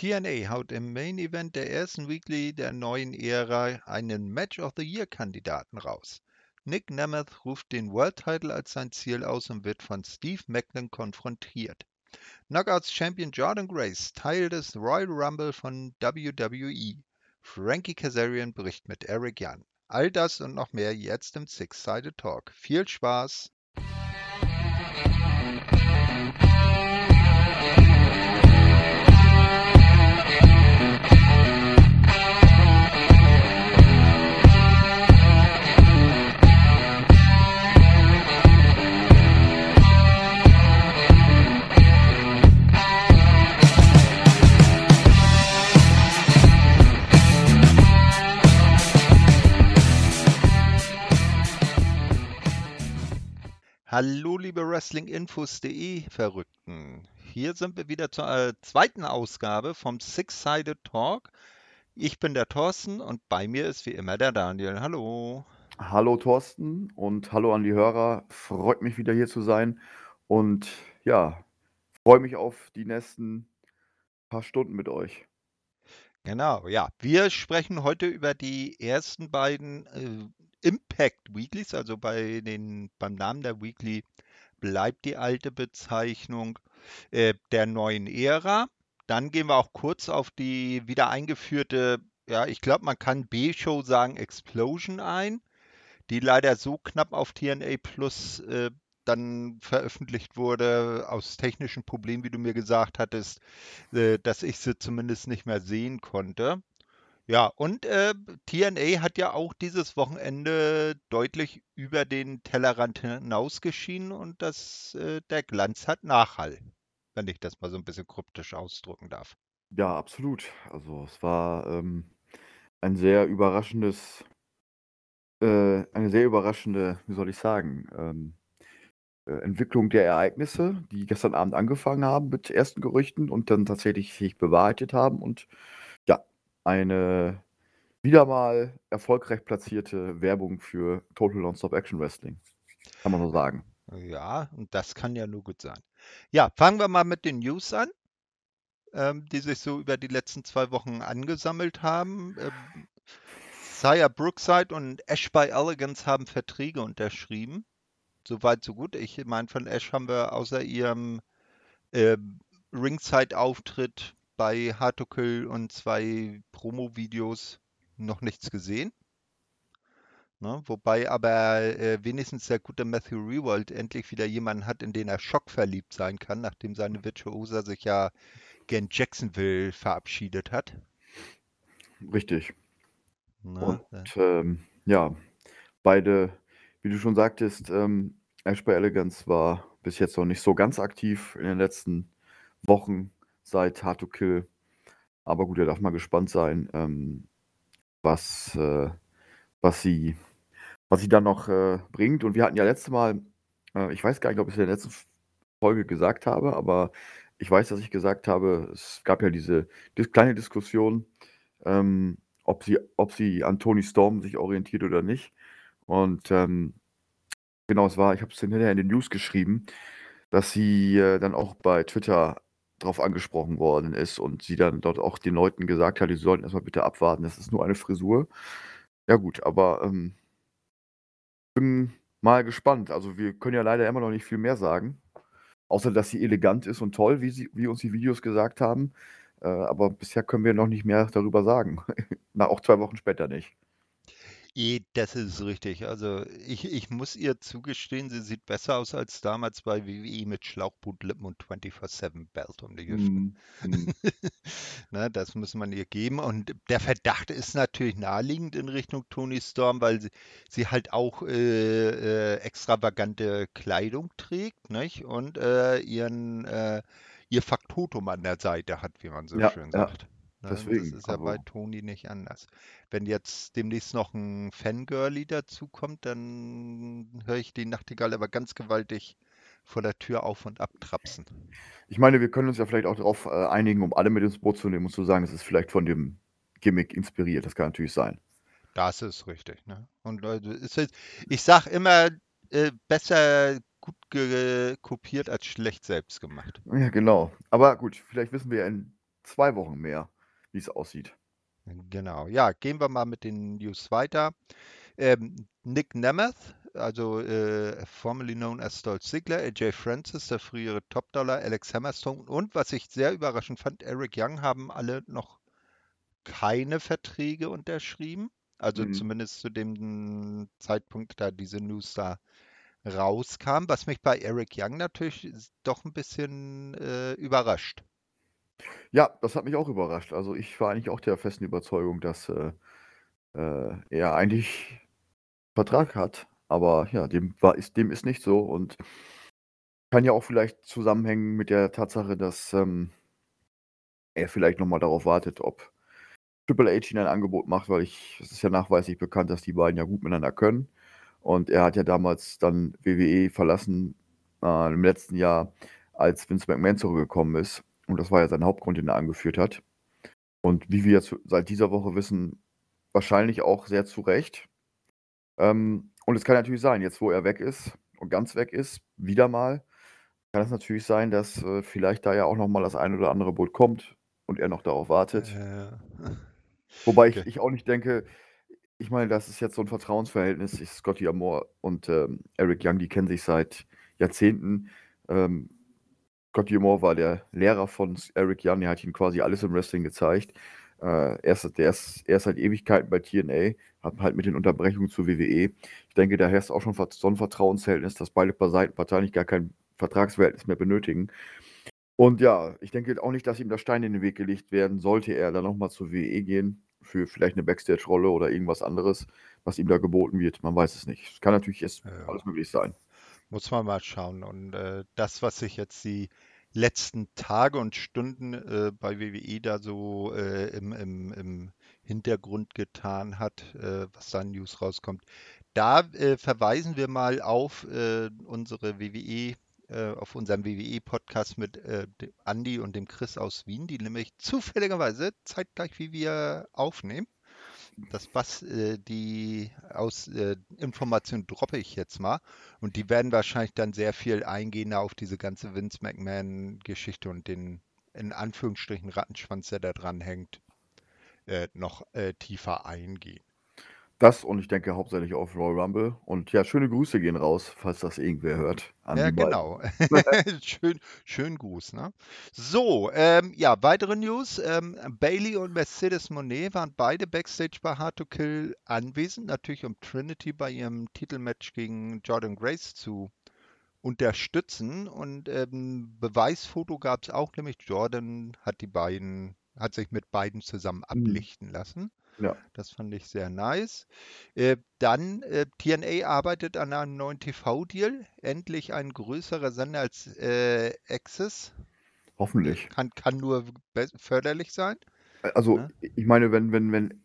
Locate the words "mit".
18.88-19.04, 74.74-74.88, 132.28-132.50, 147.04-147.24, 250.26-250.44, 284.10-284.22, 303.04-303.24, 341.36-341.50, 394.16-394.26, 431.38-431.56, 479.90-480.10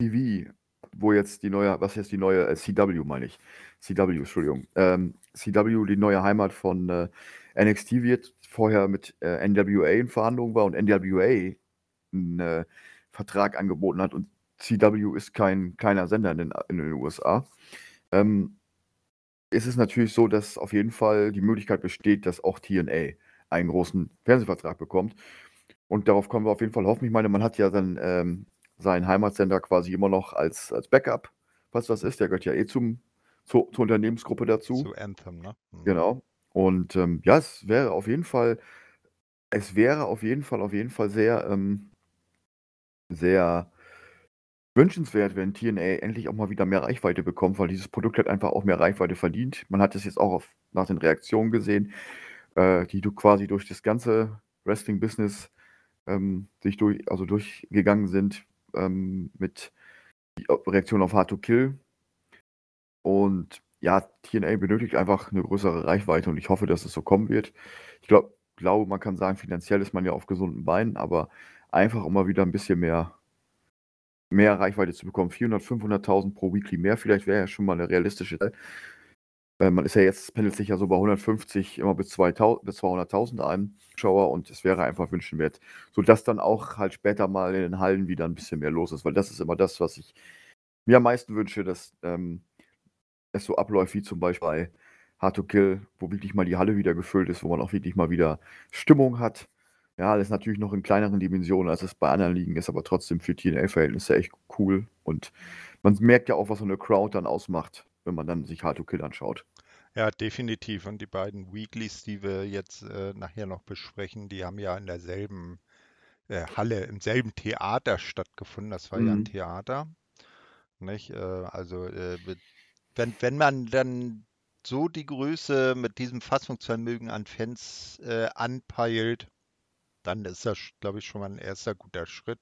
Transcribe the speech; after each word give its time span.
TV, 0.00 0.50
wo 0.96 1.12
jetzt 1.12 1.42
die 1.42 1.50
neue, 1.50 1.80
was 1.80 1.96
jetzt 1.96 2.12
die 2.12 2.18
neue, 2.18 2.46
äh, 2.46 2.54
CW 2.54 3.04
meine 3.04 3.26
ich, 3.26 3.38
CW, 3.80 4.16
Entschuldigung, 4.16 4.66
ähm, 4.76 5.14
CW 5.34 5.86
die 5.86 5.96
neue 5.96 6.22
Heimat 6.22 6.52
von 6.52 6.88
äh, 6.88 7.08
NXT 7.56 8.02
wird, 8.02 8.32
vorher 8.48 8.88
mit 8.88 9.16
äh, 9.20 9.46
NWA 9.46 9.88
in 9.88 10.08
Verhandlungen 10.08 10.54
war 10.54 10.64
und 10.64 10.74
NWA 10.74 11.54
ein 12.12 12.40
äh, 12.40 12.64
Vertrag 13.10 13.58
angeboten 13.58 14.00
hat 14.00 14.14
und 14.14 14.28
CW 14.58 15.16
ist 15.16 15.34
kein 15.34 15.76
kleiner 15.76 16.08
Sender 16.08 16.32
in 16.32 16.38
den, 16.38 16.52
in 16.68 16.78
den 16.78 16.92
USA, 16.92 17.46
ähm, 18.12 18.58
ist 19.50 19.66
es 19.66 19.76
natürlich 19.76 20.12
so, 20.12 20.28
dass 20.28 20.58
auf 20.58 20.72
jeden 20.72 20.90
Fall 20.90 21.32
die 21.32 21.40
Möglichkeit 21.40 21.80
besteht, 21.80 22.26
dass 22.26 22.42
auch 22.44 22.58
TNA 22.58 23.14
einen 23.50 23.68
großen 23.70 24.10
Fernsehvertrag 24.24 24.78
bekommt. 24.78 25.14
Und 25.88 26.08
darauf 26.08 26.28
können 26.28 26.44
wir 26.44 26.50
auf 26.50 26.60
jeden 26.60 26.72
Fall 26.72 26.84
hoffen. 26.84 27.06
Ich 27.06 27.10
meine, 27.10 27.28
man 27.30 27.42
hat 27.42 27.56
ja 27.58 27.70
dann 27.70 27.98
ähm, 28.00 28.46
seinen 28.78 29.06
Heimatsender 29.06 29.60
quasi 29.60 29.92
immer 29.92 30.08
noch 30.10 30.34
als, 30.34 30.72
als 30.72 30.88
Backup, 30.88 31.32
was 31.72 31.86
das 31.86 32.02
ist. 32.02 32.20
Der 32.20 32.28
gehört 32.28 32.44
ja 32.44 32.52
eh 32.52 32.66
zum, 32.66 33.00
zu, 33.44 33.68
zur 33.72 33.82
Unternehmensgruppe 33.82 34.44
dazu. 34.44 34.74
Zu 34.82 34.94
Anthem, 34.96 35.38
ne? 35.40 35.54
Mhm. 35.72 35.84
Genau. 35.84 36.22
Und 36.52 36.96
ähm, 36.96 37.22
ja, 37.24 37.38
es 37.38 37.66
wäre 37.68 37.92
auf 37.92 38.06
jeden 38.06 38.24
Fall, 38.24 38.58
es 39.50 39.74
wäre 39.76 40.06
auf 40.06 40.22
jeden 40.22 40.42
Fall, 40.42 40.62
auf 40.62 40.72
jeden 40.72 40.90
Fall 40.90 41.10
sehr 41.10 41.48
ähm, 41.50 41.90
sehr 43.08 43.70
wünschenswert, 44.78 45.36
wenn 45.36 45.54
TNA 45.54 46.00
endlich 46.02 46.28
auch 46.28 46.32
mal 46.34 46.50
wieder 46.50 46.64
mehr 46.66 46.82
Reichweite 46.82 47.22
bekommt, 47.22 47.58
weil 47.58 47.68
dieses 47.68 47.88
Produkt 47.88 48.18
hat 48.18 48.28
einfach 48.28 48.50
auch 48.50 48.64
mehr 48.64 48.80
Reichweite 48.80 49.16
verdient. 49.16 49.66
Man 49.68 49.82
hat 49.82 49.94
es 49.94 50.04
jetzt 50.04 50.18
auch 50.18 50.32
auf, 50.32 50.48
nach 50.72 50.86
den 50.86 50.98
Reaktionen 50.98 51.50
gesehen, 51.50 51.92
äh, 52.56 52.86
die 52.86 53.00
du 53.02 53.12
quasi 53.12 53.46
durch 53.46 53.68
das 53.68 53.82
ganze 53.82 54.40
Wrestling-Business 54.64 55.50
ähm, 56.06 56.48
sich 56.62 56.76
durch, 56.78 57.10
also 57.10 57.26
durchgegangen 57.26 58.08
sind 58.08 58.46
ähm, 58.74 59.30
mit 59.38 59.72
Reaktion 60.66 61.02
auf 61.02 61.12
Hard 61.12 61.30
to 61.30 61.36
Kill. 61.38 61.78
Und 63.02 63.62
ja, 63.80 64.00
TNA 64.22 64.56
benötigt 64.56 64.94
einfach 64.96 65.32
eine 65.32 65.42
größere 65.42 65.86
Reichweite 65.86 66.30
und 66.30 66.36
ich 66.38 66.48
hoffe, 66.48 66.66
dass 66.66 66.84
es 66.84 66.92
so 66.92 67.02
kommen 67.02 67.28
wird. 67.28 67.52
Ich 68.02 68.08
glaube, 68.08 68.32
glaube, 68.56 68.88
man 68.88 69.00
kann 69.00 69.16
sagen, 69.16 69.36
finanziell 69.36 69.80
ist 69.82 69.94
man 69.94 70.04
ja 70.04 70.12
auf 70.12 70.26
gesunden 70.26 70.64
Beinen, 70.64 70.96
aber 70.96 71.28
einfach 71.70 72.06
mal 72.08 72.26
wieder 72.26 72.42
ein 72.42 72.52
bisschen 72.52 72.80
mehr 72.80 73.17
mehr 74.30 74.58
Reichweite 74.58 74.92
zu 74.92 75.06
bekommen. 75.06 75.30
400, 75.30 75.62
500.000 75.62 76.34
pro 76.34 76.52
Weekly 76.52 76.78
mehr 76.78 76.96
vielleicht 76.96 77.26
wäre 77.26 77.40
ja 77.40 77.46
schon 77.46 77.64
mal 77.64 77.74
eine 77.74 77.88
realistische 77.88 78.38
Zahl. 78.38 78.52
Äh, 79.60 79.70
man 79.70 79.84
ist 79.84 79.94
ja 79.94 80.02
jetzt, 80.02 80.34
pendelt 80.34 80.56
sich 80.56 80.68
ja 80.68 80.76
so 80.76 80.86
bei 80.86 80.96
150 80.96 81.78
immer 81.78 81.94
bis, 81.94 82.08
bis 82.08 82.18
200.000 82.18 83.40
ein 83.40 83.76
Schauer 83.96 84.30
und 84.30 84.50
es 84.50 84.64
wäre 84.64 84.82
einfach 84.84 85.10
wünschenswert, 85.10 85.60
sodass 85.92 86.24
dann 86.24 86.38
auch 86.38 86.76
halt 86.76 86.94
später 86.94 87.28
mal 87.28 87.54
in 87.54 87.62
den 87.62 87.78
Hallen 87.80 88.08
wieder 88.08 88.24
ein 88.24 88.34
bisschen 88.34 88.60
mehr 88.60 88.70
los 88.70 88.92
ist, 88.92 89.04
weil 89.04 89.14
das 89.14 89.30
ist 89.30 89.40
immer 89.40 89.56
das, 89.56 89.80
was 89.80 89.96
ich 89.98 90.14
mir 90.86 90.98
am 90.98 91.02
meisten 91.04 91.34
wünsche, 91.34 91.64
dass 91.64 91.92
ähm, 92.02 92.42
es 93.32 93.44
so 93.44 93.56
abläuft 93.56 93.94
wie 93.94 94.02
zum 94.02 94.20
Beispiel 94.20 94.48
bei 94.48 94.70
Hard 95.18 95.36
to 95.36 95.42
Kill, 95.44 95.82
wo 95.98 96.10
wirklich 96.10 96.34
mal 96.34 96.44
die 96.46 96.56
Halle 96.56 96.76
wieder 96.76 96.94
gefüllt 96.94 97.28
ist, 97.28 97.42
wo 97.44 97.48
man 97.48 97.60
auch 97.60 97.72
wirklich 97.72 97.96
mal 97.96 98.10
wieder 98.10 98.40
Stimmung 98.72 99.18
hat 99.18 99.48
Ja, 99.98 100.16
das 100.16 100.28
ist 100.28 100.30
natürlich 100.30 100.58
noch 100.60 100.72
in 100.72 100.82
kleineren 100.82 101.20
Dimensionen, 101.20 101.68
als 101.70 101.82
es 101.82 101.94
bei 101.94 102.10
anderen 102.10 102.34
Ligen 102.34 102.56
ist, 102.56 102.68
aber 102.68 102.84
trotzdem 102.84 103.20
für 103.20 103.34
TNA-Verhältnisse 103.36 104.16
echt 104.16 104.32
cool. 104.58 104.86
Und 105.02 105.32
man 105.82 105.96
merkt 106.00 106.28
ja 106.28 106.36
auch, 106.36 106.48
was 106.48 106.58
so 106.60 106.64
eine 106.64 106.78
Crowd 106.78 107.16
dann 107.16 107.26
ausmacht, 107.26 107.86
wenn 108.04 108.14
man 108.14 108.26
dann 108.26 108.44
sich 108.44 108.62
Hard 108.62 108.76
to 108.78 108.84
Kill 108.84 109.02
anschaut. 109.02 109.44
Ja, 109.94 110.10
definitiv. 110.10 110.86
Und 110.86 111.00
die 111.00 111.06
beiden 111.06 111.52
Weeklies, 111.52 112.02
die 112.04 112.22
wir 112.22 112.46
jetzt 112.48 112.82
äh, 112.82 113.12
nachher 113.14 113.46
noch 113.46 113.62
besprechen, 113.62 114.28
die 114.28 114.44
haben 114.44 114.58
ja 114.58 114.76
in 114.76 114.86
derselben 114.86 115.58
äh, 116.28 116.46
Halle, 116.56 116.84
im 116.84 117.00
selben 117.00 117.34
Theater 117.34 117.98
stattgefunden. 117.98 118.70
Das 118.70 118.92
war 118.92 119.00
ja 119.00 119.12
ein 119.14 119.20
Mhm. 119.20 119.24
Theater. 119.24 119.88
Nicht? 120.80 121.10
Äh, 121.10 121.16
also 121.16 121.86
äh, 121.86 122.18
wenn, 122.96 123.16
wenn 123.20 123.36
man 123.38 123.66
dann 123.66 124.26
so 124.66 124.88
die 124.88 125.06
Größe 125.06 125.74
mit 125.76 125.98
diesem 125.98 126.20
Fassungsvermögen 126.20 127.10
an 127.10 127.26
Fans 127.26 127.98
äh, 128.04 128.28
anpeilt, 128.34 129.28
dann 130.08 130.24
ist 130.24 130.46
das, 130.46 130.58
glaube 130.80 131.00
ich, 131.00 131.06
schon 131.06 131.20
mal 131.20 131.30
ein 131.30 131.38
erster 131.38 131.74
guter 131.74 132.06
Schritt. 132.06 132.40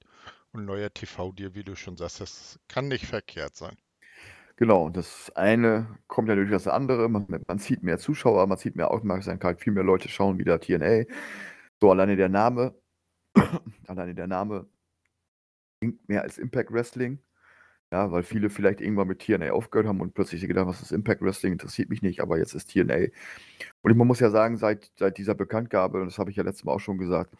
Und 0.53 0.63
neuer 0.63 0.93
TV-Deal, 0.93 1.53
wie 1.53 1.65
du 1.65 1.75
schon 1.75 1.97
sagst, 1.97 2.21
das 2.21 2.59
kann 2.69 2.87
nicht 2.87 3.05
verkehrt 3.05 3.57
sein. 3.57 3.75
Genau, 4.55 4.85
und 4.85 4.95
das 4.95 5.29
eine 5.35 5.99
kommt 6.07 6.29
ja 6.29 6.35
durch 6.35 6.49
das 6.49 6.67
andere. 6.67 7.09
Man, 7.09 7.27
man 7.45 7.59
zieht 7.59 7.83
mehr 7.83 7.99
Zuschauer, 7.99 8.47
man 8.47 8.57
zieht 8.57 8.77
mehr 8.77 8.89
Aufmerksamkeit, 8.89 9.59
viel 9.59 9.73
mehr 9.73 9.83
Leute 9.83 10.07
schauen 10.07 10.39
wieder 10.39 10.59
TNA. 10.61 11.03
So 11.81 11.91
alleine 11.91 12.15
der 12.15 12.29
Name, 12.29 12.73
alleine 13.87 14.15
der 14.15 14.27
Name 14.27 14.67
klingt 15.81 16.07
mehr 16.07 16.23
als 16.23 16.37
Impact 16.37 16.71
Wrestling. 16.71 17.19
Ja, 17.91 18.11
weil 18.11 18.23
viele 18.23 18.49
vielleicht 18.49 18.81
irgendwann 18.81 19.07
mit 19.07 19.19
TNA 19.19 19.51
aufgehört 19.51 19.87
haben 19.87 20.01
und 20.01 20.13
plötzlich 20.13 20.41
gedacht, 20.41 20.67
was 20.67 20.81
ist 20.81 20.91
Impact 20.91 21.21
Wrestling, 21.21 21.53
interessiert 21.53 21.89
mich 21.89 22.01
nicht, 22.01 22.19
aber 22.21 22.37
jetzt 22.37 22.53
ist 22.53 22.71
TNA. 22.71 23.07
Und 23.81 23.97
man 23.97 24.07
muss 24.07 24.19
ja 24.19 24.29
sagen, 24.29 24.57
seit, 24.57 24.91
seit 24.97 25.17
dieser 25.17 25.35
Bekanntgabe, 25.35 26.01
und 26.01 26.07
das 26.07 26.19
habe 26.19 26.29
ich 26.29 26.35
ja 26.35 26.43
letztes 26.43 26.65
Mal 26.65 26.73
auch 26.73 26.79
schon 26.81 26.97
gesagt, 26.97 27.33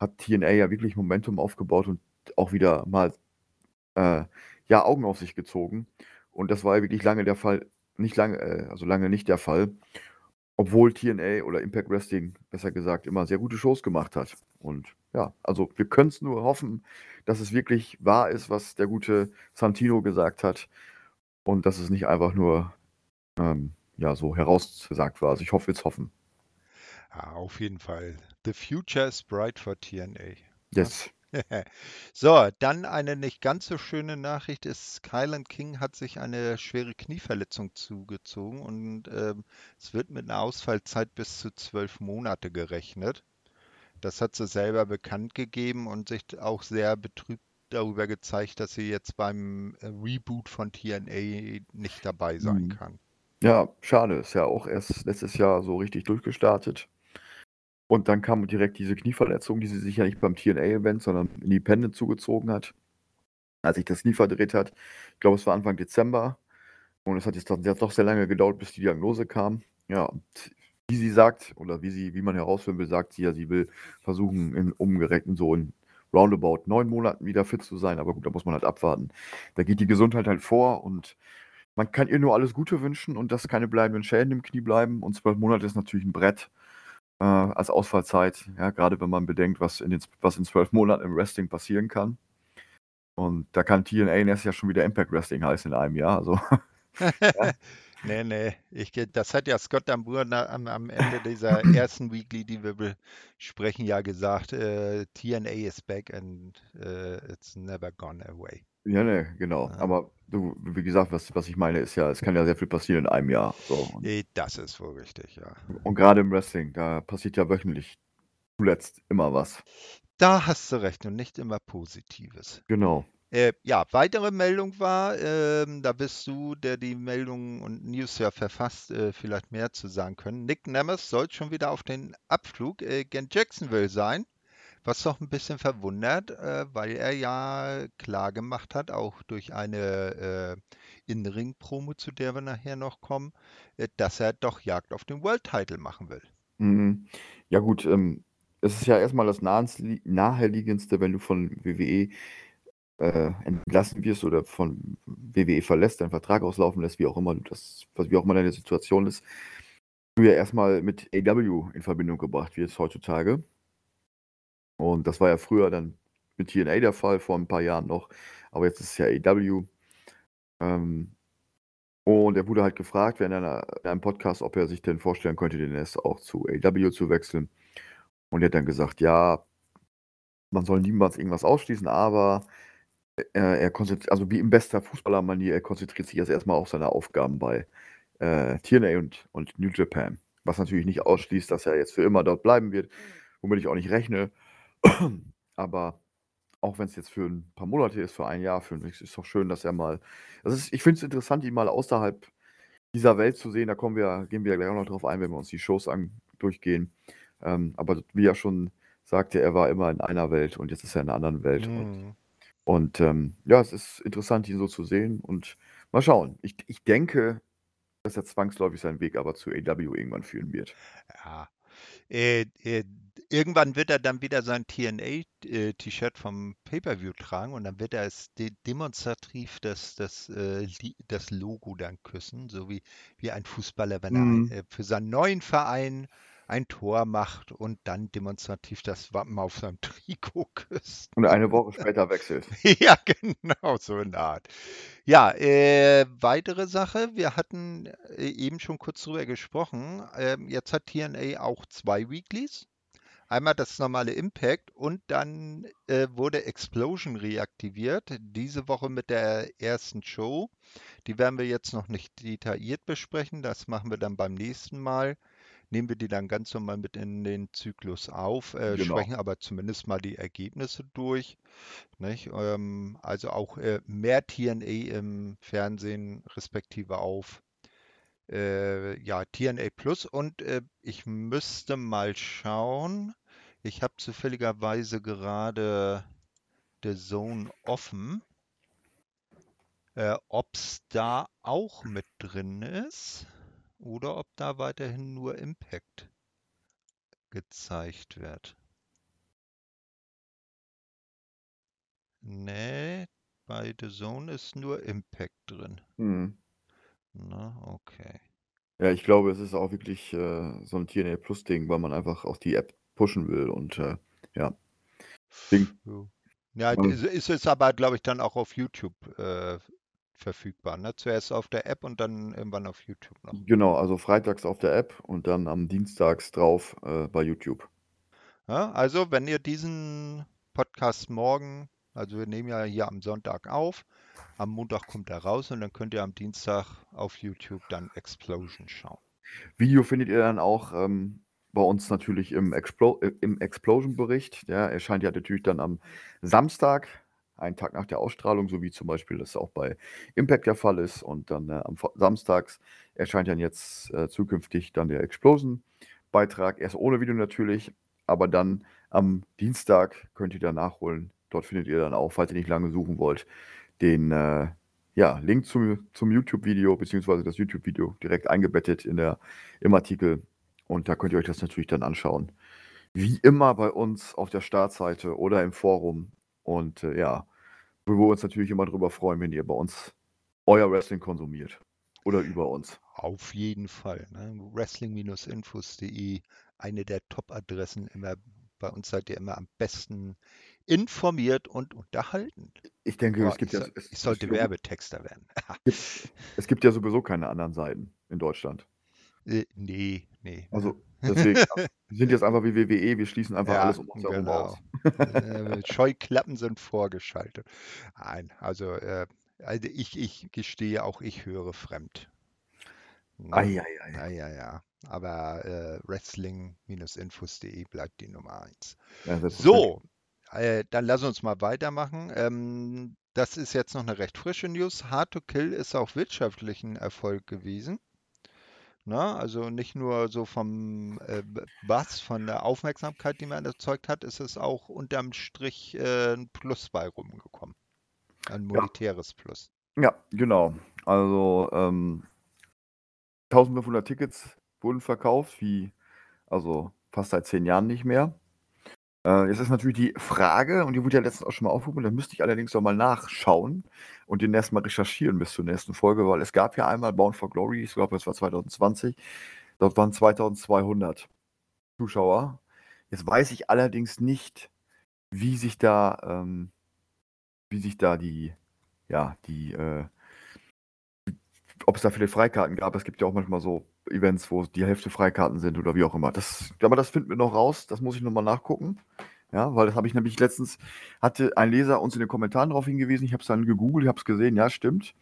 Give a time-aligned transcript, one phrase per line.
[0.00, 2.00] hat TNA ja wirklich Momentum aufgebaut und
[2.36, 3.12] auch wieder mal
[3.94, 4.24] äh,
[4.68, 5.86] ja, Augen auf sich gezogen.
[6.32, 7.66] Und das war ja wirklich lange der Fall,
[7.96, 9.70] nicht lange, äh, also lange nicht der Fall,
[10.56, 14.36] obwohl TNA oder Impact Wrestling, besser gesagt, immer sehr gute Shows gemacht hat.
[14.58, 16.84] Und ja, also wir können es nur hoffen,
[17.24, 20.68] dass es wirklich wahr ist, was der gute Santino gesagt hat
[21.44, 22.72] und dass es nicht einfach nur
[23.38, 25.30] ähm, ja, so herausgesagt war.
[25.30, 26.10] Also ich hoffe, wir es hoffen.
[27.14, 28.16] Ja, auf jeden Fall.
[28.44, 30.36] The future is bright for TNA.
[30.74, 31.10] Yes.
[32.12, 36.94] so, dann eine nicht ganz so schöne Nachricht ist, Kylan King hat sich eine schwere
[36.94, 39.44] Knieverletzung zugezogen und ähm,
[39.78, 43.24] es wird mit einer Ausfallzeit bis zu zwölf Monate gerechnet.
[44.00, 48.90] Das hat sie selber bekannt gegeben und sich auch sehr betrübt darüber gezeigt, dass sie
[48.90, 52.68] jetzt beim äh, Reboot von TNA nicht dabei sein Mhm.
[52.68, 52.98] kann.
[53.42, 54.16] Ja, schade.
[54.16, 56.88] Ist ja auch erst letztes Jahr so richtig durchgestartet.
[57.88, 61.94] Und dann kam direkt diese Knieverletzung, die sie sich ja nicht beim TNA-Event, sondern Independent
[61.94, 62.74] zugezogen hat.
[63.62, 64.72] Als sich das Knie verdreht hat.
[65.14, 66.38] Ich glaube, es war Anfang Dezember.
[67.04, 69.62] Und es hat jetzt doch sehr lange gedauert, bis die Diagnose kam.
[69.88, 70.10] Ja,
[70.88, 73.68] wie sie sagt, oder wie sie, wie man herausfinden will, sagt sie ja, sie will
[74.00, 75.72] versuchen, in umgerechnet so in
[76.12, 77.98] roundabout neun Monaten wieder fit zu sein.
[78.00, 79.10] Aber gut, da muss man halt abwarten.
[79.54, 81.16] Da geht die Gesundheit halt vor und
[81.76, 85.02] man kann ihr nur alles Gute wünschen und dass keine bleibenden Schäden im Knie bleiben.
[85.02, 86.50] Und zwölf Monate ist natürlich ein Brett
[87.20, 88.48] äh, als Ausfallzeit.
[88.58, 91.88] Ja, gerade wenn man bedenkt, was in, den, was in zwölf Monaten im Wrestling passieren
[91.88, 92.18] kann.
[93.14, 96.18] Und da kann TNA nächstes Jahr schon wieder Impact Wrestling heißen in einem Jahr.
[96.18, 96.38] Also,
[97.00, 97.52] ja.
[98.04, 98.54] nee, nee.
[98.70, 103.86] Ich, das hat ja Scott Dambour am, am Ende dieser ersten Weekly, die wir besprechen,
[103.86, 108.64] ja gesagt, äh, TNA is back and uh, it's never gone away.
[108.86, 109.68] Ja, ne, genau.
[109.68, 109.78] Ja.
[109.78, 112.68] Aber du, wie gesagt, was, was ich meine, ist ja, es kann ja sehr viel
[112.68, 113.54] passieren in einem Jahr.
[113.68, 114.00] So.
[114.34, 115.54] Das ist wohl richtig, ja.
[115.82, 117.98] Und gerade im Wrestling, da passiert ja wöchentlich
[118.58, 119.62] zuletzt immer was.
[120.18, 122.62] Da hast du recht und nicht immer Positives.
[122.68, 123.04] Genau.
[123.30, 128.30] Äh, ja, weitere Meldung war, äh, da bist du, der die Meldungen und News ja
[128.30, 130.46] verfasst, äh, vielleicht mehr zu sagen können.
[130.46, 134.26] Nick Nemeth soll schon wieder auf den Abflug äh, gen Jacksonville sein,
[134.86, 140.56] was doch ein bisschen verwundert, äh, weil er ja klar gemacht hat, auch durch eine
[141.06, 143.32] äh, In-Ring-Promo, zu der wir nachher noch kommen,
[143.76, 146.22] äh, dass er doch Jagd auf den World Title machen will.
[146.58, 147.06] Mhm.
[147.48, 148.24] Ja gut, ähm,
[148.60, 152.08] es ist ja erstmal das naheliegendste, wenn du von WWE
[152.98, 157.86] äh, entlassen wirst oder von WWE verlässt, deinen Vertrag auslaufen lässt, wie auch immer das,
[157.96, 159.22] wie auch immer deine Situation ist,
[160.14, 163.44] du ja erstmal mit AW in Verbindung gebracht wirst heutzutage.
[164.76, 165.94] Und das war ja früher dann
[166.36, 168.08] mit TNA der Fall, vor ein paar Jahren noch,
[168.50, 169.64] aber jetzt ist es ja AW.
[170.60, 171.12] Ähm,
[172.04, 175.36] und er wurde halt gefragt während einer, in einem Podcast, ob er sich denn vorstellen
[175.36, 177.50] könnte, den S auch zu AW zu wechseln.
[178.30, 179.44] Und er hat dann gesagt, ja,
[180.50, 182.46] man soll niemals irgendwas ausschließen, aber
[183.32, 186.90] er, er konzentriert, also wie im bester Fußballermanier, er konzentriert sich jetzt erstmal auf seine
[186.90, 187.66] Aufgaben bei
[188.20, 190.18] äh, TNA und, und New Japan.
[190.44, 192.90] Was natürlich nicht ausschließt, dass er jetzt für immer dort bleiben wird,
[193.42, 194.30] womit ich auch nicht rechne.
[195.56, 196.00] Aber
[196.60, 199.12] auch wenn es jetzt für ein paar Monate ist, für ein Jahr, für ist es
[199.12, 200.00] doch schön, dass er mal.
[200.42, 202.26] Also ist, ich finde es interessant, ihn mal außerhalb
[202.94, 203.68] dieser Welt zu sehen.
[203.68, 205.88] Da kommen wir, gehen wir gleich auch noch drauf ein, wenn wir uns die Shows
[205.88, 206.92] an, durchgehen.
[207.42, 208.70] Ähm, aber wie er schon
[209.04, 211.68] sagte, er war immer in einer Welt und jetzt ist er in einer anderen Welt.
[211.68, 211.78] Mhm.
[211.78, 212.16] Und,
[212.64, 215.20] und ähm, ja, es ist interessant, ihn so zu sehen.
[215.20, 215.56] Und
[215.92, 216.38] mal schauen.
[216.42, 217.40] Ich, ich denke,
[218.02, 220.74] dass er zwangsläufig seinen Weg aber zu AW irgendwann führen wird.
[221.24, 221.48] Ja.
[222.08, 222.84] Äh, äh,
[223.30, 228.32] irgendwann wird er dann wieder sein TNA-T-Shirt vom Pay-Per-View tragen und dann wird er es
[228.34, 230.68] de demonstrativ das, das, äh,
[231.08, 232.82] das Logo dann küssen, so wie,
[233.18, 234.50] wie ein Fußballer, wenn Mhm.
[234.50, 236.08] er äh, für seinen neuen Verein
[236.48, 241.12] ein Tor macht und dann demonstrativ das Wappen auf seinem Trikot küsst.
[241.16, 242.48] Und eine Woche später wechselt.
[242.80, 244.46] ja, genau, so eine Art.
[245.04, 250.02] Ja, äh, weitere Sache, wir hatten äh, eben schon kurz drüber gesprochen.
[250.16, 252.66] Ähm, jetzt hat TNA auch zwei Weeklies.
[253.28, 258.16] Einmal das normale Impact und dann äh, wurde Explosion reaktiviert.
[258.20, 260.48] Diese Woche mit der ersten Show.
[261.06, 263.42] Die werden wir jetzt noch nicht detailliert besprechen.
[263.42, 265.16] Das machen wir dann beim nächsten Mal.
[265.70, 269.00] Nehmen wir die dann ganz normal mit in den Zyklus auf, äh, Genau.
[269.00, 271.36] sprechen aber zumindest mal die Ergebnisse durch.
[272.00, 277.42] Ähm, also auch äh, mehr TNA im Fernsehen, respektive auf
[278.30, 280.04] äh, ja, TNA Plus.
[280.04, 283.14] Und äh, ich müsste mal schauen.
[283.62, 286.04] Ich habe zufälligerweise gerade
[286.82, 288.22] The Zone offen.
[289.94, 293.26] Äh, ob es da auch mit drin ist
[293.78, 296.08] oder ob da weiterhin nur Impact
[297.30, 298.56] gezeigt wird.
[302.20, 303.06] Nee,
[303.46, 305.80] bei The Zone ist nur Impact drin.
[305.96, 306.36] Mhm.
[307.18, 308.20] Na, okay.
[308.78, 311.92] Ja, ich glaube, es ist auch wirklich äh, so ein TNA Plus Ding, weil man
[311.92, 313.96] einfach auch die App pushen will und äh,
[314.34, 314.54] ja.
[315.50, 315.68] Ding.
[316.54, 319.58] Ja, ist, ist es aber, glaube ich, dann auch auf YouTube äh,
[320.14, 320.76] verfügbar.
[320.76, 320.94] Ne?
[320.96, 323.34] Zuerst auf der App und dann irgendwann auf YouTube noch.
[323.46, 327.68] Genau, also freitags auf der App und dann am Dienstags drauf äh, bei YouTube.
[328.48, 333.84] Ja, also, wenn ihr diesen Podcast morgen, also wir nehmen ja hier am Sonntag auf,
[334.38, 338.68] am Montag kommt er raus und dann könnt ihr am Dienstag auf YouTube dann Explosion
[338.68, 338.98] schauen.
[339.56, 341.20] Video findet ihr dann auch ähm,
[341.52, 344.48] bei uns natürlich im, Explo äh, im Explosion-Bericht.
[344.48, 345.80] Der erscheint ja natürlich dann am
[346.22, 346.86] Samstag,
[347.36, 349.76] einen Tag nach der Ausstrahlung, so wie zum Beispiel das auch bei
[350.14, 351.02] Impact der Fall ist.
[351.02, 352.60] Und dann äh, am Samstags
[352.94, 356.60] erscheint dann jetzt äh, zukünftig dann der Explosion-Beitrag.
[356.60, 357.72] Erst ohne Video natürlich,
[358.06, 361.10] aber dann am Dienstag könnt ihr dann nachholen.
[361.30, 363.26] Dort findet ihr dann auch, falls ihr nicht lange suchen wollt,
[363.80, 364.48] den äh,
[364.94, 369.18] ja, Link zum, zum YouTube-Video, beziehungsweise das YouTube-Video direkt eingebettet in der,
[369.60, 370.22] im Artikel.
[370.66, 372.32] Und da könnt ihr euch das natürlich dann anschauen.
[372.92, 376.12] Wie immer bei uns auf der Startseite oder im Forum.
[376.42, 377.26] Und äh, ja,
[377.84, 379.94] wo wir uns natürlich immer darüber freuen, wenn ihr bei uns
[380.46, 381.60] euer Wrestling konsumiert.
[382.04, 382.80] Oder über uns.
[382.94, 384.06] Auf jeden Fall.
[384.10, 384.38] Ne?
[384.52, 386.20] Wrestling-infos.de,
[386.56, 387.88] eine der Top-Adressen.
[387.88, 388.14] Immer
[388.58, 390.16] bei uns seid ihr immer am besten
[390.66, 392.52] informiert und unterhalten.
[392.84, 393.64] Ich denke, Boah, es gibt ich, ja.
[393.64, 395.26] soll, Es, ich sollte es, Werbetexter werden.
[395.64, 398.66] es gibt ja sowieso keine anderen Seiten in Deutschland.
[399.24, 400.48] Äh, nee, nee.
[400.50, 401.44] Also deswegen,
[401.88, 404.32] wir sind jetzt einfach wie WWE, wir schließen einfach Ja, alles um uns herum genau.
[404.32, 404.58] aus.
[404.98, 407.46] Äh, Scheuklappen sind vorgeschaltet.
[407.98, 409.06] Nein, also, äh,
[409.42, 412.10] also ich, ich gestehe auch, ich höre fremd.
[413.30, 413.64] Eieiei.
[413.92, 414.62] Ja, ja, ja.
[414.88, 418.76] Aber äh, Wrestling-infos.de bleibt die Nummer eins.
[419.04, 419.42] Ja, selbstverständlich.
[419.42, 419.82] So,
[420.30, 422.12] äh, dann lass uns mal weitermachen.
[422.14, 424.84] Ähm, das ist jetzt noch eine recht frische News.
[424.84, 427.78] Hard to Kill ist auch wirtschaftlich ein Erfolg gewesen.
[428.84, 431.22] Na, also nicht nur so vom äh,
[431.66, 436.28] was, von der Aufmerksamkeit, die man erzeugt hat, ist es auch unterm Strich äh, ein
[436.28, 437.56] Plus bei rumgekommen.
[438.30, 439.50] Ein monetäres Plus.
[439.76, 440.54] Ja, genau.
[440.84, 442.04] Also ähm,
[443.30, 445.72] 1500 Tickets wurden verkauft, wie
[446.26, 448.14] also fast seit zehn Jahren nicht mehr.
[449.06, 451.84] Äh, jetzt ist natürlich die Frage, und die wurde ja letztens auch schon mal aufgerufen,
[451.84, 453.62] da müsste ich allerdings noch mal nachschauen
[454.06, 457.30] und den erstmal recherchieren bis zur nächsten Folge, weil es gab ja einmal Bound for
[457.30, 458.96] Glory, ich glaube, das war 2020,
[459.58, 461.08] dort waren 2200
[461.78, 462.40] Zuschauer.
[462.90, 464.50] Jetzt weiß ich allerdings nicht,
[465.10, 466.52] wie sich da, ähm,
[467.50, 468.34] wie sich da die,
[468.88, 469.86] ja, die, äh,
[471.66, 472.74] ob es da viele Freikarten gab.
[472.76, 475.94] Es gibt ja auch manchmal so Events, wo die Hälfte Freikarten sind oder wie auch
[475.94, 476.12] immer.
[476.12, 477.66] Das, aber das finden wir noch raus.
[477.66, 478.78] Das muss ich nochmal nachgucken.
[479.32, 480.56] Ja, weil das habe ich nämlich letztens,
[481.02, 483.04] hatte ein Leser uns in den Kommentaren darauf hingewiesen.
[483.04, 484.94] Ich habe es dann gegoogelt, ich habe es gesehen, ja, stimmt.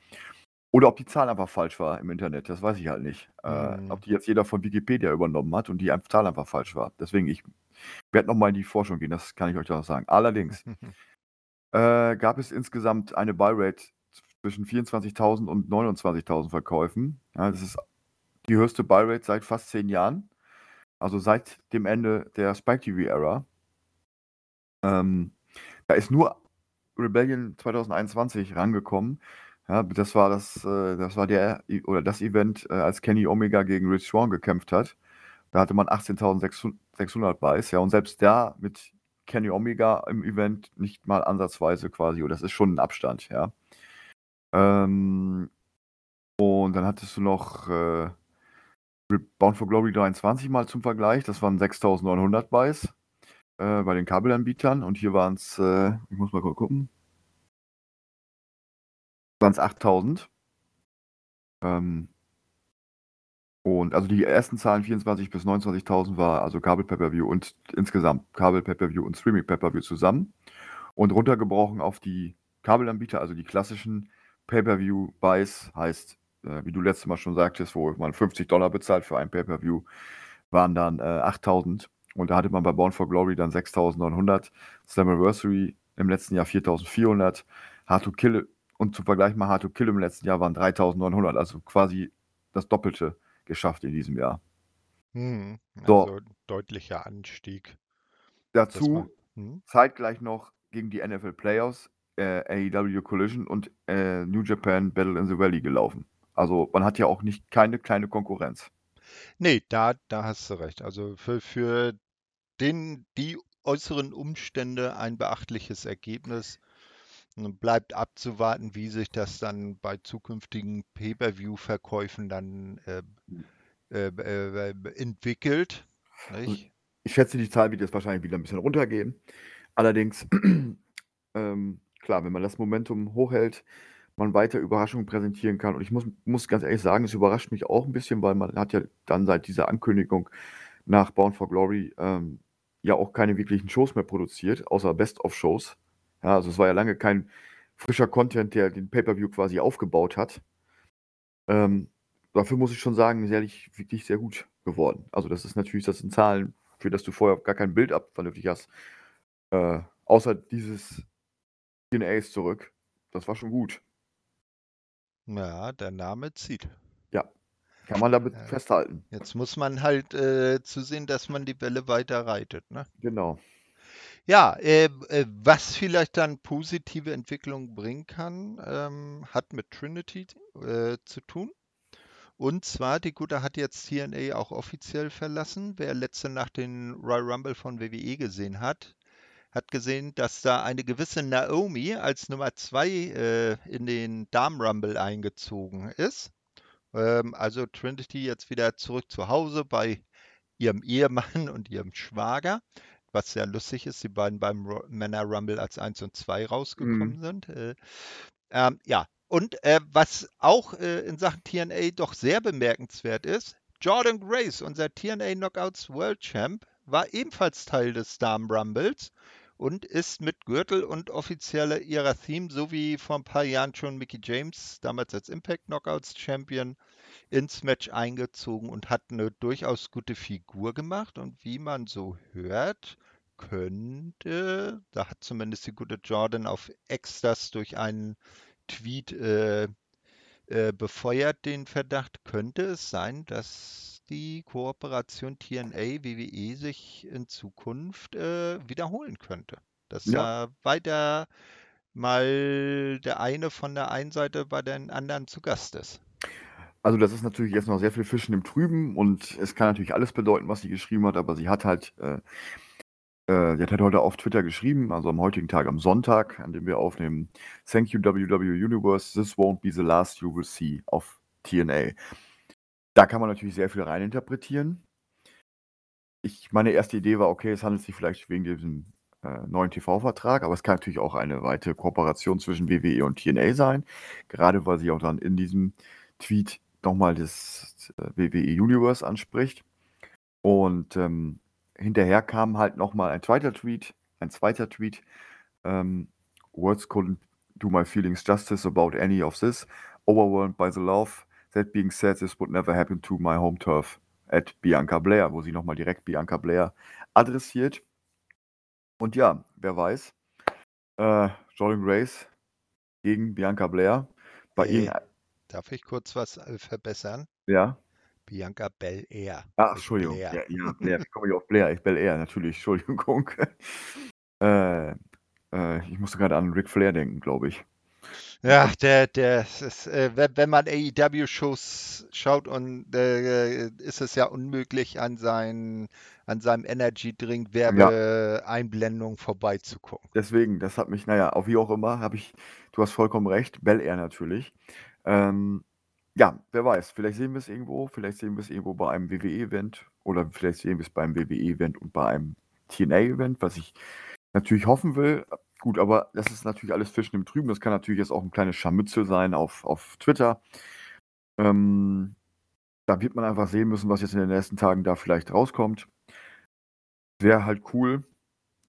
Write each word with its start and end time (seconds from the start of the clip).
Oder 0.72 0.88
ob 0.88 0.96
die 0.96 1.04
Zahl 1.04 1.28
einfach 1.28 1.48
falsch 1.48 1.78
war 1.78 2.00
im 2.00 2.10
Internet, 2.10 2.48
das 2.48 2.60
weiß 2.60 2.78
ich 2.78 2.88
halt 2.88 3.02
nicht. 3.02 3.30
Äh, 3.44 3.76
Hm. 3.76 3.90
ob 3.90 4.00
die 4.00 4.10
jetzt 4.10 4.26
jeder 4.26 4.44
von 4.44 4.64
Wikipedia 4.64 5.12
übernommen 5.12 5.54
hat 5.54 5.70
und 5.70 5.78
die 5.78 5.92
Zahl 6.08 6.26
einfach 6.26 6.48
falsch 6.48 6.74
war. 6.74 6.92
Deswegen, 6.98 7.28
ich 7.28 7.44
werde 8.10 8.26
nochmal 8.28 8.48
in 8.48 8.56
die 8.56 8.64
Forschung 8.64 8.98
gehen, 8.98 9.10
das 9.10 9.34
kann 9.36 9.50
ich 9.50 9.56
euch 9.56 9.66
doch 9.66 9.84
sagen. 9.84 10.06
Allerdings 10.08 10.64
äh, 11.72 12.16
gab 12.16 12.38
es 12.38 12.50
insgesamt 12.50 13.14
eine 13.16 13.34
Buy-Rate 13.34 13.84
zwischen 14.40 14.64
24.000 14.64 15.46
und 15.46 15.68
29.000 15.68 16.50
Verkäufen. 16.50 17.20
Ja, 17.36 17.50
das 17.50 17.62
ist 17.62 17.78
die 18.48 18.56
höchste 18.56 18.84
Buy-Rate 18.84 19.24
seit 19.24 19.44
fast 19.44 19.70
zehn 19.70 19.88
Jahren. 19.88 20.28
Also 20.98 21.18
seit 21.18 21.58
dem 21.72 21.86
Ende 21.86 22.30
der 22.36 22.54
Spike 22.54 22.80
TV-Ära. 22.80 23.44
Ähm, 24.82 25.32
da 25.86 25.94
ist 25.94 26.10
nur 26.10 26.36
Rebellion 26.98 27.56
2021 27.58 28.56
rangekommen. 28.56 29.20
Ja, 29.68 29.82
das 29.82 30.14
war 30.14 30.28
das, 30.30 30.64
äh, 30.64 30.96
das 30.96 31.16
war 31.16 31.26
der 31.26 31.64
oder 31.86 32.02
das 32.02 32.20
Event, 32.20 32.66
äh, 32.70 32.74
als 32.74 33.00
Kenny 33.02 33.26
Omega 33.26 33.62
gegen 33.62 33.88
Rich 33.90 34.06
Swan 34.08 34.30
gekämpft 34.30 34.72
hat. 34.72 34.96
Da 35.52 35.60
hatte 35.60 35.74
man 35.74 35.88
18.600 35.88 37.34
Buys, 37.34 37.70
ja, 37.70 37.78
und 37.78 37.90
selbst 37.90 38.20
da 38.22 38.56
mit 38.60 38.92
Kenny 39.26 39.50
Omega 39.50 40.04
im 40.08 40.24
Event 40.24 40.70
nicht 40.76 41.06
mal 41.06 41.24
ansatzweise 41.24 41.90
quasi, 41.90 42.22
oder 42.22 42.34
das 42.34 42.42
ist 42.42 42.52
schon 42.52 42.74
ein 42.74 42.78
Abstand, 42.78 43.28
ja. 43.30 43.52
Ähm, 44.52 45.50
und 46.38 46.74
dann 46.76 46.84
hattest 46.86 47.16
du 47.16 47.20
noch 47.22 47.68
äh, 47.68 48.10
Bound 49.18 49.56
for 49.56 49.68
Glory 49.68 49.92
23 49.92 50.48
mal 50.48 50.66
zum 50.66 50.82
Vergleich, 50.82 51.24
das 51.24 51.42
waren 51.42 51.58
6900 51.58 52.50
Buys 52.50 52.84
äh, 53.58 53.82
bei 53.82 53.94
den 53.94 54.04
Kabelanbietern. 54.04 54.82
Und 54.82 54.96
hier 54.98 55.12
waren 55.12 55.34
es, 55.34 55.58
äh, 55.58 55.92
ich 56.10 56.18
muss 56.18 56.32
mal 56.32 56.42
gucken, 56.42 56.88
waren 59.40 59.52
es 59.52 59.58
8000. 59.58 60.28
Ähm, 61.62 62.08
und 63.62 63.94
also 63.94 64.06
die 64.08 64.24
ersten 64.24 64.58
Zahlen 64.58 64.84
24 64.84 65.30
bis 65.30 65.44
29.000 65.46 66.18
war 66.18 66.42
also 66.42 66.60
Kabel 66.60 66.84
Pay-Per-View 66.84 67.26
und 67.26 67.54
insgesamt 67.74 68.30
Kabel 68.34 68.60
Pay-Per-View 68.62 69.02
und 69.02 69.16
Streaming 69.16 69.46
Pay-Per-View 69.46 69.80
zusammen. 69.80 70.34
Und 70.94 71.12
runtergebrochen 71.12 71.80
auf 71.80 71.98
die 71.98 72.36
Kabelanbieter, 72.62 73.20
also 73.20 73.34
die 73.34 73.44
klassischen 73.44 74.10
Pay-Per-View-Buys, 74.48 75.72
heißt, 75.74 76.18
äh, 76.44 76.64
wie 76.64 76.72
du 76.72 76.80
letztes 76.80 77.06
Mal 77.06 77.16
schon 77.16 77.34
sagtest, 77.34 77.74
wo 77.74 77.92
man 77.92 78.12
50 78.12 78.48
Dollar 78.48 78.70
bezahlt 78.70 79.04
für 79.04 79.18
ein 79.18 79.30
Pay-Per-View, 79.30 79.82
waren 80.50 80.74
dann 80.74 80.98
äh, 80.98 81.02
8000 81.02 81.88
und 82.14 82.30
da 82.30 82.36
hatte 82.36 82.50
man 82.50 82.62
bei 82.62 82.72
Born 82.72 82.92
for 82.92 83.08
Glory 83.08 83.34
dann 83.36 83.50
6900, 83.50 84.52
Slammiversary 84.86 85.76
im 85.96 86.08
letzten 86.08 86.36
Jahr 86.36 86.44
4400, 86.44 87.44
Hard 87.86 88.04
to 88.04 88.12
Kill 88.12 88.48
und 88.78 88.94
zum 88.94 89.04
Vergleich 89.04 89.34
mal 89.36 89.48
Hard 89.48 89.62
to 89.62 89.68
Kill 89.68 89.88
im 89.88 89.98
letzten 89.98 90.26
Jahr 90.26 90.40
waren 90.40 90.54
3900, 90.54 91.36
also 91.36 91.60
quasi 91.60 92.12
das 92.52 92.68
Doppelte 92.68 93.16
geschafft 93.44 93.84
in 93.84 93.92
diesem 93.92 94.16
Jahr. 94.16 94.40
Hm, 95.12 95.58
also 95.80 96.06
so. 96.06 96.20
deutlicher 96.46 97.06
Anstieg. 97.06 97.76
Dazu 98.52 99.10
hm? 99.34 99.62
zeitgleich 99.66 100.20
noch 100.20 100.52
gegen 100.70 100.90
die 100.90 101.06
NFL 101.06 101.32
Playoffs, 101.32 101.90
äh, 102.16 102.70
AEW 102.70 103.02
Collision 103.02 103.46
und 103.46 103.70
äh, 103.86 104.24
New 104.24 104.42
Japan 104.42 104.92
Battle 104.92 105.18
in 105.18 105.26
the 105.26 105.38
Valley 105.38 105.60
gelaufen. 105.60 106.04
Also 106.34 106.68
man 106.72 106.84
hat 106.84 106.98
ja 106.98 107.06
auch 107.06 107.22
nicht 107.22 107.50
keine 107.50 107.78
kleine 107.78 108.08
Konkurrenz. 108.08 108.70
Nee, 109.38 109.62
da, 109.68 109.94
da 110.08 110.24
hast 110.24 110.48
du 110.50 110.54
recht. 110.54 110.82
Also 110.82 111.16
für, 111.16 111.40
für 111.40 111.94
den, 112.60 113.06
die 113.16 113.38
äußeren 113.64 114.12
Umstände 114.12 114.96
ein 114.96 115.16
beachtliches 115.16 115.84
Ergebnis. 115.84 116.60
Bleibt 117.36 117.94
abzuwarten, 117.94 118.76
wie 118.76 118.88
sich 118.88 119.10
das 119.10 119.40
dann 119.40 119.76
bei 119.80 119.96
zukünftigen 119.96 120.84
Pay-per-view-Verkäufen 120.94 122.28
dann 122.28 122.78
äh, 122.86 123.02
äh, 123.90 124.08
äh, 124.08 124.74
entwickelt. 124.94 125.84
Nicht? 126.30 126.70
Ich 127.02 127.14
schätze, 127.14 127.36
die 127.36 127.50
Zahl 127.50 127.72
wird 127.72 127.80
jetzt 127.80 127.92
wahrscheinlich 127.92 128.22
wieder 128.22 128.38
ein 128.38 128.42
bisschen 128.42 128.58
runtergehen. 128.58 129.20
Allerdings, 129.74 130.26
ähm, 131.34 131.80
klar, 131.98 132.24
wenn 132.24 132.32
man 132.32 132.42
das 132.42 132.58
Momentum 132.58 133.14
hochhält, 133.14 133.64
man 134.16 134.34
weiter 134.34 134.58
Überraschungen 134.58 135.06
präsentieren 135.06 135.58
kann. 135.58 135.74
Und 135.74 135.82
ich 135.82 135.90
muss, 135.90 136.06
muss 136.24 136.48
ganz 136.48 136.62
ehrlich 136.62 136.82
sagen, 136.82 137.04
es 137.04 137.14
überrascht 137.14 137.50
mich 137.50 137.66
auch 137.66 137.86
ein 137.86 137.92
bisschen, 137.92 138.22
weil 138.22 138.34
man 138.34 138.54
hat 138.56 138.72
ja 138.72 138.82
dann 139.06 139.26
seit 139.26 139.48
dieser 139.48 139.68
Ankündigung 139.68 140.30
nach 140.86 141.10
Bound 141.10 141.36
for 141.36 141.48
Glory 141.48 141.92
ähm, 141.98 142.38
ja 142.82 142.94
auch 142.94 143.12
keine 143.12 143.36
wirklichen 143.36 143.68
Shows 143.68 143.94
mehr 143.94 144.04
produziert, 144.04 144.66
außer 144.68 144.94
Best-of-Shows. 144.94 145.76
Ja, 146.22 146.36
also 146.36 146.50
es 146.50 146.58
war 146.58 146.66
ja 146.66 146.72
lange 146.72 146.96
kein 146.96 147.28
frischer 147.76 148.06
Content, 148.06 148.54
der 148.54 148.70
den 148.70 148.88
Pay-Per-View 148.88 149.28
quasi 149.30 149.58
aufgebaut 149.58 150.16
hat. 150.16 150.40
Ähm, 151.48 151.88
dafür 152.32 152.56
muss 152.56 152.72
ich 152.72 152.78
schon 152.78 152.94
sagen, 152.94 153.24
ist 153.24 153.30
ehrlich 153.30 153.70
wirklich 153.76 154.04
sehr 154.04 154.18
gut 154.18 154.46
geworden. 154.64 155.06
Also 155.12 155.28
das 155.28 155.44
ist 155.44 155.56
natürlich, 155.56 155.86
das 155.86 155.98
sind 155.98 156.12
Zahlen, 156.12 156.54
für 156.78 156.90
das 156.90 157.02
du 157.02 157.12
vorher 157.12 157.38
gar 157.38 157.54
kein 157.54 157.74
Bild 157.74 157.92
ab 157.92 158.10
vernünftig 158.14 158.46
hast. 158.46 158.68
Äh, 159.50 159.80
außer 160.04 160.34
dieses 160.34 161.02
DNAs 161.92 162.32
zurück. 162.32 162.72
Das 163.10 163.28
war 163.28 163.36
schon 163.36 163.50
gut. 163.50 163.80
Ja, 165.26 165.72
der 165.72 165.90
Name 165.90 166.34
zieht. 166.34 166.68
Ja, 167.12 167.24
kann 167.86 168.00
man 168.00 168.12
damit 168.12 168.34
äh, 168.34 168.46
festhalten. 168.46 169.04
Jetzt 169.10 169.34
muss 169.34 169.56
man 169.56 169.82
halt 169.82 170.14
äh, 170.14 170.62
zusehen, 170.62 171.06
dass 171.06 171.28
man 171.28 171.44
die 171.44 171.60
Welle 171.60 171.88
weiter 171.88 172.26
reitet. 172.26 172.70
Ne? 172.70 172.84
Genau. 173.00 173.38
Ja, 174.26 174.54
äh, 174.54 174.84
äh, 174.84 175.26
was 175.28 175.76
vielleicht 175.76 176.16
dann 176.16 176.38
positive 176.38 177.12
Entwicklung 177.12 177.74
bringen 177.74 178.06
kann, 178.06 178.58
ähm, 178.64 179.26
hat 179.30 179.52
mit 179.52 179.70
Trinity 179.70 180.26
äh, 180.62 180.96
zu 181.04 181.20
tun. 181.20 181.50
Und 182.36 182.64
zwar, 182.64 183.00
die 183.00 183.12
Gute 183.12 183.42
hat 183.42 183.56
jetzt 183.56 183.88
TNA 183.88 184.34
auch 184.34 184.50
offiziell 184.50 185.10
verlassen. 185.10 185.74
Wer 185.76 185.94
letzte 185.94 186.30
Nacht 186.30 186.56
den 186.56 186.92
Royal 186.94 187.20
Rumble 187.20 187.54
von 187.54 187.80
WWE 187.80 188.16
gesehen 188.16 188.60
hat, 188.60 188.96
hat 189.54 189.70
gesehen, 189.70 190.14
dass 190.14 190.42
da 190.42 190.62
eine 190.62 190.84
gewisse 190.84 191.22
Naomi 191.22 191.94
als 191.94 192.28
Nummer 192.28 192.54
2 192.54 192.88
äh, 192.88 193.52
in 193.68 193.86
den 193.86 194.28
Damen 194.30 194.60
Rumble 194.60 194.96
eingezogen 194.96 195.90
ist. 195.90 196.32
Ähm, 196.92 197.34
also 197.34 197.66
Trinity 197.66 198.24
jetzt 198.24 198.50
wieder 198.50 198.76
zurück 198.76 199.04
zu 199.08 199.28
Hause 199.28 199.64
bei 199.64 200.02
ihrem 200.58 200.82
Ehemann 200.82 201.48
und 201.48 201.70
ihrem 201.70 201.94
Schwager 201.94 202.60
was 203.14 203.32
sehr 203.32 203.46
lustig 203.46 203.86
ist, 203.86 204.02
die 204.02 204.08
beiden 204.08 204.40
beim 204.40 204.68
Männer 204.88 205.22
Rumble 205.22 205.58
als 205.60 205.78
1 205.78 206.02
und 206.02 206.16
2 206.16 206.46
rausgekommen 206.46 207.16
mhm. 207.16 207.20
sind. 207.20 207.48
Äh, 207.48 207.74
ähm, 208.50 208.78
ja, 208.84 209.06
und 209.28 209.62
äh, 209.64 209.80
was 209.90 210.28
auch 210.38 210.74
äh, 210.74 211.00
in 211.00 211.18
Sachen 211.18 211.42
TNA 211.44 211.92
doch 211.94 212.12
sehr 212.12 212.40
bemerkenswert 212.40 213.24
ist, 213.24 213.56
Jordan 213.80 214.20
Grace, 214.20 214.62
unser 214.62 214.92
TNA 214.92 215.34
Knockouts 215.34 215.88
World 215.90 216.20
Champ, 216.20 216.66
war 216.84 217.12
ebenfalls 217.14 217.64
Teil 217.64 217.92
des 217.92 218.18
Damen 218.18 218.50
Rumbles 218.50 219.12
und 219.56 219.84
ist 219.84 220.20
mit 220.20 220.44
Gürtel 220.44 220.84
und 220.84 221.10
offizieller 221.10 221.80
ihrer 221.80 222.14
Theme, 222.14 222.48
so 222.50 222.70
wie 222.70 222.98
vor 222.98 223.16
ein 223.16 223.24
paar 223.24 223.44
Jahren 223.44 223.74
schon 223.74 223.96
Mickey 223.96 224.20
James, 224.22 224.78
damals 224.80 225.14
als 225.14 225.28
Impact 225.28 225.66
Knockouts 225.66 226.18
Champion, 226.18 226.76
ins 227.30 227.62
Match 227.62 227.88
eingezogen 227.90 228.68
und 228.68 228.90
hat 228.90 229.02
eine 229.10 229.30
durchaus 229.30 229.90
gute 229.90 230.14
Figur 230.14 230.74
gemacht. 230.74 231.18
Und 231.18 231.42
wie 231.44 231.58
man 231.58 231.86
so 231.86 232.16
hört, 232.32 232.98
könnte, 233.36 234.82
da 234.92 235.08
hat 235.08 235.18
zumindest 235.20 235.66
die 235.66 235.72
gute 235.72 235.98
Jordan 236.02 236.46
auf 236.46 236.70
Extras 236.88 237.50
durch 237.50 237.76
einen 237.76 238.16
Tweet 238.66 239.12
äh, 239.12 239.68
äh, 240.46 240.72
befeuert 240.72 241.44
den 241.44 241.66
Verdacht, 241.66 242.24
könnte 242.24 242.62
es 242.62 242.90
sein, 242.90 243.24
dass 243.26 243.93
die 244.10 244.42
Kooperation 244.42 245.38
TNA 245.38 246.04
WWE 246.04 246.56
sich 246.56 247.06
in 247.10 247.28
Zukunft 247.28 248.14
äh, 248.14 248.58
wiederholen 248.68 249.18
könnte. 249.18 249.58
Dass 249.88 250.04
ja. 250.06 250.46
da 250.46 250.52
weiter 250.62 251.26
mal 251.92 252.98
der 253.00 253.20
eine 253.20 253.50
von 253.50 253.74
der 253.74 253.90
einen 253.90 254.10
Seite 254.10 254.44
bei 254.44 254.62
den 254.62 254.90
anderen 254.90 255.26
zu 255.26 255.40
Gast 255.40 255.74
ist. 255.76 256.00
Also 256.82 256.98
das 256.98 257.12
ist 257.12 257.22
natürlich 257.22 257.54
jetzt 257.54 257.68
noch 257.68 257.78
sehr 257.78 257.92
viel 257.92 258.04
Fischen 258.04 258.34
im 258.34 258.44
Trüben 258.44 258.96
und 258.96 259.38
es 259.38 259.54
kann 259.54 259.68
natürlich 259.68 259.94
alles 259.94 260.12
bedeuten, 260.12 260.48
was 260.48 260.60
sie 260.60 260.68
geschrieben 260.68 261.06
hat, 261.06 261.16
aber 261.16 261.34
sie 261.34 261.48
hat 261.48 261.64
halt 261.64 261.94
äh, 261.98 262.18
äh, 263.26 263.56
sie 263.56 263.62
hat 263.62 263.70
halt 263.70 263.80
heute 263.80 264.00
auf 264.00 264.18
Twitter 264.18 264.42
geschrieben, 264.42 264.92
also 264.92 265.08
am 265.08 265.20
heutigen 265.20 265.48
Tag, 265.48 265.66
am 265.66 265.78
Sonntag, 265.78 266.40
an 266.40 266.52
dem 266.52 266.66
wir 266.66 266.78
aufnehmen: 266.78 267.30
„Thank 267.66 267.88
you 267.88 268.00
WWE 268.02 268.52
Universe, 268.52 269.18
this 269.18 269.38
won't 269.38 269.60
be 269.60 269.72
the 269.72 269.80
last 269.80 270.20
you 270.20 270.34
will 270.34 270.44
see“ 270.44 270.82
auf 270.86 271.20
TNA. 271.42 271.92
Da 272.94 273.06
kann 273.06 273.20
man 273.20 273.28
natürlich 273.28 273.54
sehr 273.54 273.68
viel 273.68 273.82
reininterpretieren. 273.82 274.82
Ich 276.22 276.52
meine 276.52 276.70
erste 276.70 276.96
Idee 276.96 277.18
war, 277.18 277.28
okay, 277.28 277.50
es 277.50 277.62
handelt 277.62 277.82
sich 277.82 277.94
vielleicht 277.94 278.30
wegen 278.30 278.44
diesem, 278.44 278.86
äh, 279.22 279.46
neuen 279.46 279.70
TV-Vertrag, 279.70 280.42
aber 280.42 280.54
es 280.54 280.62
kann 280.62 280.76
natürlich 280.76 280.98
auch 280.98 281.14
eine 281.14 281.42
weitere 281.42 281.74
Kooperation 281.74 282.38
zwischen 282.38 282.68
WWE 282.68 283.04
und 283.04 283.18
TNA 283.18 283.54
sein, 283.54 283.84
gerade 284.28 284.64
weil 284.66 284.78
sie 284.78 284.90
auch 284.90 285.00
dann 285.00 285.18
in 285.18 285.36
diesem 285.36 285.74
Tweet 286.18 286.60
nochmal 286.82 287.14
das, 287.14 287.92
äh, 287.98 288.10
WWE 288.16 288.62
Universe 288.62 289.06
anspricht. 289.06 289.64
Und, 290.42 290.96
ähm 290.96 291.40
hinterher 291.78 292.22
kam 292.22 292.58
halt 292.58 292.76
nochmal 292.76 293.10
ein 293.10 293.22
zweiter 293.22 293.52
Tweet, 293.52 293.94
ein 294.20 294.30
zweiter 294.30 294.68
Tweet. 294.68 295.02
Ähm, 295.64 296.08
Words 296.52 296.88
couldn't 296.88 297.18
do 297.56 297.68
my 297.70 297.84
feelings 297.84 298.22
justice 298.26 298.66
about 298.66 298.96
any 298.98 299.22
of 299.22 299.38
this. 299.38 299.66
Overwhelmed 300.06 300.56
by 300.56 300.70
the 300.70 300.80
love. 300.80 301.24
That 301.54 301.72
being 301.72 301.90
said, 301.90 302.18
this 302.18 302.38
would 302.40 302.50
never 302.50 302.74
happen 302.74 303.00
to 303.02 303.18
my 303.18 303.36
home 303.36 303.58
turf 303.58 304.00
at 304.28 304.54
Bianca 304.60 304.98
Blair, 304.98 305.32
wo 305.32 305.40
sie 305.42 305.52
nochmal 305.52 305.76
direkt 305.76 306.04
Bianca 306.04 306.36
Blair 306.36 306.74
adressiert. 307.14 307.80
Und 308.98 309.16
ja, 309.16 309.44
wer 309.56 309.76
weiß, 309.76 310.12
äh, 310.98 311.28
Jordan 311.54 311.82
Grace 311.84 312.26
gegen 313.02 313.34
Bianca 313.34 313.66
Blair. 313.68 314.08
Bei 314.54 314.66
hey. 314.66 314.90
Darf 315.48 315.70
ich 315.70 315.84
kurz 315.84 316.16
was 316.16 316.36
äh, 316.38 316.58
verbessern? 316.58 317.26
Ja. 317.46 317.78
Bianca 318.26 318.68
Belair. 318.78 319.44
Ach, 319.56 319.72
Entschuldigung. 319.72 320.16
Blair. 320.16 320.34
Ja, 320.34 320.42
ja, 320.48 320.72
Blair. 320.72 321.00
Ich 321.00 321.10
komme 321.10 321.28
ich 321.28 321.32
auf 321.34 321.46
Blair. 321.46 321.70
Ich 321.70 321.82
Belair, 321.82 322.16
natürlich. 322.16 322.56
Entschuldigung. 322.56 323.30
äh, 324.42 324.90
äh, 325.52 325.88
ich 325.90 325.98
musste 325.98 326.18
gerade 326.18 326.36
an 326.36 326.52
Ric 326.52 326.68
Flair 326.68 326.92
denken, 326.92 327.20
glaube 327.20 327.48
ich. 327.48 327.64
Ja, 328.42 328.72
der, 328.80 329.06
der, 329.06 329.42
ist, 329.42 329.86
äh, 329.86 330.10
wenn, 330.14 330.50
man 330.50 330.66
AEW-Shows 330.66 332.08
schaut 332.12 332.48
und 332.48 332.94
äh, 332.94 333.68
ist 333.68 334.00
es 334.00 334.14
ja 334.14 334.24
unmöglich, 334.26 335.00
an, 335.00 335.16
sein, 335.16 335.88
an 336.26 336.40
seinem 336.40 336.64
Energy-Drink-Werbeeinblendung 336.66 339.16
ja. 339.16 339.22
vorbeizugucken. 339.22 340.10
Deswegen, 340.14 340.58
das 340.58 340.78
hat 340.78 340.88
mich, 340.88 341.06
naja, 341.06 341.32
auch 341.32 341.46
wie 341.46 341.56
auch 341.56 341.70
immer, 341.70 342.00
habe 342.00 342.16
ich, 342.16 342.32
du 342.72 342.82
hast 342.82 342.92
vollkommen 342.92 343.26
recht, 343.26 343.58
Bel 343.62 343.80
Air 343.80 343.96
natürlich. 343.96 344.52
Ähm, 345.04 345.64
ja, 346.16 346.38
wer 346.52 346.64
weiß, 346.64 346.92
vielleicht 346.92 347.18
sehen 347.18 347.32
wir 347.32 347.38
es 347.38 347.48
irgendwo, 347.48 347.88
vielleicht 347.88 348.18
sehen 348.18 348.36
wir 348.36 348.40
es 348.40 348.50
irgendwo 348.50 348.74
bei 348.74 348.92
einem 348.92 349.10
WWE-Event 349.10 349.84
oder 350.04 350.28
vielleicht 350.30 350.60
sehen 350.60 350.78
wir 350.78 350.84
es 350.84 350.90
beim 350.90 351.16
WWE-Event 351.16 351.80
und 351.80 351.92
bei 351.92 352.06
einem 352.06 352.36
TNA-Event, 352.68 353.42
was 353.42 353.56
ich 353.56 353.74
natürlich 354.32 354.66
hoffen 354.66 354.96
will. 354.96 355.24
Gut, 355.60 355.78
aber 355.78 356.10
das 356.14 356.26
ist 356.26 356.44
natürlich 356.44 356.72
alles 356.74 356.90
Fischen 356.90 357.16
im 357.16 357.24
Trüben. 357.24 357.48
Das 357.48 357.60
kann 357.60 357.72
natürlich 357.72 357.98
jetzt 357.98 358.10
auch 358.10 358.22
ein 358.22 358.30
kleines 358.30 358.56
Scharmützel 358.56 359.06
sein 359.06 359.34
auf, 359.34 359.64
auf 359.64 359.96
Twitter. 359.98 360.40
Ähm, 361.38 362.16
da 362.86 363.00
wird 363.00 363.14
man 363.14 363.24
einfach 363.24 363.48
sehen 363.48 363.68
müssen, 363.68 363.88
was 363.88 364.02
jetzt 364.02 364.14
in 364.14 364.20
den 364.20 364.28
nächsten 364.28 364.56
Tagen 364.56 364.84
da 364.84 364.94
vielleicht 364.96 365.32
rauskommt. 365.32 365.88
Wäre 367.20 367.44
halt 367.44 367.62
cool. 367.72 368.04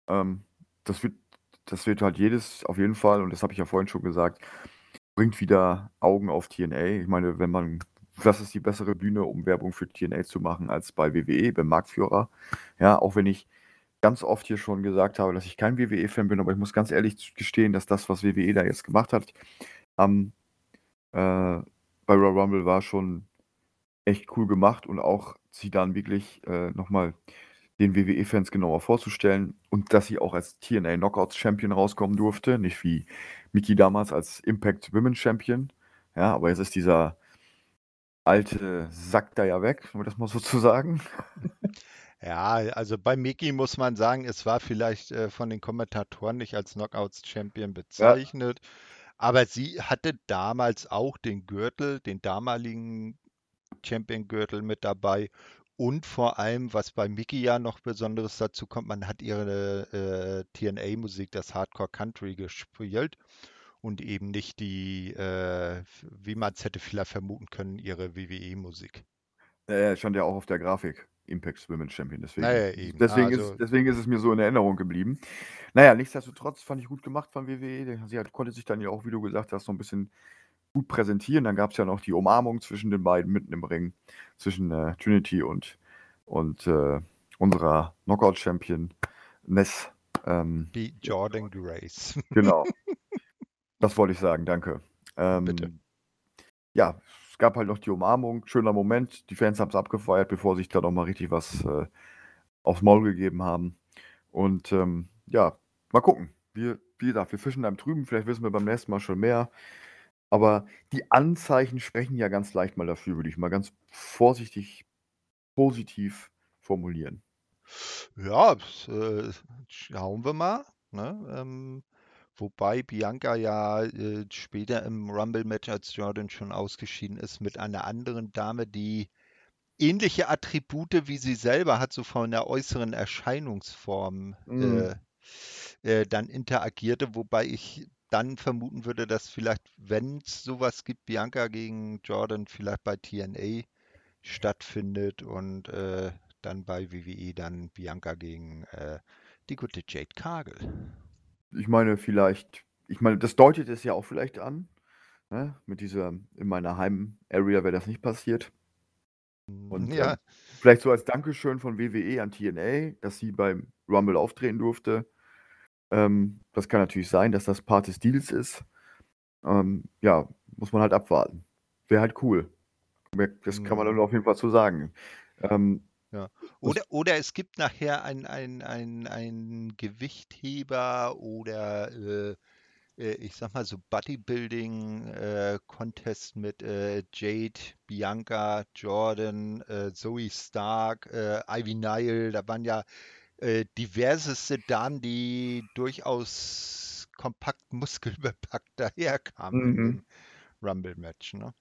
Ähm, 0.07 0.43
das, 0.85 1.03
wird, 1.03 1.15
das 1.65 1.87
wird 1.87 2.01
halt 2.01 2.17
jedes 2.17 2.65
auf 2.65 2.77
jeden 2.77 2.95
Fall, 2.95 3.21
und 3.23 3.31
das 3.31 3.43
habe 3.43 3.53
ich 3.53 3.59
ja 3.59 3.65
vorhin 3.65 3.87
schon 3.87 4.03
gesagt, 4.03 4.41
bringt 5.15 5.39
wieder 5.41 5.91
Augen 5.99 6.29
auf 6.29 6.47
TNA. 6.47 7.01
Ich 7.01 7.07
meine, 7.07 7.39
wenn 7.39 7.51
man, 7.51 7.79
was 8.17 8.41
ist 8.41 8.53
die 8.53 8.59
bessere 8.59 8.95
Bühne, 8.95 9.23
um 9.23 9.45
Werbung 9.45 9.73
für 9.73 9.87
TNA 9.87 10.23
zu 10.23 10.39
machen, 10.39 10.69
als 10.69 10.91
bei 10.91 11.13
WWE, 11.13 11.53
beim 11.53 11.67
Marktführer? 11.67 12.29
Ja, 12.79 12.99
auch 12.99 13.15
wenn 13.15 13.25
ich 13.25 13.47
ganz 14.01 14.23
oft 14.23 14.47
hier 14.47 14.57
schon 14.57 14.83
gesagt 14.83 15.19
habe, 15.19 15.33
dass 15.33 15.45
ich 15.45 15.57
kein 15.57 15.77
WWE-Fan 15.77 16.27
bin, 16.27 16.39
aber 16.39 16.51
ich 16.51 16.57
muss 16.57 16.73
ganz 16.73 16.91
ehrlich 16.91 17.33
gestehen, 17.35 17.73
dass 17.73 17.85
das, 17.85 18.09
was 18.09 18.23
WWE 18.23 18.53
da 18.53 18.63
jetzt 18.63 18.83
gemacht 18.83 19.13
hat, 19.13 19.33
am, 19.95 20.31
äh, 21.11 21.17
bei 22.05 22.13
Royal 22.13 22.39
Rumble 22.39 22.65
war 22.65 22.81
schon 22.81 23.27
echt 24.05 24.37
cool 24.37 24.47
gemacht 24.47 24.85
und 24.85 24.99
auch 24.99 25.35
sie 25.51 25.71
dann 25.71 25.95
wirklich 25.95 26.41
äh, 26.47 26.69
nochmal 26.71 27.13
den 27.79 27.95
WWE-Fans 27.95 28.51
genauer 28.51 28.79
vorzustellen 28.79 29.55
und 29.69 29.93
dass 29.93 30.07
sie 30.07 30.19
auch 30.19 30.33
als 30.33 30.59
TNA 30.59 30.95
Knockouts 30.97 31.35
Champion 31.35 31.71
rauskommen 31.71 32.15
durfte, 32.15 32.57
nicht 32.57 32.83
wie 32.83 33.05
Miki 33.51 33.75
damals 33.75 34.13
als 34.13 34.39
Impact 34.39 34.93
Women 34.93 35.15
Champion. 35.15 35.71
Ja, 36.15 36.33
aber 36.33 36.49
jetzt 36.49 36.59
ist 36.59 36.75
dieser 36.75 37.17
alte 38.23 38.87
Sack 38.91 39.35
da 39.35 39.45
ja 39.45 39.61
weg, 39.61 39.89
um 39.93 40.03
das 40.03 40.17
mal 40.17 40.27
so 40.27 40.39
zu 40.39 40.59
sagen. 40.59 41.01
Ja, 42.25 42.55
also 42.55 42.97
bei 42.97 43.15
Miki 43.15 43.51
muss 43.51 43.77
man 43.77 43.95
sagen, 43.95 44.25
es 44.25 44.47
war 44.47 44.59
vielleicht 44.59 45.11
äh, 45.11 45.29
von 45.29 45.51
den 45.51 45.61
Kommentatoren 45.61 46.37
nicht 46.37 46.55
als 46.55 46.73
Knockouts 46.73 47.21
Champion 47.23 47.75
bezeichnet, 47.75 48.59
ja. 48.63 48.69
aber 49.19 49.45
sie 49.45 49.79
hatte 49.79 50.17
damals 50.25 50.89
auch 50.89 51.19
den 51.19 51.45
Gürtel, 51.45 51.99
den 51.99 52.23
damaligen 52.23 53.19
Champion-Gürtel 53.83 54.63
mit 54.63 54.83
dabei 54.83 55.29
und 55.77 56.07
vor 56.07 56.39
allem, 56.39 56.73
was 56.73 56.91
bei 56.91 57.07
Mickey 57.07 57.41
ja 57.41 57.59
noch 57.59 57.79
Besonderes 57.79 58.39
dazu 58.39 58.65
kommt, 58.65 58.87
man 58.87 59.07
hat 59.07 59.21
ihre 59.21 59.87
äh, 59.93 60.45
TNA-Musik, 60.53 61.29
das 61.29 61.53
Hardcore 61.53 61.89
Country, 61.89 62.33
gespielt 62.33 63.17
und 63.81 64.01
eben 64.01 64.31
nicht 64.31 64.59
die, 64.59 65.13
äh, 65.13 65.83
wie 66.01 66.33
man 66.33 66.53
es 66.53 66.65
hätte 66.65 66.79
vielleicht 66.79 67.11
vermuten 67.11 67.45
können, 67.51 67.77
ihre 67.77 68.15
WWE-Musik. 68.15 69.03
Ja, 69.69 69.95
stand 69.95 70.15
ja 70.15 70.23
auch 70.23 70.35
auf 70.35 70.47
der 70.47 70.57
Grafik. 70.57 71.07
Impact 71.27 71.69
Women's 71.69 71.93
Champion. 71.93 72.21
Deswegen, 72.21 72.47
naja, 72.47 72.71
deswegen, 72.93 73.27
also, 73.27 73.51
ist, 73.51 73.59
deswegen 73.59 73.87
ist 73.87 73.97
es 73.97 74.07
mir 74.07 74.19
so 74.19 74.31
in 74.31 74.39
Erinnerung 74.39 74.75
geblieben. 74.75 75.19
Naja, 75.73 75.93
nichtsdestotrotz 75.95 76.61
fand 76.61 76.81
ich 76.81 76.87
gut 76.87 77.03
gemacht 77.03 77.31
von 77.31 77.47
WWE. 77.47 77.99
Sie 78.07 78.19
hat, 78.19 78.31
konnte 78.31 78.51
sich 78.51 78.65
dann 78.65 78.81
ja 78.81 78.89
auch, 78.89 79.05
wie 79.05 79.11
du 79.11 79.21
gesagt 79.21 79.51
hast, 79.51 79.65
so 79.65 79.71
ein 79.71 79.77
bisschen 79.77 80.11
gut 80.73 80.87
präsentieren. 80.87 81.43
Dann 81.43 81.55
gab 81.55 81.71
es 81.71 81.77
ja 81.77 81.85
noch 81.85 82.01
die 82.01 82.13
Umarmung 82.13 82.61
zwischen 82.61 82.91
den 82.91 83.03
beiden 83.03 83.31
mitten 83.31 83.53
im 83.53 83.63
Ring, 83.63 83.93
zwischen 84.37 84.71
äh, 84.71 84.95
Trinity 84.97 85.41
und, 85.41 85.77
und 86.25 86.67
äh, 86.67 86.99
unserer 87.39 87.95
Knockout-Champion 88.05 88.91
Ness. 89.43 89.89
Ähm, 90.25 90.69
Wie 90.73 90.93
Jordan 91.01 91.49
Grace. 91.49 92.19
Genau. 92.31 92.65
das 93.79 93.97
wollte 93.97 94.13
ich 94.13 94.19
sagen, 94.19 94.45
danke. 94.45 94.81
Ähm, 95.17 95.45
Bitte. 95.45 95.71
Ja, 96.73 96.99
es 97.35 97.37
gab 97.37 97.57
halt 97.57 97.67
noch 97.67 97.79
die 97.79 97.89
Umarmung, 97.89 98.45
schöner 98.45 98.71
Moment. 98.71 99.29
Die 99.29 99.35
Fans 99.35 99.59
haben 99.59 99.67
es 99.67 99.75
abgefeiert, 99.75 100.29
bevor 100.29 100.55
sich 100.55 100.69
da 100.69 100.79
noch 100.79 100.91
mal 100.91 101.03
richtig 101.03 101.31
was 101.31 101.65
äh, 101.65 101.85
aufs 102.63 102.81
Maul 102.81 103.03
gegeben 103.03 103.43
haben. 103.43 103.77
Und 104.31 104.71
ähm, 104.71 105.09
ja, 105.25 105.57
mal 105.91 105.99
gucken. 105.99 106.29
Wir, 106.53 106.79
wie 106.97 107.07
gesagt, 107.07 107.33
wir 107.33 107.39
fischen 107.39 107.63
da 107.63 107.67
im 107.67 107.75
Trüben. 107.75 108.05
Vielleicht 108.05 108.25
wissen 108.25 108.43
wir 108.43 108.51
beim 108.51 108.63
nächsten 108.63 108.89
Mal 108.89 109.01
schon 109.01 109.19
mehr. 109.19 109.51
Aber 110.29 110.65
die 110.93 111.11
Anzeichen 111.11 111.81
sprechen 111.81 112.15
ja 112.15 112.29
ganz 112.29 112.53
leicht 112.53 112.77
mal 112.77 112.87
dafür, 112.87 113.17
würde 113.17 113.27
ich 113.27 113.37
mal 113.37 113.49
ganz 113.49 113.73
vorsichtig 113.91 114.85
positiv 115.55 116.31
formulieren. 116.61 117.21
Ja, 118.15 118.53
äh, 118.87 119.29
schauen 119.67 120.23
wir 120.23 120.31
mal. 120.31 120.63
Ne? 120.91 121.19
Ähm, 121.35 121.83
wobei 122.37 122.83
Bianca 122.83 123.35
ja 123.35 123.83
äh, 123.83 124.25
später 124.31 124.83
im 124.83 125.09
Rumble-Match 125.09 125.69
als 125.69 125.95
Jordan 125.95 126.29
schon 126.29 126.51
ausgeschieden 126.51 127.17
ist 127.17 127.41
mit 127.41 127.59
einer 127.59 127.85
anderen 127.85 128.31
Dame, 128.33 128.67
die 128.67 129.09
ähnliche 129.79 130.29
Attribute 130.29 131.07
wie 131.07 131.17
sie 131.17 131.35
selber 131.35 131.79
hat, 131.79 131.93
so 131.93 132.03
von 132.03 132.31
der 132.31 132.47
äußeren 132.47 132.93
Erscheinungsform 132.93 134.35
mm. 134.45 134.77
äh, 134.77 134.95
äh, 135.83 136.05
dann 136.05 136.27
interagierte, 136.27 137.15
wobei 137.15 137.45
ich 137.45 137.87
dann 138.09 138.37
vermuten 138.37 138.85
würde, 138.85 139.07
dass 139.07 139.27
vielleicht, 139.27 139.63
wenn 139.77 140.19
es 140.25 140.43
sowas 140.43 140.83
gibt, 140.83 141.05
Bianca 141.05 141.47
gegen 141.47 141.99
Jordan 142.03 142.47
vielleicht 142.47 142.83
bei 142.83 142.95
TNA 142.95 143.63
stattfindet 144.21 145.21
und 145.23 145.67
äh, 145.69 146.11
dann 146.41 146.63
bei 146.63 146.91
WWE 146.91 147.33
dann 147.33 147.69
Bianca 147.69 148.13
gegen 148.13 148.63
äh, 148.65 148.99
die 149.49 149.55
gute 149.55 149.81
Jade 149.87 150.13
Cargill. 150.15 150.93
Ich 151.57 151.67
meine, 151.67 151.97
vielleicht, 151.97 152.65
ich 152.87 153.01
meine, 153.01 153.17
das 153.17 153.35
deutet 153.35 153.69
es 153.69 153.83
ja 153.83 153.93
auch 153.93 154.05
vielleicht 154.05 154.39
an. 154.39 154.67
Ne? 155.29 155.55
Mit 155.65 155.81
dieser, 155.81 156.13
in 156.35 156.47
meiner 156.47 156.77
Heim-Area 156.77 157.63
wäre 157.63 157.71
das 157.71 157.87
nicht 157.87 158.01
passiert. 158.01 158.51
Und 159.47 159.93
ja. 159.93 160.13
ähm, 160.13 160.17
vielleicht 160.59 160.81
so 160.81 160.91
als 160.91 161.05
Dankeschön 161.05 161.59
von 161.59 161.77
WWE 161.77 162.21
an 162.21 162.31
TNA, 162.31 162.91
dass 163.01 163.19
sie 163.19 163.31
beim 163.31 163.67
Rumble 163.87 164.17
auftreten 164.17 164.59
durfte. 164.59 165.05
Ähm, 165.91 166.39
das 166.53 166.67
kann 166.67 166.79
natürlich 166.79 167.09
sein, 167.09 167.31
dass 167.31 167.45
das 167.45 167.61
Part 167.61 167.87
des 167.87 167.99
Deals 167.99 168.31
ist. 168.31 168.63
Ähm, 169.43 169.83
ja, 170.01 170.27
muss 170.57 170.73
man 170.73 170.81
halt 170.81 170.93
abwarten. 170.93 171.45
Wäre 171.87 172.01
halt 172.01 172.21
cool. 172.23 172.49
Das 173.43 173.63
kann 173.63 173.77
man 173.77 173.85
dann 173.85 173.95
mhm. 173.95 174.01
auf 174.01 174.11
jeden 174.11 174.23
Fall 174.23 174.35
so 174.35 174.49
sagen. 174.49 174.91
Ähm, 175.41 175.87
ja. 176.15 176.29
Oder, 176.61 176.83
oder 176.89 177.17
es 177.17 177.33
gibt 177.33 177.57
nachher 177.57 178.03
ein, 178.03 178.25
ein, 178.25 178.61
ein, 178.61 179.07
ein 179.07 179.73
Gewichtheber 179.77 181.17
oder 181.17 181.91
äh, 181.91 182.35
äh 182.97 183.15
ich 183.15 183.35
sag 183.35 183.53
mal 183.53 183.65
so 183.65 183.77
Bodybuilding-Contest 183.89 186.35
äh, 186.35 186.39
mit 186.39 186.63
äh, 186.63 187.03
Jade, 187.13 187.59
Bianca, 187.85 188.63
Jordan, 188.75 189.59
äh, 189.61 189.91
Zoe 189.93 190.29
Stark, 190.29 191.09
Ivy 191.11 191.75
Nile. 191.75 192.31
Da 192.31 192.47
waren 192.47 192.63
ja 192.63 192.83
diverseste 193.77 194.59
Damen, 194.59 195.01
die 195.01 195.61
durchaus 195.73 197.09
kompakt 197.17 197.65
muskelbepackt 197.73 198.71
daherkamen 198.77 199.73
mhm. 199.73 199.89
im 199.89 200.05
Rumble-Match. 200.61 201.33
Ne? 201.33 201.53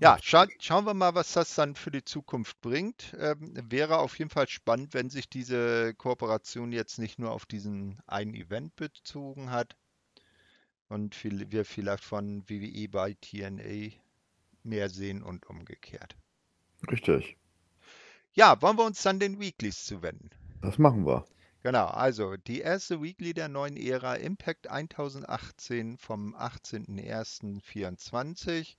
Ja, 0.00 0.18
scha 0.20 0.48
schauen 0.58 0.86
wir 0.86 0.94
mal, 0.94 1.14
was 1.14 1.34
das 1.34 1.54
dann 1.54 1.76
für 1.76 1.92
die 1.92 2.04
Zukunft 2.04 2.60
bringt. 2.60 3.14
Ähm, 3.18 3.54
wäre 3.70 3.98
auf 3.98 4.18
jeden 4.18 4.30
Fall 4.30 4.48
spannend, 4.48 4.92
wenn 4.92 5.08
sich 5.08 5.28
diese 5.28 5.94
Kooperation 5.94 6.72
jetzt 6.72 6.98
nicht 6.98 7.20
nur 7.20 7.30
auf 7.30 7.46
diesen 7.46 8.00
einen 8.06 8.34
Event 8.34 8.74
bezogen 8.74 9.50
hat 9.50 9.76
und 10.88 11.14
viel, 11.14 11.52
wir 11.52 11.64
vielleicht 11.64 12.02
von 12.02 12.42
WWE 12.48 12.88
bei 12.88 13.14
TNA 13.14 13.92
mehr 14.64 14.90
sehen 14.90 15.22
und 15.22 15.46
umgekehrt. 15.46 16.16
Richtig. 16.90 17.36
Ja, 18.32 18.60
wollen 18.60 18.78
wir 18.78 18.84
uns 18.84 19.00
dann 19.02 19.20
den 19.20 19.38
Weeklies 19.38 19.84
zuwenden? 19.84 20.30
Das 20.60 20.76
machen 20.78 21.06
wir. 21.06 21.24
Genau, 21.62 21.86
also 21.86 22.36
die 22.36 22.60
erste 22.60 23.00
Weekly 23.00 23.32
der 23.32 23.48
neuen 23.48 23.76
Ära 23.76 24.16
Impact 24.16 24.66
1018 24.68 25.98
vom 25.98 26.34
18.01.24. 26.34 28.74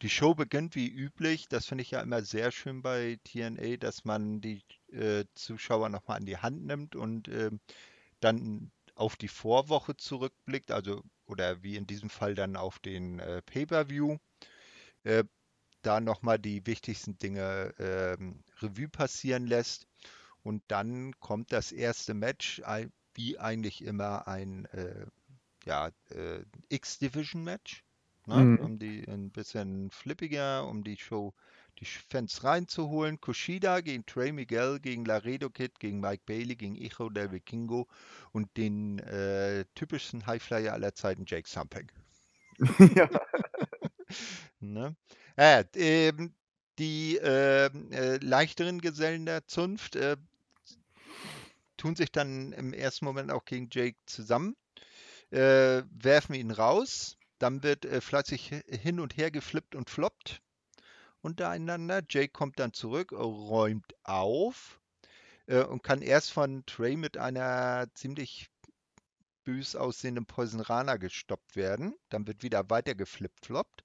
Die 0.00 0.10
Show 0.10 0.34
beginnt 0.34 0.76
wie 0.76 0.88
üblich. 0.88 1.48
Das 1.48 1.66
finde 1.66 1.82
ich 1.82 1.90
ja 1.90 2.00
immer 2.00 2.22
sehr 2.22 2.52
schön 2.52 2.82
bei 2.82 3.18
TNA, 3.24 3.78
dass 3.78 4.04
man 4.04 4.40
die 4.40 4.62
äh, 4.92 5.24
Zuschauer 5.34 5.88
nochmal 5.88 6.18
an 6.18 6.26
die 6.26 6.36
Hand 6.36 6.64
nimmt 6.64 6.94
und 6.94 7.26
äh, 7.28 7.50
dann 8.20 8.70
auf 8.94 9.16
die 9.16 9.28
Vorwoche 9.28 9.96
zurückblickt, 9.96 10.70
also 10.70 11.02
oder 11.26 11.62
wie 11.62 11.76
in 11.76 11.86
diesem 11.86 12.10
Fall 12.10 12.34
dann 12.34 12.56
auf 12.56 12.78
den 12.78 13.18
äh, 13.18 13.42
Pay-per-View. 13.42 14.18
Äh, 15.02 15.24
da 15.82 16.00
nochmal 16.00 16.38
die 16.38 16.66
wichtigsten 16.66 17.18
Dinge 17.18 17.74
ähm, 17.78 18.42
Revue 18.60 18.88
passieren 18.88 19.46
lässt. 19.46 19.86
Und 20.42 20.62
dann 20.68 21.18
kommt 21.20 21.52
das 21.52 21.72
erste 21.72 22.14
Match, 22.14 22.62
wie 23.14 23.38
eigentlich 23.38 23.82
immer 23.82 24.28
ein 24.28 24.66
äh, 24.66 25.06
ja, 25.64 25.90
äh, 26.10 26.44
X-Division-Match. 26.68 27.84
Ne? 28.28 28.44
Mhm. 28.44 28.58
Um 28.58 28.78
die 28.78 29.08
ein 29.08 29.30
bisschen 29.30 29.90
flippiger, 29.90 30.66
um 30.68 30.84
die 30.84 30.98
Show, 30.98 31.32
die 31.78 31.86
Fans 31.86 32.44
reinzuholen. 32.44 33.18
Kushida 33.22 33.80
gegen 33.80 34.04
Trey 34.04 34.32
Miguel, 34.32 34.80
gegen 34.80 35.06
Laredo 35.06 35.48
Kid, 35.48 35.80
gegen 35.80 36.00
Mike 36.00 36.24
Bailey, 36.26 36.54
gegen 36.54 36.76
Icho 36.76 37.08
del 37.08 37.32
Vikingo 37.32 37.88
und 38.32 38.54
den 38.58 38.98
äh, 38.98 39.64
typischsten 39.74 40.26
Highflyer 40.26 40.74
aller 40.74 40.94
Zeiten, 40.94 41.24
Jake 41.26 41.48
Sumping. 41.48 41.90
ja. 42.94 43.08
ne? 44.60 44.94
Äh, 45.36 45.64
ähm, 45.76 46.34
die 46.78 47.16
äh, 47.16 47.66
äh, 47.66 48.18
leichteren 48.18 48.82
Gesellen 48.82 49.24
der 49.24 49.46
Zunft 49.46 49.96
äh, 49.96 50.18
tun 51.78 51.96
sich 51.96 52.12
dann 52.12 52.52
im 52.52 52.74
ersten 52.74 53.06
Moment 53.06 53.30
auch 53.30 53.46
gegen 53.46 53.70
Jake 53.72 53.96
zusammen, 54.04 54.54
äh, 55.30 55.82
werfen 55.90 56.34
ihn 56.34 56.50
raus. 56.50 57.16
Dann 57.38 57.62
wird 57.62 57.84
äh, 57.84 58.00
fleißig 58.00 58.62
hin 58.66 59.00
und 59.00 59.16
her 59.16 59.30
geflippt 59.30 59.74
und 59.74 59.90
floppt 59.90 60.42
untereinander. 61.20 62.02
Jake 62.08 62.32
kommt 62.32 62.58
dann 62.58 62.72
zurück, 62.72 63.12
räumt 63.12 63.94
auf 64.04 64.80
äh, 65.46 65.62
und 65.62 65.82
kann 65.82 66.02
erst 66.02 66.32
von 66.32 66.64
Trey 66.66 66.96
mit 66.96 67.16
einer 67.16 67.86
ziemlich 67.94 68.48
bös 69.44 69.76
aussehenden 69.76 70.26
Poison 70.26 70.60
Rana 70.60 70.96
gestoppt 70.96 71.56
werden. 71.56 71.94
Dann 72.10 72.26
wird 72.26 72.42
wieder 72.42 72.68
weiter 72.70 72.94
geflippt-floppt. 72.94 73.82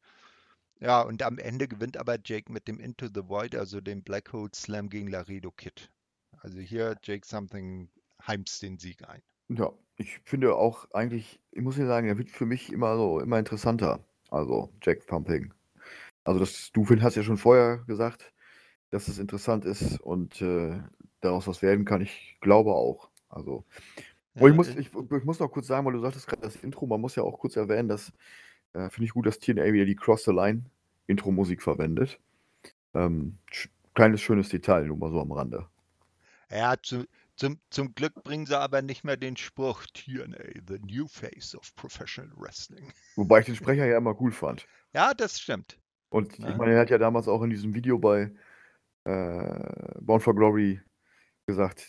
Ja, 0.79 1.01
und 1.01 1.23
am 1.23 1.37
Ende 1.37 1.67
gewinnt 1.67 1.95
aber 1.95 2.17
Jake 2.23 2.51
mit 2.51 2.67
dem 2.67 2.79
Into 2.79 3.07
the 3.07 3.29
Void, 3.29 3.55
also 3.55 3.79
dem 3.79 4.03
Black 4.03 4.33
Hole 4.33 4.49
Slam 4.53 4.89
gegen 4.89 5.07
Laredo 5.07 5.51
Kid. 5.51 5.89
Also 6.39 6.59
hier 6.59 6.97
Jake 7.01 7.25
Something 7.25 7.89
heimst 8.27 8.61
den 8.61 8.77
Sieg 8.77 9.07
ein. 9.07 9.21
Ja, 9.47 9.71
ich 9.97 10.19
finde 10.25 10.55
auch 10.55 10.89
eigentlich, 10.91 11.39
ich 11.51 11.61
muss 11.61 11.77
ja 11.77 11.85
sagen, 11.85 12.07
er 12.07 12.17
wird 12.17 12.29
für 12.29 12.45
mich 12.45 12.71
immer 12.71 12.95
so, 12.97 13.19
immer 13.19 13.39
interessanter. 13.39 13.99
Also 14.29 14.69
Jack 14.81 15.05
Thumping. 15.07 15.53
Also 16.23 16.39
das, 16.39 16.71
du 16.71 16.85
hast 17.01 17.15
ja 17.15 17.23
schon 17.23 17.37
vorher 17.37 17.77
gesagt, 17.85 18.33
dass 18.89 19.07
es 19.07 19.19
interessant 19.19 19.65
ist 19.65 19.99
und 20.01 20.41
äh, 20.41 20.79
daraus 21.21 21.47
was 21.47 21.61
werden 21.61 21.85
kann. 21.85 22.01
Ich 22.01 22.37
glaube 22.41 22.71
auch. 22.71 23.09
Also, 23.29 23.65
ja, 24.35 24.47
ich, 24.47 24.53
muss, 24.53 24.69
äh 24.69 24.79
ich, 24.79 24.91
ich, 24.93 25.23
muss 25.23 25.39
noch 25.39 25.51
kurz 25.51 25.67
sagen, 25.67 25.85
weil 25.85 25.93
du 25.93 25.99
sagtest 25.99 26.27
gerade 26.27 26.43
das 26.43 26.55
Intro, 26.57 26.85
man 26.85 27.01
muss 27.01 27.15
ja 27.15 27.23
auch 27.23 27.39
kurz 27.39 27.55
erwähnen, 27.55 27.89
dass 27.89 28.11
äh, 28.73 28.89
finde 28.89 29.05
ich 29.05 29.13
gut, 29.13 29.25
dass 29.25 29.39
TNA 29.39 29.73
wieder 29.73 29.85
die 29.85 29.95
Cross 29.95 30.25
the 30.25 30.31
Line 30.31 30.63
Intro-Musik 31.07 31.61
verwendet. 31.61 32.19
Ähm, 32.93 33.37
kleines 33.93 34.21
schönes 34.21 34.49
Detail, 34.49 34.85
nur 34.85 34.97
mal 34.97 35.11
so 35.11 35.19
am 35.19 35.31
Rande. 35.31 35.67
Ja, 36.49 36.75
zu, 36.81 37.05
zum, 37.35 37.59
zum 37.69 37.95
Glück 37.95 38.23
bringen 38.23 38.45
sie 38.45 38.57
aber 38.57 38.81
nicht 38.81 39.03
mehr 39.03 39.17
den 39.17 39.37
Spruch 39.37 39.85
TNA, 39.93 40.61
the 40.67 40.79
new 40.79 41.07
face 41.07 41.55
of 41.55 41.75
professional 41.75 42.31
wrestling. 42.37 42.91
Wobei 43.15 43.39
ich 43.39 43.45
den 43.45 43.55
Sprecher 43.55 43.85
ja 43.85 43.97
immer 43.97 44.19
cool 44.21 44.31
fand. 44.31 44.67
Ja, 44.93 45.13
das 45.13 45.39
stimmt. 45.39 45.79
Und 46.09 46.37
ja. 46.37 46.49
ich 46.49 46.57
meine, 46.57 46.73
er 46.73 46.81
hat 46.81 46.91
ja 46.91 46.99
damals 46.99 47.27
auch 47.27 47.41
in 47.41 47.49
diesem 47.49 47.73
Video 47.73 47.97
bei 47.97 48.31
äh, 49.05 49.99
Born 49.99 50.21
for 50.21 50.35
Glory 50.35 50.79
gesagt, 51.47 51.87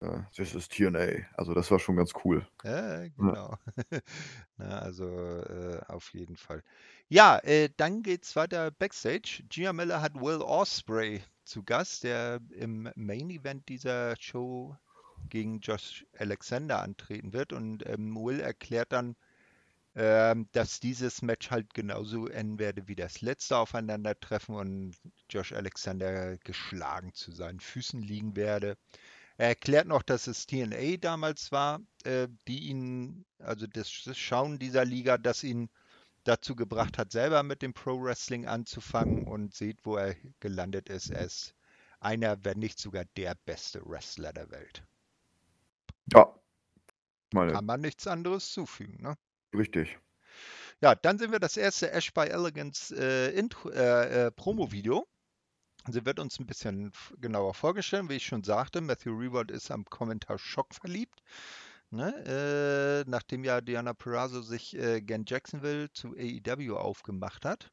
äh, 0.00 0.20
das 0.36 0.54
ist 0.54 0.72
TNA. 0.72 1.24
Also 1.34 1.54
das 1.54 1.70
war 1.70 1.78
schon 1.78 1.96
ganz 1.96 2.12
cool. 2.24 2.46
Ja, 2.64 3.08
genau. 3.08 3.56
Ja. 3.90 4.00
Na, 4.56 4.78
also 4.80 5.06
äh, 5.06 5.80
auf 5.88 6.12
jeden 6.12 6.36
Fall. 6.36 6.62
Ja, 7.08 7.38
äh, 7.38 7.70
dann 7.76 8.02
geht's 8.02 8.36
weiter 8.36 8.70
backstage. 8.70 9.42
Gia 9.48 9.72
Miller 9.72 10.02
hat 10.02 10.14
Will 10.14 10.42
Osprey 10.42 11.22
zu 11.44 11.62
Gast, 11.62 12.04
der 12.04 12.40
im 12.50 12.90
Main 12.94 13.30
Event 13.30 13.68
dieser 13.68 14.14
Show 14.18 14.76
gegen 15.28 15.60
Josh 15.60 16.06
Alexander 16.18 16.82
antreten 16.82 17.32
wird. 17.32 17.52
Und 17.52 17.86
ähm, 17.86 18.14
Will 18.14 18.40
erklärt 18.40 18.92
dann, 18.92 19.16
ähm, 19.94 20.48
dass 20.52 20.80
dieses 20.80 21.22
Match 21.22 21.50
halt 21.50 21.74
genauso 21.74 22.26
enden 22.26 22.58
werde 22.58 22.88
wie 22.88 22.96
das 22.96 23.20
letzte 23.20 23.58
Aufeinandertreffen 23.58 24.54
und 24.54 24.94
Josh 25.28 25.52
Alexander 25.52 26.38
geschlagen 26.38 27.12
zu 27.12 27.32
seinen 27.32 27.60
Füßen 27.60 28.02
liegen 28.02 28.34
werde. 28.34 28.76
Er 29.36 29.48
erklärt 29.48 29.88
noch, 29.88 30.02
dass 30.02 30.26
es 30.26 30.46
TNA 30.46 30.96
damals 30.98 31.52
war, 31.52 31.80
äh, 32.04 32.28
die 32.48 32.68
ihn, 32.68 33.24
also 33.38 33.66
das, 33.66 33.90
Schauen 33.90 34.58
dieser 34.58 34.84
Liga, 34.84 35.18
das 35.18 35.44
ihn 35.44 35.68
dazu 36.24 36.54
gebracht 36.56 36.98
hat, 36.98 37.12
selber 37.12 37.42
mit 37.42 37.62
dem 37.62 37.74
Pro 37.74 38.02
Wrestling 38.02 38.46
anzufangen 38.46 39.24
und 39.24 39.54
seht, 39.54 39.78
wo 39.84 39.96
er 39.96 40.14
gelandet 40.40 40.88
ist. 40.88 41.10
Er 41.10 41.24
ist 41.24 41.54
einer, 42.00 42.44
wenn 42.44 42.58
nicht 42.58 42.78
sogar 42.78 43.04
der 43.16 43.34
beste 43.44 43.82
Wrestler 43.84 44.32
der 44.32 44.50
Welt. 44.50 44.82
Ja. 46.12 46.34
Meine. 47.32 47.52
Kann 47.52 47.64
man 47.64 47.80
nichts 47.80 48.06
anderes 48.06 48.52
zufügen, 48.52 49.02
ne? 49.02 49.16
Richtig. 49.54 49.98
Ja, 50.80 50.94
dann 50.94 51.18
sehen 51.18 51.32
wir 51.32 51.38
das 51.38 51.56
erste 51.56 51.92
Ash 51.92 52.12
by 52.12 52.22
Elegance 52.22 52.94
äh, 52.94 53.30
äh, 53.30 54.26
äh, 54.26 54.30
Promo-Video. 54.32 55.06
Sie 55.88 56.04
wird 56.04 56.18
uns 56.18 56.38
ein 56.38 56.46
bisschen 56.46 56.92
genauer 57.20 57.54
vorgestellt. 57.54 58.08
Wie 58.08 58.14
ich 58.14 58.26
schon 58.26 58.44
sagte, 58.44 58.80
Matthew 58.80 59.16
Reward 59.16 59.50
ist 59.50 59.70
am 59.70 59.84
Kommentar 59.84 60.38
Schock 60.38 60.74
verliebt. 60.74 61.22
Ne? 61.92 63.04
Äh, 63.04 63.10
nachdem 63.10 63.44
ja 63.44 63.60
Diana 63.60 63.92
Perazzo 63.92 64.40
sich 64.40 64.74
äh, 64.78 65.02
gen 65.02 65.24
Jacksonville 65.26 65.92
zu 65.92 66.16
AEW 66.16 66.76
aufgemacht 66.76 67.44
hat. 67.44 67.70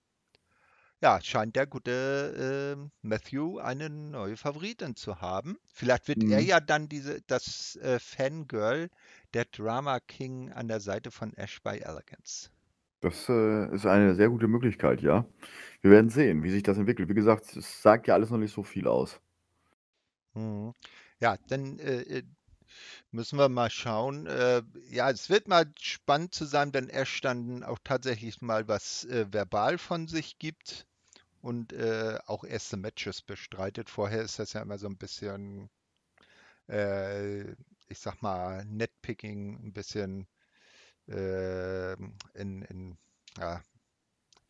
Ja, 1.02 1.22
scheint 1.22 1.56
der 1.56 1.66
gute 1.66 2.76
äh, 2.78 2.90
Matthew 3.02 3.60
eine 3.60 3.90
neue 3.90 4.36
Favoritin 4.36 4.98
zu 4.98 5.22
haben. 5.22 5.58
Vielleicht 5.74 6.10
wird 6.10 6.22
mhm. 6.22 6.34
er 6.34 6.42
ja 6.42 6.60
dann 6.60 6.90
diese, 6.90 7.22
das 7.28 7.78
äh, 7.78 7.98
Fangirl, 8.00 8.90
der 9.34 9.46
Drama 9.46 10.02
King 10.02 10.52
an 10.52 10.68
der 10.68 10.82
Seite 10.82 11.12
von 11.12 11.34
Ash 11.36 11.62
by 11.62 11.80
Elegance. 11.80 12.50
Das 13.00 13.30
äh, 13.30 13.74
ist 13.74 13.86
eine 13.86 14.16
sehr 14.16 14.28
gute 14.28 14.50
Möglichkeit, 14.50 15.02
ja. 15.02 15.26
Wir 15.80 15.92
werden 15.92 16.10
sehen, 16.10 16.44
wie 16.44 16.52
sich 16.52 16.64
das 16.64 16.78
entwickelt. 16.78 17.08
Wie 17.08 17.14
gesagt, 17.14 17.56
es 17.56 17.82
sagt 17.82 18.08
ja 18.08 18.16
alles 18.16 18.30
noch 18.32 18.38
nicht 18.38 18.54
so 18.54 18.64
viel 18.64 18.86
aus. 18.86 19.22
Mhm. 20.34 20.74
Ja, 21.22 21.38
dann 21.48 21.80
äh, 21.80 22.02
äh, 22.02 22.24
müssen 23.12 23.38
wir 23.38 23.50
mal 23.50 23.70
schauen. 23.70 24.28
Äh, 24.28 24.64
ja, 24.90 25.10
es 25.10 25.30
wird 25.30 25.48
mal 25.48 25.72
spannend 25.80 26.34
zu 26.34 26.46
sein, 26.46 26.74
wenn 26.74 26.90
Ash 26.90 27.22
dann 27.22 27.64
auch 27.64 27.80
tatsächlich 27.84 28.42
mal 28.42 28.68
was 28.68 29.06
äh, 29.06 29.26
verbal 29.32 29.78
von 29.78 30.08
sich 30.08 30.40
gibt 30.40 30.86
und 31.42 31.74
äh, 31.74 32.20
auch 32.26 32.44
erste 32.44 32.78
Matches 32.78 33.22
bestreitet. 33.22 33.90
Vorher 33.90 34.22
ist 34.22 34.40
das 34.40 34.54
ja 34.54 34.62
immer 34.62 34.78
so 34.78 34.88
ein 34.88 34.98
bisschen, 34.98 35.70
äh, 36.68 37.52
ich 37.88 38.00
sag 38.00 38.22
mal, 38.22 38.66
Netpicking, 38.66 39.56
ein 39.64 39.74
bisschen 39.74 40.28
äh, 41.08 41.94
in, 41.94 42.62
in 42.64 42.98
ja, 43.38 43.62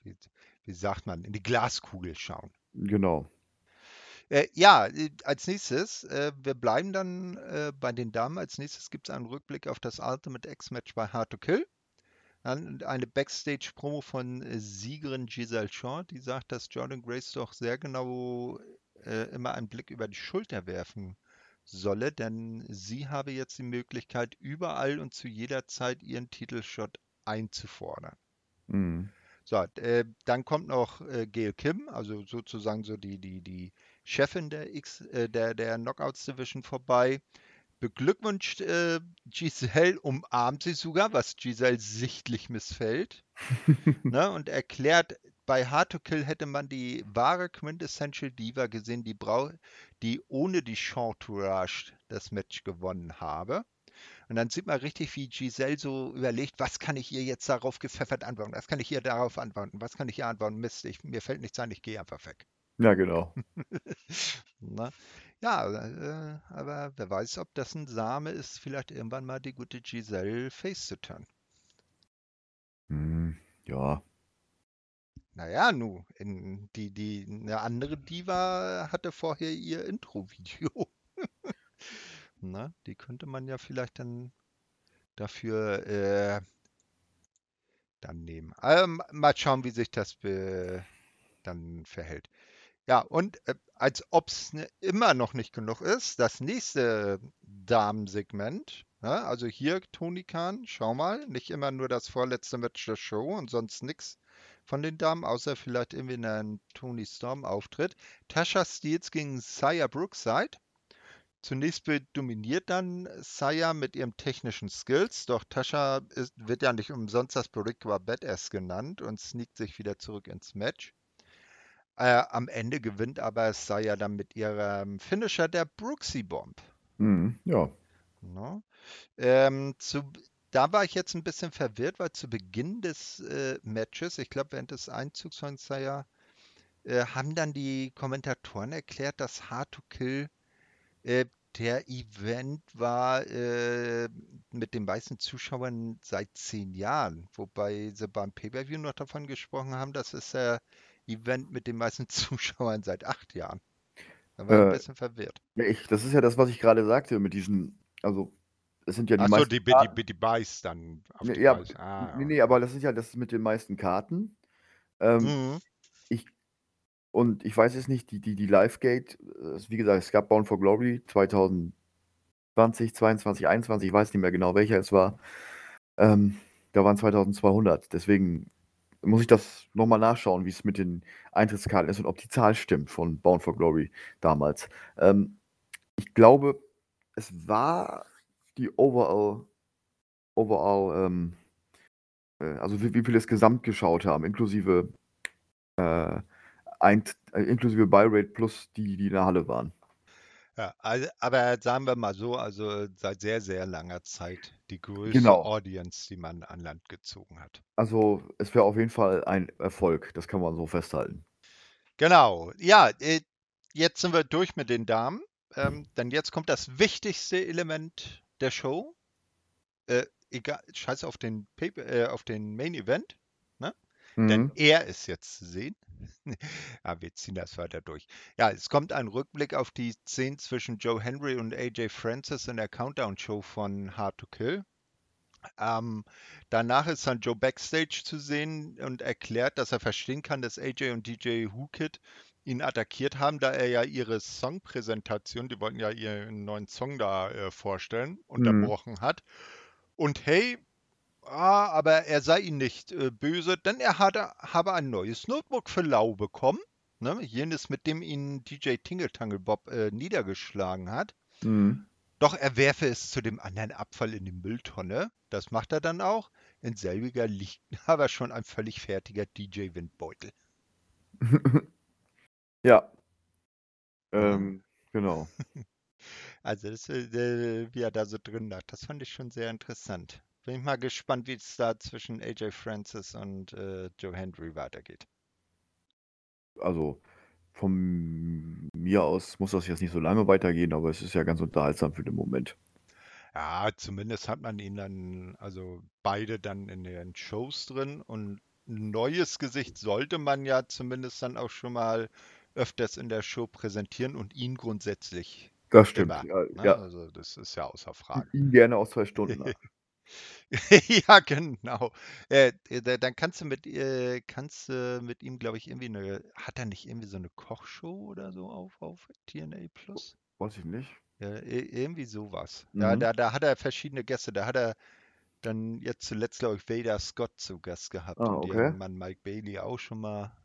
wie, 0.03 0.17
wie, 0.65 0.73
sagt 0.73 1.05
man, 1.05 1.23
in 1.23 1.33
die 1.33 1.43
Glaskugel 1.43 2.15
schauen. 2.15 2.51
Genau. 2.73 3.29
Äh, 4.29 4.47
ja, 4.53 4.87
äh, 4.87 5.09
als 5.23 5.47
nächstes, 5.47 6.03
äh, 6.05 6.31
wir 6.37 6.53
bleiben 6.53 6.93
dann 6.93 7.37
äh, 7.37 7.71
bei 7.77 7.91
den 7.91 8.11
Damen. 8.11 8.37
Als 8.37 8.57
nächstes 8.57 8.89
gibt 8.89 9.09
es 9.09 9.15
einen 9.15 9.25
Rückblick 9.25 9.67
auf 9.67 9.79
das 9.79 9.99
Ultimate 9.99 10.49
X-Match 10.49 10.93
bei 10.93 11.07
Hard 11.07 11.31
to 11.31 11.37
Kill. 11.37 11.67
Dann 12.43 12.81
eine 12.83 13.07
Backstage-Promo 13.07 14.01
von 14.01 14.41
äh, 14.41 14.59
Siegerin 14.59 15.25
Giselle 15.25 15.69
Shaw, 15.69 16.03
die 16.03 16.19
sagt, 16.19 16.51
dass 16.51 16.67
Jordan 16.69 17.01
Grace 17.01 17.31
doch 17.31 17.53
sehr 17.53 17.77
genau 17.77 18.59
äh, 19.05 19.29
immer 19.31 19.55
einen 19.55 19.67
Blick 19.67 19.89
über 19.89 20.07
die 20.07 20.15
Schulter 20.15 20.67
werfen 20.67 21.17
solle, 21.71 22.11
denn 22.11 22.65
sie 22.69 23.07
habe 23.07 23.31
jetzt 23.31 23.57
die 23.57 23.63
Möglichkeit, 23.63 24.35
überall 24.39 24.99
und 24.99 25.13
zu 25.13 25.27
jeder 25.27 25.67
Zeit 25.67 26.01
ihren 26.01 26.29
Titelshot 26.29 26.99
einzufordern. 27.25 28.15
Mhm. 28.67 29.09
So, 29.43 29.57
äh, 29.75 30.05
dann 30.25 30.45
kommt 30.45 30.67
noch 30.67 31.01
äh, 31.01 31.25
Gail 31.25 31.53
Kim, 31.53 31.89
also 31.89 32.23
sozusagen 32.23 32.83
so 32.83 32.97
die, 32.97 33.17
die, 33.17 33.41
die 33.41 33.73
Chefin 34.09 34.49
der, 34.49 34.73
X, 34.73 35.01
äh, 35.01 35.29
der, 35.29 35.53
der 35.53 35.77
Knockouts 35.77 36.25
Division 36.25 36.63
vorbei 36.63 37.21
beglückwünscht 37.79 38.59
äh, 38.61 38.99
Giselle, 39.27 39.99
umarmt 39.99 40.63
sie 40.63 40.73
sogar, 40.73 41.13
was 41.13 41.35
Giselle 41.35 41.79
sichtlich 41.79 42.49
missfällt. 42.49 43.23
ne, 44.03 44.31
und 44.31 44.49
erklärt, 44.49 45.13
bei 45.45 45.63
Hard 45.63 45.91
to 45.91 45.99
Kill 45.99 46.25
hätte 46.25 46.47
man 46.47 46.67
die 46.67 47.03
wahre 47.05 47.49
Quintessential 47.49 48.31
Diva 48.31 48.65
gesehen, 48.65 49.03
die, 49.03 49.13
Brau 49.13 49.51
die 50.01 50.19
ohne 50.27 50.63
die 50.63 50.75
Chantourage 50.75 51.93
das 52.07 52.31
Match 52.31 52.63
gewonnen 52.63 53.13
habe. 53.19 53.63
Und 54.27 54.37
dann 54.37 54.49
sieht 54.49 54.65
man 54.65 54.79
richtig, 54.79 55.15
wie 55.15 55.29
Giselle 55.29 55.77
so 55.77 56.15
überlegt, 56.15 56.55
was 56.57 56.79
kann 56.79 56.97
ich 56.97 57.11
ihr 57.11 57.23
jetzt 57.23 57.47
darauf 57.47 57.77
gepfeffert 57.77 58.23
antworten? 58.23 58.53
Was 58.53 58.67
kann 58.67 58.79
ich 58.79 58.91
ihr 58.91 59.01
darauf 59.01 59.37
antworten? 59.37 59.79
Was 59.79 59.95
kann 59.95 60.09
ich 60.09 60.17
ihr 60.17 60.27
antworten? 60.27 60.57
Mist, 60.57 60.83
ich, 60.85 61.03
mir 61.03 61.21
fällt 61.21 61.41
nichts 61.41 61.59
ein, 61.59 61.69
ich 61.69 61.83
gehe 61.83 61.99
einfach 61.99 62.25
weg. 62.25 62.47
Ja, 62.79 62.93
genau. 62.93 63.33
Na, 64.61 64.89
ja, 65.41 65.67
äh, 65.67 66.39
aber 66.49 66.93
wer 66.95 67.09
weiß, 67.09 67.37
ob 67.39 67.53
das 67.53 67.75
ein 67.75 67.87
Same 67.87 68.31
ist, 68.31 68.57
vielleicht 68.59 68.91
irgendwann 68.91 69.25
mal 69.25 69.39
die 69.39 69.53
gute 69.53 69.81
Giselle 69.81 70.49
face 70.49 70.87
zu 70.87 70.95
turn. 70.95 71.27
Hm, 72.87 73.37
ja. 73.65 74.01
Naja, 75.33 75.73
nu, 75.73 76.05
in, 76.15 76.69
die, 76.75 76.89
die, 76.89 77.25
eine 77.29 77.59
andere 77.59 77.97
Diva 77.97 78.87
hatte 78.91 79.11
vorher 79.11 79.51
ihr 79.51 79.83
Intro-Video. 79.83 80.87
Na, 82.39 82.73
die 82.85 82.95
könnte 82.95 83.25
man 83.25 83.45
ja 83.49 83.57
vielleicht 83.57 83.99
dann 83.99 84.31
dafür 85.17 85.85
äh, 85.85 86.41
dann 87.99 88.23
nehmen. 88.23 88.53
Ähm, 88.61 89.01
mal 89.11 89.35
schauen, 89.35 89.65
wie 89.65 89.71
sich 89.71 89.91
das 89.91 90.17
dann 91.43 91.83
verhält. 91.85 92.29
Ja, 92.89 93.01
und 93.01 93.39
äh, 93.47 93.53
als 93.75 94.03
ob 94.09 94.29
es 94.29 94.51
ne, 94.51 94.67
immer 94.79 95.13
noch 95.13 95.35
nicht 95.35 95.53
genug 95.53 95.79
ist, 95.81 96.17
das 96.19 96.41
nächste 96.41 97.19
Damensegment. 97.43 98.83
Ja, 99.03 99.25
also 99.25 99.45
hier, 99.45 99.79
Toni 99.91 100.23
Kahn, 100.23 100.63
schau 100.65 100.95
mal, 100.95 101.23
nicht 101.27 101.51
immer 101.51 101.69
nur 101.69 101.87
das 101.87 102.09
vorletzte 102.09 102.57
Match 102.57 102.83
der 102.87 102.95
Show 102.95 103.37
und 103.37 103.51
sonst 103.51 103.83
nichts 103.83 104.17
von 104.65 104.81
den 104.81 104.97
Damen, 104.97 105.23
außer 105.23 105.55
vielleicht 105.55 105.93
irgendwie 105.93 106.15
in 106.15 106.25
einem 106.25 106.59
Tony 106.73 107.05
Storm 107.05 107.45
Auftritt. 107.45 107.95
Tasha 108.27 108.65
Steels 108.65 109.11
gegen 109.11 109.39
Saya 109.39 109.85
Brookside. 109.85 110.57
Zunächst 111.43 111.83
dominiert 112.13 112.71
dann 112.71 113.07
Saya 113.21 113.75
mit 113.75 113.95
ihren 113.95 114.17
technischen 114.17 114.69
Skills, 114.69 115.27
doch 115.27 115.43
Tasha 115.43 116.01
ist, 116.15 116.33
wird 116.37 116.63
ja 116.63 116.73
nicht 116.73 116.89
umsonst 116.89 117.35
das 117.35 117.49
Boricua 117.49 117.99
Badass 117.99 118.49
genannt 118.49 119.03
und 119.03 119.19
sneakt 119.19 119.57
sich 119.57 119.77
wieder 119.77 119.99
zurück 119.99 120.27
ins 120.27 120.55
Match. 120.55 120.95
Äh, 121.99 122.23
am 122.29 122.47
Ende 122.47 122.79
gewinnt 122.79 123.19
aber 123.19 123.51
Saya 123.53 123.97
dann 123.97 124.15
mit 124.15 124.33
ihrem 124.37 125.01
Finisher 125.01 125.49
der 125.49 125.65
Brooksy 125.65 126.23
Bomb. 126.23 126.61
Mhm, 126.97 127.37
ja. 127.43 127.69
No. 128.21 128.63
Ähm, 129.17 129.75
zu, 129.79 130.03
da 130.51 130.71
war 130.71 130.85
ich 130.85 130.93
jetzt 130.93 131.13
ein 131.13 131.25
bisschen 131.25 131.51
verwirrt, 131.51 131.99
weil 131.99 132.13
zu 132.13 132.29
Beginn 132.29 132.79
des 132.79 133.19
äh, 133.19 133.59
Matches, 133.63 134.17
ich 134.17 134.29
glaube 134.29 134.53
während 134.53 134.71
des 134.71 134.87
Einzugs 134.87 135.37
von 135.37 135.57
Saya, 135.57 136.05
äh, 136.85 137.05
haben 137.05 137.35
dann 137.35 137.51
die 137.51 137.91
Kommentatoren 137.91 138.71
erklärt, 138.71 139.19
dass 139.19 139.49
Hard 139.49 139.69
to 139.73 139.81
Kill 139.89 140.29
äh, 141.03 141.25
der 141.57 141.89
Event 141.89 142.61
war 142.75 143.27
äh, 143.27 144.07
mit 144.51 144.73
den 144.73 144.85
meisten 144.85 145.19
Zuschauern 145.19 145.99
seit 146.01 146.29
zehn 146.33 146.73
Jahren, 146.73 147.27
wobei 147.33 147.91
sie 147.93 148.07
beim 148.07 148.31
Pay-Per-View 148.31 148.77
noch 148.77 148.93
davon 148.93 149.27
gesprochen 149.27 149.75
haben, 149.75 149.91
dass 149.91 150.13
es 150.13 150.31
der 150.31 150.61
Event 151.09 151.51
mit 151.51 151.67
den 151.67 151.77
meisten 151.77 152.07
Zuschauern 152.09 152.83
seit 152.83 153.05
acht 153.05 153.33
Jahren. 153.35 153.61
Da 154.37 154.47
war 154.47 154.57
ich 154.57 154.65
ein 154.65 154.69
Äh, 154.69 154.71
bisschen 154.71 154.95
verwirrt. 154.95 155.41
ich, 155.55 155.87
das 155.87 156.05
ist 156.05 156.13
ja 156.13 156.21
das, 156.21 156.37
was 156.37 156.49
ich 156.49 156.59
gerade 156.59 156.85
sagte 156.85 157.19
mit 157.19 157.33
diesen, 157.33 157.79
also 158.03 158.33
es 158.85 158.95
sind 158.95 159.09
ja 159.09 159.17
die 159.17 159.25
Achso, 159.25 159.27
meisten 159.27 159.49
die, 159.51 159.63
die, 159.63 159.75
die, 159.75 160.03
die 160.05 160.13
Buys 160.13 160.61
dann 160.61 161.03
auf 161.13 161.27
Nee, 161.27 161.33
die 161.33 161.41
ja, 161.41 161.53
Buys. 161.57 161.75
Ah, 161.75 162.07
nee, 162.13 162.25
nee, 162.25 162.41
aber 162.41 162.59
das 162.59 162.73
ist 162.73 162.83
ja 162.83 162.91
das 162.93 163.15
mit 163.15 163.31
den 163.31 163.41
meisten 163.41 163.75
Karten. 163.77 164.37
Ähm, 164.99 165.25
Mhm. 165.25 165.59
ich, 166.09 166.27
und 167.11 167.45
ich 167.45 167.55
weiß 167.57 167.75
jetzt 167.75 167.89
nicht, 167.89 168.11
die, 168.11 168.19
die, 168.21 168.35
die 168.35 168.47
Livegate, 168.47 169.17
wie 169.69 169.77
gesagt, 169.77 170.03
es 170.03 170.11
gab 170.11 170.29
Bound 170.29 170.47
for 170.47 170.59
Glory 170.59 171.03
2020, 171.07 171.73
22, 172.95 173.47
21, 173.47 173.87
ich 173.87 173.93
weiß 173.93 174.13
nicht 174.13 174.21
mehr 174.21 174.31
genau, 174.31 174.55
welcher 174.55 174.79
es 174.79 174.91
war. 174.91 175.17
Ähm, 175.97 176.37
da 176.73 176.83
waren 176.85 176.97
2200. 176.97 177.93
Deswegen 177.93 178.51
muss 179.01 179.21
ich 179.21 179.27
das 179.27 179.67
nochmal 179.73 179.99
nachschauen, 179.99 180.45
wie 180.45 180.49
es 180.49 180.63
mit 180.63 180.77
den 180.77 181.03
Eintrittskarten 181.31 181.89
ist 181.89 181.99
und 181.99 182.05
ob 182.05 182.17
die 182.17 182.27
Zahl 182.27 182.55
stimmt 182.55 182.89
von 182.89 183.19
Bound 183.19 183.43
for 183.43 183.55
Glory 183.55 183.91
damals. 184.21 184.69
Ähm, 184.97 185.37
ich 185.95 186.13
glaube, 186.13 186.61
es 187.15 187.31
war 187.47 188.05
die 188.57 188.69
Overall, 188.77 189.45
Overall, 190.35 191.05
ähm, 191.05 191.33
äh, 192.39 192.57
also 192.57 192.81
wie, 192.81 192.93
wie 192.93 193.03
viele 193.03 193.17
es 193.17 193.27
gesamt 193.27 193.63
geschaut 193.63 194.05
haben, 194.05 194.25
inklusive, 194.25 194.89
äh, 195.77 196.19
äh, 196.81 197.01
inklusive 197.33 197.87
Buy-Rate 197.87 198.29
plus 198.29 198.71
die, 198.75 198.97
die 198.97 199.07
in 199.07 199.13
der 199.13 199.25
Halle 199.25 199.47
waren. 199.47 199.73
Ja, 200.59 200.73
also, 200.79 201.07
aber 201.19 201.57
sagen 201.61 201.85
wir 201.85 201.95
mal 201.95 202.13
so, 202.13 202.35
also 202.35 202.85
seit 202.97 203.21
sehr, 203.21 203.39
sehr 203.39 203.65
langer 203.65 204.03
Zeit 204.03 204.53
die 204.69 204.81
größte 204.81 205.21
Genau. 205.21 205.41
Audience, 205.43 206.09
die 206.09 206.17
man 206.17 206.43
an 206.43 206.59
Land 206.59 206.89
gezogen 206.89 207.39
hat. 207.39 207.61
Also 207.77 208.21
es 208.39 208.53
wäre 208.53 208.65
auf 208.65 208.75
jeden 208.75 208.89
Fall 208.89 209.23
ein 209.23 209.47
Erfolg, 209.57 210.13
das 210.15 210.27
kann 210.27 210.41
man 210.41 210.57
so 210.57 210.67
festhalten. 210.67 211.23
Genau, 211.95 212.51
ja, 212.57 212.89
äh, 212.99 213.21
jetzt 213.73 214.01
sind 214.01 214.11
wir 214.11 214.25
durch 214.25 214.57
mit 214.57 214.69
den 214.69 214.85
Damen. 214.85 215.21
Ähm, 215.55 215.87
denn 215.95 216.11
jetzt 216.11 216.33
kommt 216.33 216.49
das 216.49 216.77
wichtigste 216.77 217.37
Element 217.47 218.21
der 218.41 218.51
Show. 218.51 218.93
Äh, 219.87 220.07
egal, 220.29 220.61
scheiß 220.73 221.05
auf 221.05 221.17
den, 221.17 221.47
Paper, 221.55 221.85
äh, 221.85 222.07
auf 222.07 222.23
den 222.23 222.57
Main 222.57 222.73
Event, 222.73 223.15
ne? 224.19 224.25
Denn 224.27 224.47
Mhm. 224.47 224.51
er 224.55 224.85
ist 224.85 225.07
jetzt 225.07 225.37
zu 225.37 225.45
sehen. 225.45 225.75
ja, 226.25 226.25
wir 227.01 227.13
ziehen 227.15 227.35
das 227.35 227.57
weiter 227.57 227.81
durch. 227.81 228.07
Ja, 228.37 228.51
es 228.51 228.69
kommt 228.69 228.93
ein 228.93 229.07
Rückblick 229.07 229.53
auf 229.53 229.71
die 229.71 229.93
Szenen 230.07 230.37
zwischen 230.39 230.77
Joe 230.77 231.01
Henry 231.01 231.35
und 231.35 231.53
AJ 231.53 231.89
Francis 231.89 232.47
in 232.47 232.57
der 232.57 232.69
Countdown-Show 232.69 233.41
von 233.41 233.95
Hard 233.97 234.17
to 234.17 234.27
Kill. 234.27 234.63
Ähm, 235.57 236.03
danach 236.49 236.87
ist 236.87 237.07
dann 237.07 237.19
Joe 237.21 237.35
backstage 237.35 238.01
zu 238.03 238.19
sehen 238.19 238.79
und 238.81 239.01
erklärt, 239.01 239.57
dass 239.57 239.71
er 239.71 239.79
verstehen 239.79 240.21
kann, 240.21 240.41
dass 240.41 240.57
AJ 240.59 240.91
und 240.91 241.07
DJ 241.07 241.47
Hookit 241.47 241.99
ihn 242.43 242.61
attackiert 242.61 243.19
haben, 243.19 243.39
da 243.39 243.51
er 243.51 243.67
ja 243.67 243.83
ihre 243.83 244.19
Songpräsentation, 244.19 245.47
die 245.49 245.59
wollten 245.61 245.79
ja 245.79 245.91
ihren 245.91 246.45
neuen 246.45 246.67
Song 246.67 246.97
da 246.97 247.29
äh, 247.31 247.51
vorstellen, 247.51 248.19
Mhm. 248.35 248.71
unterbrochen 248.73 249.01
hat. 249.01 249.21
Und 249.95 250.25
hey, 250.25 250.57
ah, 251.29 251.67
aber 251.67 252.05
er 252.05 252.21
sei 252.21 252.39
ihnen 252.39 252.57
nicht 252.57 252.91
äh, 252.91 253.11
böse, 253.11 253.57
denn 253.57 253.79
er 253.79 253.99
hatte, 253.99 254.33
habe 254.37 254.73
ein 254.73 254.89
neues 254.89 255.27
Notebook 255.27 255.69
für 255.69 255.81
Lau 255.81 256.15
bekommen. 256.15 256.59
Ne? 256.99 257.21
Jenes, 257.21 257.69
mit 257.69 257.87
dem 257.87 258.01
ihn 258.01 258.43
DJ 258.43 258.75
Tingle 258.75 259.09
Tangle 259.09 259.39
Bob 259.39 259.69
äh, 259.69 259.89
niedergeschlagen 259.91 260.91
hat. 260.91 261.15
Mhm. 261.43 261.85
Doch 262.19 262.33
er 262.33 262.57
werfe 262.57 262.87
es 262.87 263.11
zu 263.11 263.21
dem 263.21 263.39
anderen 263.39 263.71
Abfall 263.71 264.13
in 264.13 264.25
die 264.25 264.33
Mülltonne. 264.33 265.09
Das 265.29 265.51
macht 265.51 265.71
er 265.71 265.79
dann 265.79 266.01
auch. 266.01 266.29
In 266.61 266.75
selbiger 266.75 267.27
liegt 267.27 267.61
aber 267.85 268.09
schon 268.09 268.31
ein 268.31 268.43
völlig 268.43 268.81
fertiger 268.81 269.25
DJ-Windbeutel. 269.25 270.31
ja. 272.63 272.91
Ähm, 274.11 274.63
genau. 274.91 275.27
Also, 276.41 276.71
das, 276.71 276.87
äh, 276.87 277.67
wie 277.73 277.81
er 277.81 277.91
da 277.91 278.05
so 278.05 278.17
drin 278.23 278.49
lag, 278.49 278.61
das 278.67 278.85
fand 278.85 279.01
ich 279.01 279.11
schon 279.11 279.29
sehr 279.29 279.49
interessant. 279.49 280.23
Bin 280.43 280.55
ich 280.55 280.63
mal 280.65 280.75
gespannt, 280.77 281.27
wie 281.27 281.35
es 281.35 281.55
da 281.55 281.79
zwischen 281.79 282.21
AJ 282.21 282.51
Francis 282.51 283.15
und 283.15 283.53
äh, 283.53 283.89
Joe 283.97 284.13
Henry 284.13 284.53
weitergeht. 284.53 285.07
Also 286.61 287.01
von 287.53 288.69
mir 288.73 289.03
aus 289.03 289.39
muss 289.39 289.51
das 289.51 289.67
jetzt 289.67 289.81
nicht 289.81 289.91
so 289.91 289.99
lange 289.99 290.27
weitergehen, 290.27 290.73
aber 290.73 290.89
es 290.89 291.01
ist 291.01 291.13
ja 291.15 291.23
ganz 291.23 291.41
unterhaltsam 291.41 291.93
für 291.93 292.03
den 292.03 292.15
Moment. 292.15 292.57
Ja, 293.33 293.69
zumindest 293.75 294.27
hat 294.29 294.39
man 294.41 294.59
ihn 294.59 294.75
dann, 294.75 295.35
also 295.39 295.81
beide 296.03 296.39
dann 296.39 296.69
in 296.69 296.83
den 296.83 297.15
Shows 297.15 297.65
drin 297.65 298.01
und 298.01 298.39
ein 298.67 298.91
neues 298.91 299.39
Gesicht 299.39 299.77
sollte 299.77 300.17
man 300.19 300.45
ja 300.45 300.67
zumindest 300.67 301.21
dann 301.21 301.35
auch 301.37 301.49
schon 301.49 301.73
mal 301.73 302.09
öfters 302.55 302.97
in 302.97 303.09
der 303.09 303.21
Show 303.23 303.47
präsentieren 303.47 304.15
und 304.15 304.35
ihn 304.35 304.55
grundsätzlich 304.55 305.51
Das 305.71 305.89
stimmt. 305.89 306.13
immer. 306.13 306.23
Ja, 306.23 306.45
Ne? 306.55 306.63
ja. 306.63 306.77
Also 306.77 307.09
das 307.11 307.37
ist 307.37 307.55
ja 307.55 307.65
außer 307.65 307.93
Frage. 307.95 308.29
Ihn 308.31 308.51
gerne 308.51 308.77
aus 308.77 308.91
zwei 308.91 309.05
Stunden. 309.05 309.43
ja, 311.07 311.19
genau. 311.19 311.91
Äh, 312.29 312.53
dann 312.81 313.15
kannst 313.15 313.41
du 313.41 313.45
mit, 313.45 313.65
äh, 313.67 314.21
kannst 314.21 314.69
du 314.69 314.99
mit 315.01 315.23
ihm, 315.23 315.39
glaube 315.39 315.57
ich, 315.57 315.67
irgendwie 315.67 315.85
eine, 315.87 316.23
hat 316.35 316.59
er 316.59 316.65
nicht 316.65 316.87
irgendwie 316.87 317.07
so 317.07 317.17
eine 317.17 317.29
Kochshow 317.29 318.05
oder 318.07 318.31
so 318.31 318.49
auf, 318.49 318.81
auf 318.81 319.09
TNA 319.25 319.67
Plus? 319.73 320.17
Weiß 320.39 320.57
ich 320.57 320.65
nicht. 320.65 320.89
Ja, 321.19 321.37
i- 321.39 321.69
irgendwie 321.71 322.05
sowas. 322.05 322.65
Ja, 322.79 322.95
Mhm. 322.95 322.97
da, 322.97 323.13
da 323.13 323.31
hat 323.33 323.43
er 323.43 323.55
verschiedene 323.55 324.03
Gäste. 324.03 324.31
Da 324.33 324.45
hat 324.45 324.55
er 324.55 324.75
dann 325.41 325.81
jetzt 325.81 326.05
zuletzt, 326.07 326.39
glaube 326.39 326.57
ich, 326.57 326.69
Vader 326.69 326.99
Scott 326.99 327.31
zu 327.37 327.59
Gast 327.59 327.91
gehabt. 327.91 328.27
Ah, 328.27 328.29
und 328.29 328.43
okay. 328.43 328.55
haben 328.55 328.77
man 328.77 328.97
Mike 328.97 329.21
Bailey 329.23 329.59
auch 329.59 329.79
schon 329.79 330.01
mal. 330.01 330.35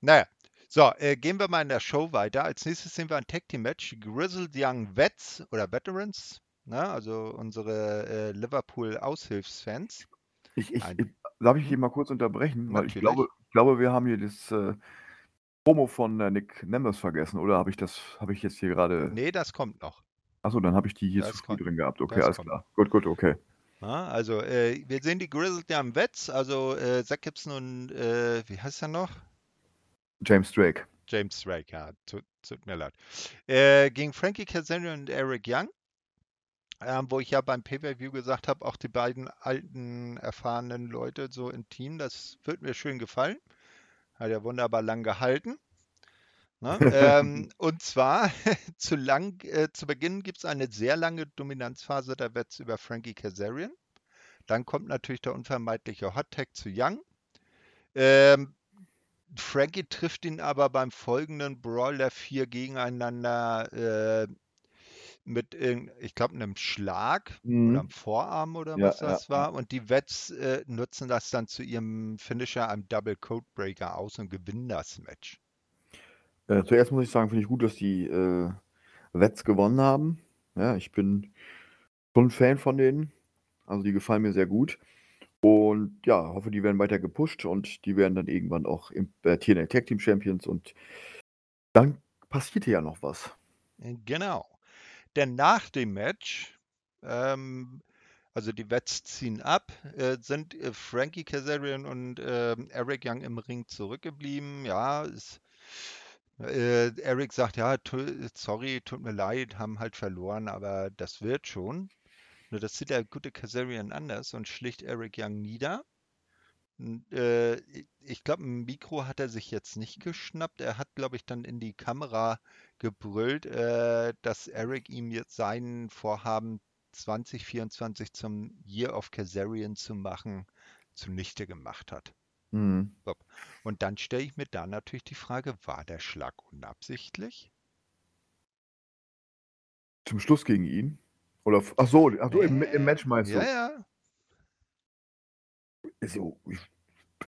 Naja, 0.00 0.26
so, 0.68 0.92
äh, 0.98 1.16
gehen 1.16 1.38
wir 1.40 1.48
mal 1.48 1.62
in 1.62 1.68
der 1.70 1.80
Show 1.80 2.12
weiter. 2.12 2.44
Als 2.44 2.64
nächstes 2.66 2.94
sehen 2.94 3.10
wir 3.10 3.16
ein 3.16 3.26
Tag 3.26 3.48
Team 3.48 3.62
Match. 3.62 3.90
Die 3.90 4.00
Grizzled 4.00 4.52
Young 4.54 4.96
Vets 4.96 5.42
oder 5.52 5.70
Veterans, 5.72 6.40
ne? 6.70 6.88
also 6.88 7.34
unsere 7.36 8.06
äh, 8.08 8.30
Liverpool 8.32 8.96
Aushilfsfans. 8.96 10.06
Ich, 10.54 10.72
ich, 10.74 10.82
Ein- 10.84 11.14
darf 11.40 11.56
ich 11.56 11.66
hier 11.68 11.78
mal 11.78 11.90
kurz 11.90 12.10
unterbrechen? 12.10 12.72
Weil 12.72 12.86
ich 12.86 12.94
glaube, 12.94 13.26
ich 13.46 13.50
glaube, 13.52 13.78
wir 13.78 13.92
haben 13.92 14.06
hier 14.06 14.18
das 14.18 14.50
äh, 14.50 14.74
Promo 15.64 15.86
von 15.86 16.18
äh, 16.20 16.30
Nick 16.30 16.62
Nemeth 16.66 16.96
vergessen, 16.96 17.38
oder 17.38 17.58
habe 17.58 17.70
ich 17.70 17.76
das, 17.76 18.00
habe 18.18 18.32
ich 18.32 18.42
jetzt 18.42 18.58
hier 18.58 18.70
gerade. 18.70 19.10
Nee, 19.12 19.30
das 19.30 19.52
kommt 19.52 19.82
noch. 19.82 20.02
Achso, 20.42 20.58
dann 20.60 20.74
habe 20.74 20.86
ich 20.88 20.94
die 20.94 21.10
hier 21.10 21.20
Das 21.22 21.36
zu 21.36 21.42
kommt- 21.42 21.60
drin 21.60 21.76
gehabt. 21.76 22.00
Okay, 22.00 22.16
das 22.16 22.24
alles 22.24 22.36
kommt. 22.38 22.48
klar. 22.48 22.64
Gut, 22.74 22.90
gut, 22.90 23.06
okay. 23.06 23.34
Ja, 23.82 24.08
also, 24.08 24.40
äh, 24.42 24.82
wir 24.88 25.00
sehen 25.02 25.18
die 25.18 25.28
Grizzled 25.30 25.66
Young 25.70 25.94
Vets, 25.94 26.28
also 26.30 26.76
äh, 26.76 27.04
Zach 27.04 27.20
Gibson 27.20 27.52
und, 27.52 27.92
äh, 27.92 28.42
wie 28.46 28.58
heißt 28.58 28.82
er 28.82 28.88
noch? 28.88 29.10
James 30.26 30.52
Drake. 30.52 30.86
James 31.08 31.40
Drake, 31.42 31.72
ja, 31.72 31.90
tut, 32.06 32.22
tut 32.46 32.64
mir 32.66 32.76
leid. 32.76 32.94
Äh, 33.46 33.90
gegen 33.90 34.12
Frankie 34.12 34.44
Kazarian 34.44 35.00
und 35.00 35.10
Eric 35.10 35.44
Young, 35.46 35.68
ähm, 36.82 37.10
wo 37.10 37.20
ich 37.20 37.30
ja 37.30 37.40
beim 37.40 37.62
Pay-Per-View 37.62 38.10
gesagt 38.10 38.48
habe, 38.48 38.64
auch 38.64 38.76
die 38.76 38.88
beiden 38.88 39.28
alten, 39.40 40.16
erfahrenen 40.16 40.86
Leute 40.86 41.28
so 41.30 41.50
im 41.50 41.68
Team, 41.68 41.98
das 41.98 42.38
wird 42.44 42.62
mir 42.62 42.74
schön 42.74 42.98
gefallen. 42.98 43.38
Hat 44.14 44.30
ja 44.30 44.42
wunderbar 44.42 44.82
lang 44.82 45.02
gehalten. 45.02 45.58
Ne? 46.60 46.78
ähm, 46.94 47.48
und 47.58 47.82
zwar 47.82 48.30
zu, 48.76 48.96
lang, 48.96 49.42
äh, 49.44 49.68
zu 49.72 49.86
Beginn 49.86 50.22
gibt 50.22 50.38
es 50.38 50.44
eine 50.44 50.70
sehr 50.70 50.96
lange 50.96 51.26
Dominanzphase 51.26 52.16
der 52.16 52.34
Wets 52.34 52.60
über 52.60 52.78
Frankie 52.78 53.14
Kazarian. 53.14 53.72
Dann 54.46 54.64
kommt 54.64 54.88
natürlich 54.88 55.20
der 55.20 55.34
unvermeidliche 55.34 56.14
Hot 56.14 56.30
Tag 56.30 56.48
zu 56.54 56.70
Young. 56.72 57.00
Ähm, 57.94 58.54
Frankie 59.36 59.84
trifft 59.84 60.24
ihn 60.24 60.40
aber 60.40 60.70
beim 60.70 60.90
folgenden 60.90 61.60
Brawl 61.60 61.98
der 61.98 62.10
vier 62.10 62.46
gegeneinander 62.46 63.72
äh, 63.72 64.28
mit, 65.24 65.54
ich 65.54 66.14
glaube, 66.14 66.34
einem 66.34 66.56
Schlag 66.56 67.38
mhm. 67.42 67.70
oder 67.70 67.80
einem 67.80 67.90
Vorarm 67.90 68.56
oder 68.56 68.76
ja, 68.78 68.88
was 68.88 68.98
das 68.98 69.28
ja, 69.28 69.34
war. 69.34 69.54
Und 69.54 69.70
die 69.72 69.88
Wets 69.88 70.30
äh, 70.30 70.64
nutzen 70.66 71.08
das 71.08 71.30
dann 71.30 71.46
zu 71.46 71.62
ihrem 71.62 72.18
Finisher, 72.18 72.68
einem 72.68 72.88
Double 72.88 73.16
Codebreaker 73.16 73.96
aus 73.96 74.18
und 74.18 74.30
gewinnen 74.30 74.68
das 74.68 74.98
Match. 74.98 75.40
Äh, 76.48 76.64
zuerst 76.64 76.90
muss 76.90 77.04
ich 77.04 77.10
sagen, 77.10 77.28
finde 77.28 77.42
ich 77.42 77.48
gut, 77.48 77.62
dass 77.62 77.76
die 77.76 78.06
äh, 78.06 78.50
Wets 79.12 79.44
gewonnen 79.44 79.80
haben. 79.80 80.20
Ja, 80.56 80.76
ich 80.76 80.90
bin 80.90 81.32
schon 82.14 82.26
ein 82.26 82.30
Fan 82.30 82.58
von 82.58 82.76
denen. 82.76 83.12
Also 83.66 83.84
die 83.84 83.92
gefallen 83.92 84.22
mir 84.22 84.32
sehr 84.32 84.46
gut. 84.46 84.78
Und 85.40 86.00
ja, 86.04 86.34
hoffe, 86.34 86.50
die 86.50 86.62
werden 86.62 86.78
weiter 86.78 86.98
gepusht 86.98 87.44
und 87.44 87.84
die 87.86 87.96
werden 87.96 88.14
dann 88.14 88.26
irgendwann 88.26 88.66
auch 88.66 88.90
im 88.90 89.12
äh, 89.22 89.38
TNA 89.38 89.66
Tag 89.66 89.86
Team 89.86 89.98
Champions 89.98 90.46
und 90.46 90.74
dann 91.72 91.98
passiert 92.28 92.66
ja 92.66 92.80
noch 92.80 93.02
was. 93.02 93.30
Äh, 93.80 93.94
genau. 94.04 94.44
Denn 95.16 95.34
nach 95.34 95.70
dem 95.70 95.92
Match, 95.92 96.58
ähm, 97.02 97.82
also 98.34 98.52
die 98.52 98.70
Wets 98.70 99.02
ziehen 99.02 99.40
ab, 99.42 99.72
äh, 99.96 100.16
sind 100.20 100.54
äh, 100.54 100.72
Frankie 100.72 101.24
Kazarian 101.24 101.84
und 101.86 102.20
äh, 102.20 102.56
Eric 102.70 103.04
Young 103.04 103.22
im 103.22 103.38
Ring 103.38 103.66
zurückgeblieben. 103.66 104.64
Ja, 104.64 105.04
ist, 105.04 105.40
äh, 106.38 106.88
Eric 107.00 107.32
sagt, 107.32 107.56
ja, 107.56 107.76
sorry, 108.34 108.80
tut 108.82 109.00
mir 109.02 109.12
leid, 109.12 109.58
haben 109.58 109.78
halt 109.78 109.96
verloren, 109.96 110.48
aber 110.48 110.90
das 110.90 111.22
wird 111.22 111.46
schon. 111.46 111.90
Nur 112.50 112.60
das 112.60 112.76
sieht 112.76 112.90
der 112.90 113.04
gute 113.04 113.32
Kazarian 113.32 113.92
anders 113.92 114.34
und 114.34 114.48
schlicht 114.48 114.82
Eric 114.82 115.16
Young 115.18 115.40
nieder. 115.40 115.84
Äh, 117.12 117.60
ich 118.00 118.24
glaube, 118.24 118.44
ein 118.44 118.64
Mikro 118.64 119.06
hat 119.06 119.20
er 119.20 119.28
sich 119.28 119.50
jetzt 119.50 119.76
nicht 119.76 120.00
geschnappt. 120.00 120.60
Er 120.60 120.78
hat, 120.78 120.88
glaube 120.94 121.16
ich, 121.16 121.24
dann 121.24 121.44
in 121.44 121.60
die 121.60 121.74
Kamera 121.74 122.40
gebrüllt, 122.78 123.46
äh, 123.46 124.14
dass 124.22 124.48
Eric 124.48 124.88
ihm 124.88 125.10
jetzt 125.10 125.36
sein 125.36 125.88
Vorhaben 125.90 126.60
2024 126.92 128.12
zum 128.12 128.58
Year 128.66 128.96
of 128.96 129.10
Kazarian 129.10 129.76
zu 129.76 129.94
machen, 129.94 130.46
zunichte 130.94 131.46
gemacht 131.46 131.92
hat. 131.92 132.14
Mhm. 132.50 132.96
Und 133.62 133.82
dann 133.82 133.96
stelle 133.96 134.22
ich 134.22 134.36
mir 134.36 134.46
da 134.46 134.66
natürlich 134.66 135.04
die 135.04 135.14
Frage, 135.14 135.54
war 135.64 135.84
der 135.84 135.98
Schlag 136.00 136.34
unabsichtlich? 136.52 137.52
Zum 140.04 140.18
Schluss 140.18 140.44
gegen 140.44 140.64
ihn? 140.64 140.98
Oder, 141.44 141.62
ach 141.76 141.86
so, 141.86 142.10
ach 142.20 142.32
so 142.32 142.42
im, 142.42 142.62
im 142.62 142.84
Match 142.84 143.06
meinst 143.06 143.32
du? 143.32 143.38
Ja, 143.38 143.44
ja. 143.44 143.86
Also, 146.00 146.40
ich, 146.48 146.58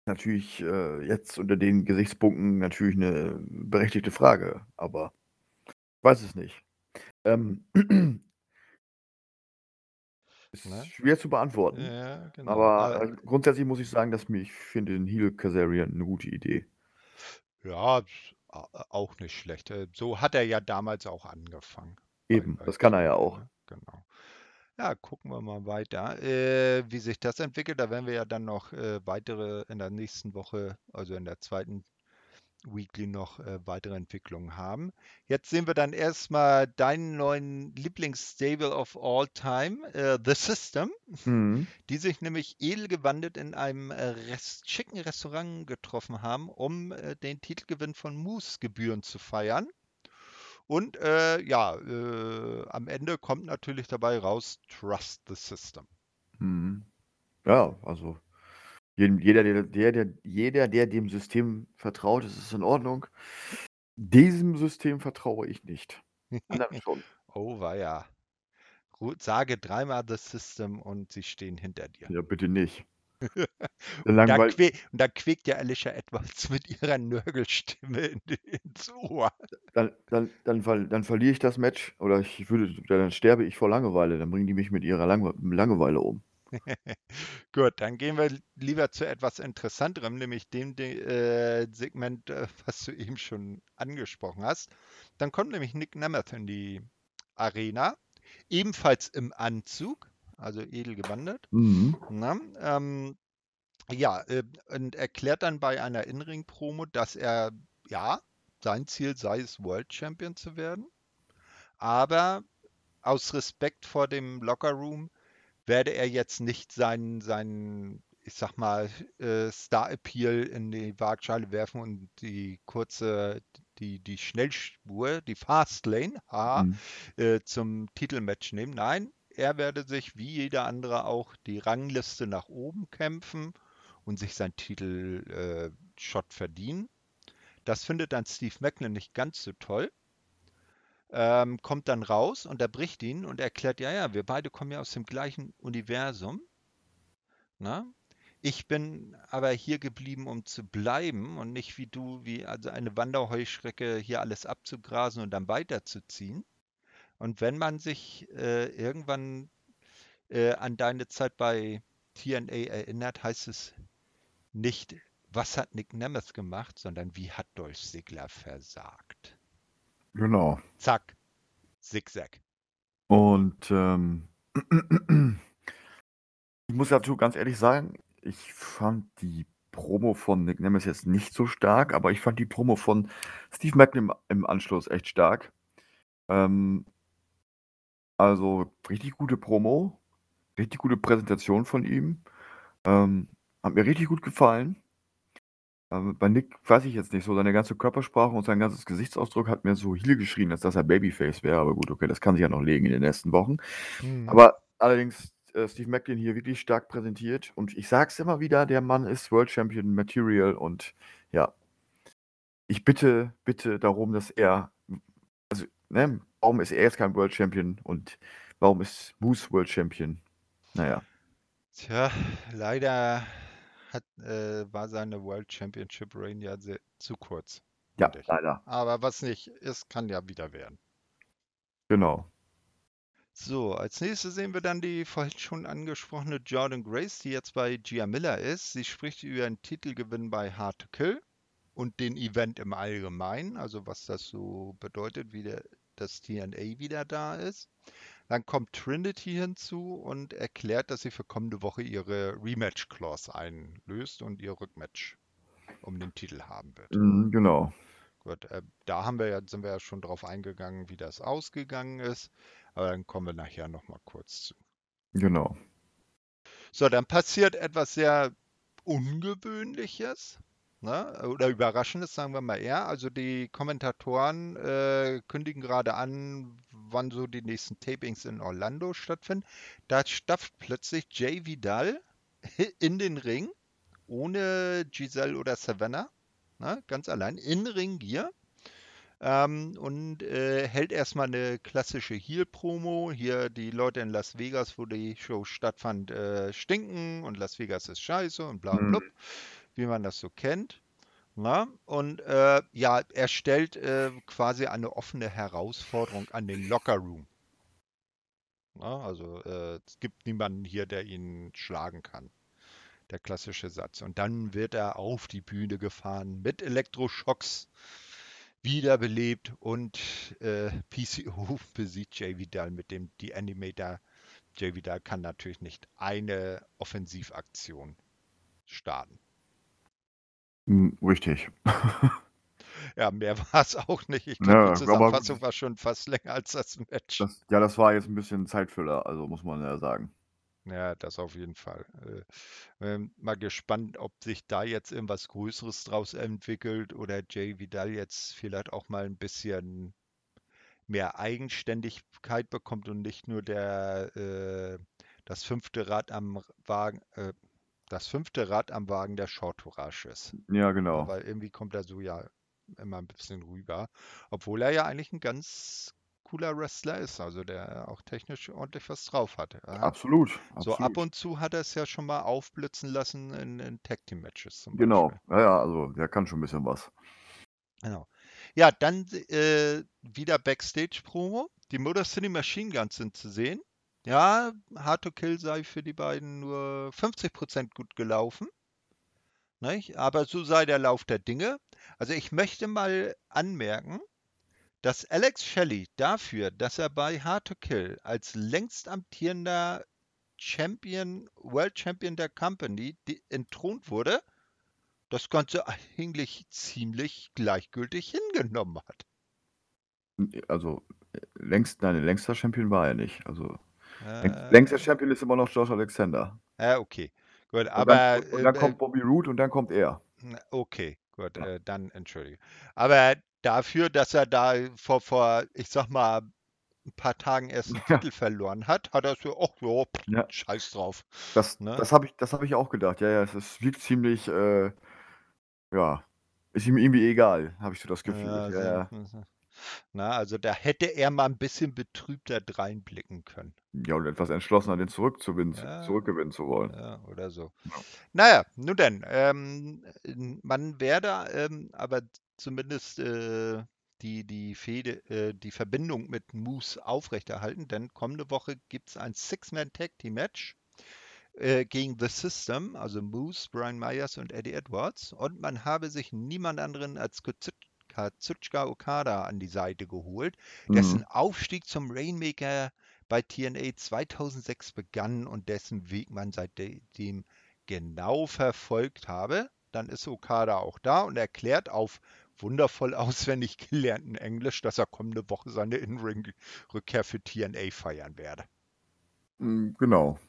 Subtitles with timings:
[0.06, 5.14] natürlich äh, jetzt unter den Gesichtspunkten natürlich eine berechtigte Frage, aber
[5.68, 6.64] ich weiß es nicht.
[7.24, 7.66] Ähm,
[10.52, 10.84] ist ne?
[10.86, 11.82] schwer zu beantworten.
[11.82, 12.52] Ja, genau.
[12.52, 16.30] Aber, äh, grundsätzlich muss ich sagen, dass mir, ich finde den Heal Kazarian eine gute
[16.30, 16.66] Idee.
[17.64, 18.04] Ja,
[18.90, 19.72] auch nicht schlecht.
[19.72, 21.98] Äh, so hat er ja damals auch angefangen.
[22.30, 23.40] Eben, das kann er ja auch.
[23.40, 23.50] Ne?
[23.68, 24.06] Genau.
[24.78, 27.80] Ja, gucken wir mal weiter, äh, wie sich das entwickelt.
[27.80, 31.40] Da werden wir ja dann noch äh, weitere in der nächsten Woche, also in der
[31.40, 31.86] zweiten
[32.66, 34.92] Weekly noch äh, weitere Entwicklungen haben.
[35.28, 40.92] Jetzt sehen wir dann erstmal deinen neuen Lieblingsstable of all time, äh, The System,
[41.24, 41.68] mhm.
[41.90, 47.40] die sich nämlich edelgewandelt in einem äh, Rest schicken Restaurant getroffen haben, um äh, den
[47.40, 49.70] Titelgewinn von Moose Gebühren zu feiern.
[50.68, 55.88] Und äh, ja, äh, am Ende kommt natürlich dabei raus, trust the system.
[56.40, 56.86] Mhm.
[57.46, 58.20] Ja, also
[58.98, 63.06] jeder der, der, der, jeder, der dem System vertraut, ist es in Ordnung.
[63.98, 66.02] Diesem System vertraue ich nicht.
[66.84, 67.04] schon.
[67.34, 68.06] oh, war ja.
[69.20, 72.08] Sage dreimal the system und sie stehen hinter dir.
[72.10, 72.86] Ja, bitte nicht.
[74.06, 79.32] Und, dann que und dann quäkt ja Alicia Edwards mit ihrer Nörgelstimme in, ins Ohr.
[79.74, 83.56] Dann, dann, dann, ver dann verliere ich das Match oder ich würde, dann sterbe ich
[83.58, 84.18] vor Langeweile.
[84.20, 86.22] Dann bringen die mich mit ihrer Lange Langeweile um.
[87.54, 92.92] Gut, dann gehen wir lieber zu etwas Interessanterem, nämlich dem äh, Segment, äh, was du
[92.92, 94.70] eben schon angesprochen hast.
[95.18, 96.82] Dann kommt nämlich Nick Nemeth in die
[97.36, 97.96] Arena,
[98.50, 101.48] ebenfalls im Anzug also edel gewandert.
[101.52, 101.96] Mhm.
[102.10, 103.18] Na, ähm,
[103.92, 107.52] ja, äh, und erklärt dann bei einer In-Ring-Promo, dass er,
[107.90, 108.20] ja,
[108.64, 110.88] sein Ziel sei es, World Champion zu werden.
[111.78, 112.44] Aber
[113.02, 115.12] aus Respekt vor dem Locker-Room
[115.68, 121.80] werde er jetzt nicht seinen, seinen ich sag mal, äh, Star-Appeal in die Waagschale werfen
[121.80, 123.42] und die kurze,
[123.78, 126.78] die, die Schnellspur, die Fastlane, ha, mhm.
[127.18, 128.74] äh, zum Titelmatch nehmen.
[128.74, 133.54] Nein, er werde sich wie jeder andere auch die Rangliste nach oben kämpfen
[134.04, 136.90] und sich sein Titel-Shot äh, verdienen.
[137.66, 139.92] Das findet dann Steve Macklin nicht ganz so toll.
[141.12, 144.92] Ähm, kommt dann raus, unterbricht ihn und erklärt, ja, ja, wir beide kommen ja aus
[144.92, 146.42] dem gleichen Universum.
[147.60, 147.86] Na?
[148.42, 152.96] Ich bin aber hier geblieben, um zu bleiben und nicht wie du, wie also eine
[152.96, 156.46] Wanderheuschrecke hier alles abzugrasen und dann weiterzuziehen.
[157.18, 159.50] Und wenn man sich äh, irgendwann
[160.30, 161.82] äh, an deine Zeit bei
[162.16, 163.74] TNA erinnert, heißt es
[164.54, 164.96] nicht,
[165.30, 169.38] was hat Nick Nemeth gemacht, sondern wie hat Dolph Ziggler versagt.
[170.14, 170.60] Genau.
[170.78, 171.16] Zack.
[171.80, 172.40] Zigzag.
[173.08, 174.28] Und ähm,
[176.68, 181.34] ich muss dazu ganz ehrlich sagen, ich fand die Promo von Nick Nemeth jetzt nicht
[181.34, 183.10] so stark, aber ich fand die Promo von
[183.54, 185.52] Steve Macklin im, im Anschluss echt stark.
[186.28, 186.86] Ähm,
[188.18, 190.00] also, richtig gute Promo,
[190.58, 192.22] richtig gute Präsentation von ihm.
[192.84, 193.28] Ähm,
[193.64, 194.78] hat mir richtig gut gefallen.
[195.92, 199.48] Ähm, bei Nick weiß ich jetzt nicht so, seine ganze Körpersprache und sein ganzes Gesichtsausdruck
[199.48, 202.36] hat mir so Heal geschrien, als dass er Babyface wäre, aber gut, okay, das kann
[202.36, 203.58] sich ja noch legen in den nächsten Wochen.
[204.02, 204.28] Mhm.
[204.28, 208.82] Aber allerdings, äh, Steve Macklin hier wirklich stark präsentiert und ich sag's immer wieder, der
[208.82, 210.96] Mann ist World Champion Material und
[211.32, 211.54] ja,
[212.68, 214.72] ich bitte, bitte darum, dass er
[215.90, 218.18] ne, warum ist er jetzt kein World Champion und
[218.60, 220.20] warum ist Moose World Champion?
[220.74, 221.02] Naja.
[221.74, 222.12] Tja,
[222.54, 223.26] leider
[223.92, 227.62] hat, äh, war seine World Championship Reign ja sehr, zu kurz.
[227.98, 228.62] Ja, leider.
[228.66, 230.78] Aber was nicht ist, kann ja wieder werden.
[231.88, 232.30] Genau.
[233.32, 237.78] So, als nächstes sehen wir dann die vorhin schon angesprochene Jordan Grace, die jetzt bei
[237.78, 238.74] Gia Miller ist.
[238.74, 241.22] Sie spricht über einen Titelgewinn bei Hard to Kill
[241.76, 245.64] und den Event im Allgemeinen, also was das so bedeutet, wie der,
[245.96, 247.70] das TNA wieder da ist.
[248.28, 254.42] Dann kommt Trinity hinzu und erklärt, dass sie für kommende Woche ihre Rematch-Clause einlöst und
[254.42, 255.18] ihr Rückmatch
[255.82, 256.96] um den Titel haben wird.
[256.96, 257.72] Mhm, genau.
[258.20, 262.00] Gut, äh, da haben wir ja, sind wir ja schon drauf eingegangen, wie das ausgegangen
[262.00, 262.32] ist.
[262.74, 264.56] Aber dann kommen wir nachher nochmal kurz zu.
[265.14, 265.56] Genau.
[266.72, 268.34] So, dann passiert etwas sehr
[268.84, 270.40] Ungewöhnliches.
[270.82, 271.28] Ne?
[271.28, 272.88] Oder Überraschendes, sagen wir mal eher.
[272.88, 279.46] Also die Kommentatoren äh, kündigen gerade an, wann so die nächsten Tapings in Orlando stattfinden.
[279.88, 282.02] Da stafft plötzlich Jay Vidal
[282.80, 283.50] in den Ring,
[284.08, 286.10] ohne Giselle oder Savannah.
[286.60, 286.84] Ne?
[286.88, 288.30] Ganz allein, in Ringgear
[289.22, 293.12] ähm, und äh, hält erstmal eine klassische Heel-Promo.
[293.12, 297.88] Hier die Leute in Las Vegas, wo die Show stattfand, äh, stinken und Las Vegas
[297.90, 299.12] ist scheiße und bla und blub, mhm.
[299.76, 300.82] Wie man das so kennt.
[301.36, 301.68] Na?
[301.86, 307.28] Und äh, ja, er stellt äh, quasi eine offene Herausforderung an den Locker Room.
[308.76, 309.06] Na?
[309.06, 312.30] Also äh, es gibt niemanden hier, der ihn schlagen kann.
[313.10, 314.02] Der klassische Satz.
[314.02, 317.68] Und dann wird er auf die Bühne gefahren mit Elektroschocks
[318.64, 320.00] wiederbelebt und
[320.40, 324.00] äh, PCO besiegt Jay Vidal mit dem die Animator.
[324.58, 327.98] Jay Vidal kann natürlich nicht eine Offensivaktion
[328.66, 329.20] starten.
[330.68, 331.50] Hm, richtig.
[332.96, 334.28] ja, mehr war es auch nicht.
[334.28, 337.20] Ich glaube, die Zusammenfassung war schon fast länger als das Match.
[337.20, 340.12] Das, ja, das war jetzt ein bisschen Zeitfüller, also muss man ja sagen.
[340.66, 341.86] Ja, das auf jeden Fall.
[342.82, 347.92] Äh, ähm, mal gespannt, ob sich da jetzt irgendwas Größeres draus entwickelt oder Jay Vidal
[347.92, 349.94] jetzt vielleicht auch mal ein bisschen
[350.88, 354.80] mehr Eigenständigkeit bekommt und nicht nur der äh,
[355.26, 357.34] das fünfte Rad am Wagen, äh,
[357.90, 360.36] das fünfte Rad am Wagen der Short Tourage ist.
[360.50, 361.08] Ja, genau.
[361.08, 362.28] Weil irgendwie kommt er so ja
[362.78, 363.90] immer ein bisschen rüber,
[364.32, 369.06] obwohl er ja eigentlich ein ganz cooler Wrestler ist, also der auch technisch ordentlich was
[369.06, 369.64] drauf hat.
[369.66, 370.80] Absolut, So absolut.
[370.80, 374.22] ab und zu hat er es ja schon mal aufblitzen lassen in, in Tag Team
[374.22, 376.92] Matches zum Genau, ja, ja, also der kann schon ein bisschen was.
[377.82, 378.08] Genau.
[378.56, 381.50] Ja, dann äh, wieder Backstage-Promo.
[381.72, 383.62] Die Motor City Machine Guns sind zu sehen.
[384.06, 388.48] Ja, Hard to Kill sei für die beiden nur 50% gut gelaufen.
[389.60, 389.98] Nicht?
[389.98, 391.58] Aber so sei der Lauf der Dinge.
[391.98, 394.00] Also ich möchte mal anmerken,
[394.84, 399.84] dass Alex Shelley dafür, dass er bei Hard to Kill als längst amtierender
[400.38, 402.96] Champion, World Champion der Company
[403.30, 404.22] entthront wurde,
[405.10, 405.64] das Ganze
[405.98, 409.08] eigentlich ziemlich gleichgültig hingenommen hat.
[410.48, 410.86] Also
[411.34, 413.26] längst, nein, längster Champion war er nicht.
[413.26, 413.58] Also
[414.06, 416.38] äh, längster Champion ist immer noch Josh Alexander.
[416.60, 417.12] Ja, okay.
[417.50, 417.94] Gut, aber.
[417.94, 420.02] Und dann, und dann äh, kommt Bobby Roode und dann kommt er.
[420.52, 421.46] Okay, gut, ja.
[421.46, 422.38] äh, dann entschuldige.
[422.74, 426.22] Aber dafür, dass er da vor, vor, ich sag mal,
[426.86, 427.98] ein paar Tagen erst einen ja.
[427.98, 430.26] Titel verloren hat, hat er so, ach jo, ja.
[430.30, 431.04] scheiß drauf.
[431.34, 431.76] Das, ne?
[431.78, 433.02] das habe ich, hab ich auch gedacht.
[433.02, 434.72] Ja, ja, es wirkt ziemlich, äh,
[435.72, 436.04] ja,
[436.54, 438.26] ist ihm irgendwie egal, habe ich so das Gefühl.
[438.26, 438.90] Ja, ja, ja.
[439.94, 443.54] Na, also da hätte er mal ein bisschen betrübter reinblicken können.
[443.74, 446.72] Ja, und etwas entschlossener, den zurückzugewinnen, ja, zurückgewinnen zu wollen.
[446.74, 447.52] Ja, oder so.
[447.66, 447.72] Ja.
[448.14, 449.84] Naja, nun denn, ähm,
[450.44, 452.02] man werde ähm, aber
[452.38, 453.64] zumindest äh,
[454.02, 459.14] die, die, Fede, äh, die Verbindung mit Moose aufrechterhalten, denn kommende Woche gibt es ein
[459.14, 460.56] Six-Man-Tag-Team-Match
[461.34, 465.14] äh, gegen The System, also Moose, Brian Myers und Eddie Edwards.
[465.14, 467.24] Und man habe sich niemand anderen als
[467.96, 470.36] Katsuchika Okada an die Seite geholt,
[470.68, 470.76] mhm.
[470.76, 472.72] dessen Aufstieg zum Rainmaker
[473.08, 477.24] bei TNA 2006 begann und dessen Weg man seitdem
[477.68, 479.50] genau verfolgt habe.
[479.72, 482.02] Dann ist Okada auch da und erklärt auf
[482.38, 488.44] wundervoll auswendig gelernten Englisch, dass er kommende Woche seine In-Ring-Rückkehr für TNA feiern werde.
[489.38, 490.20] Mm, genau.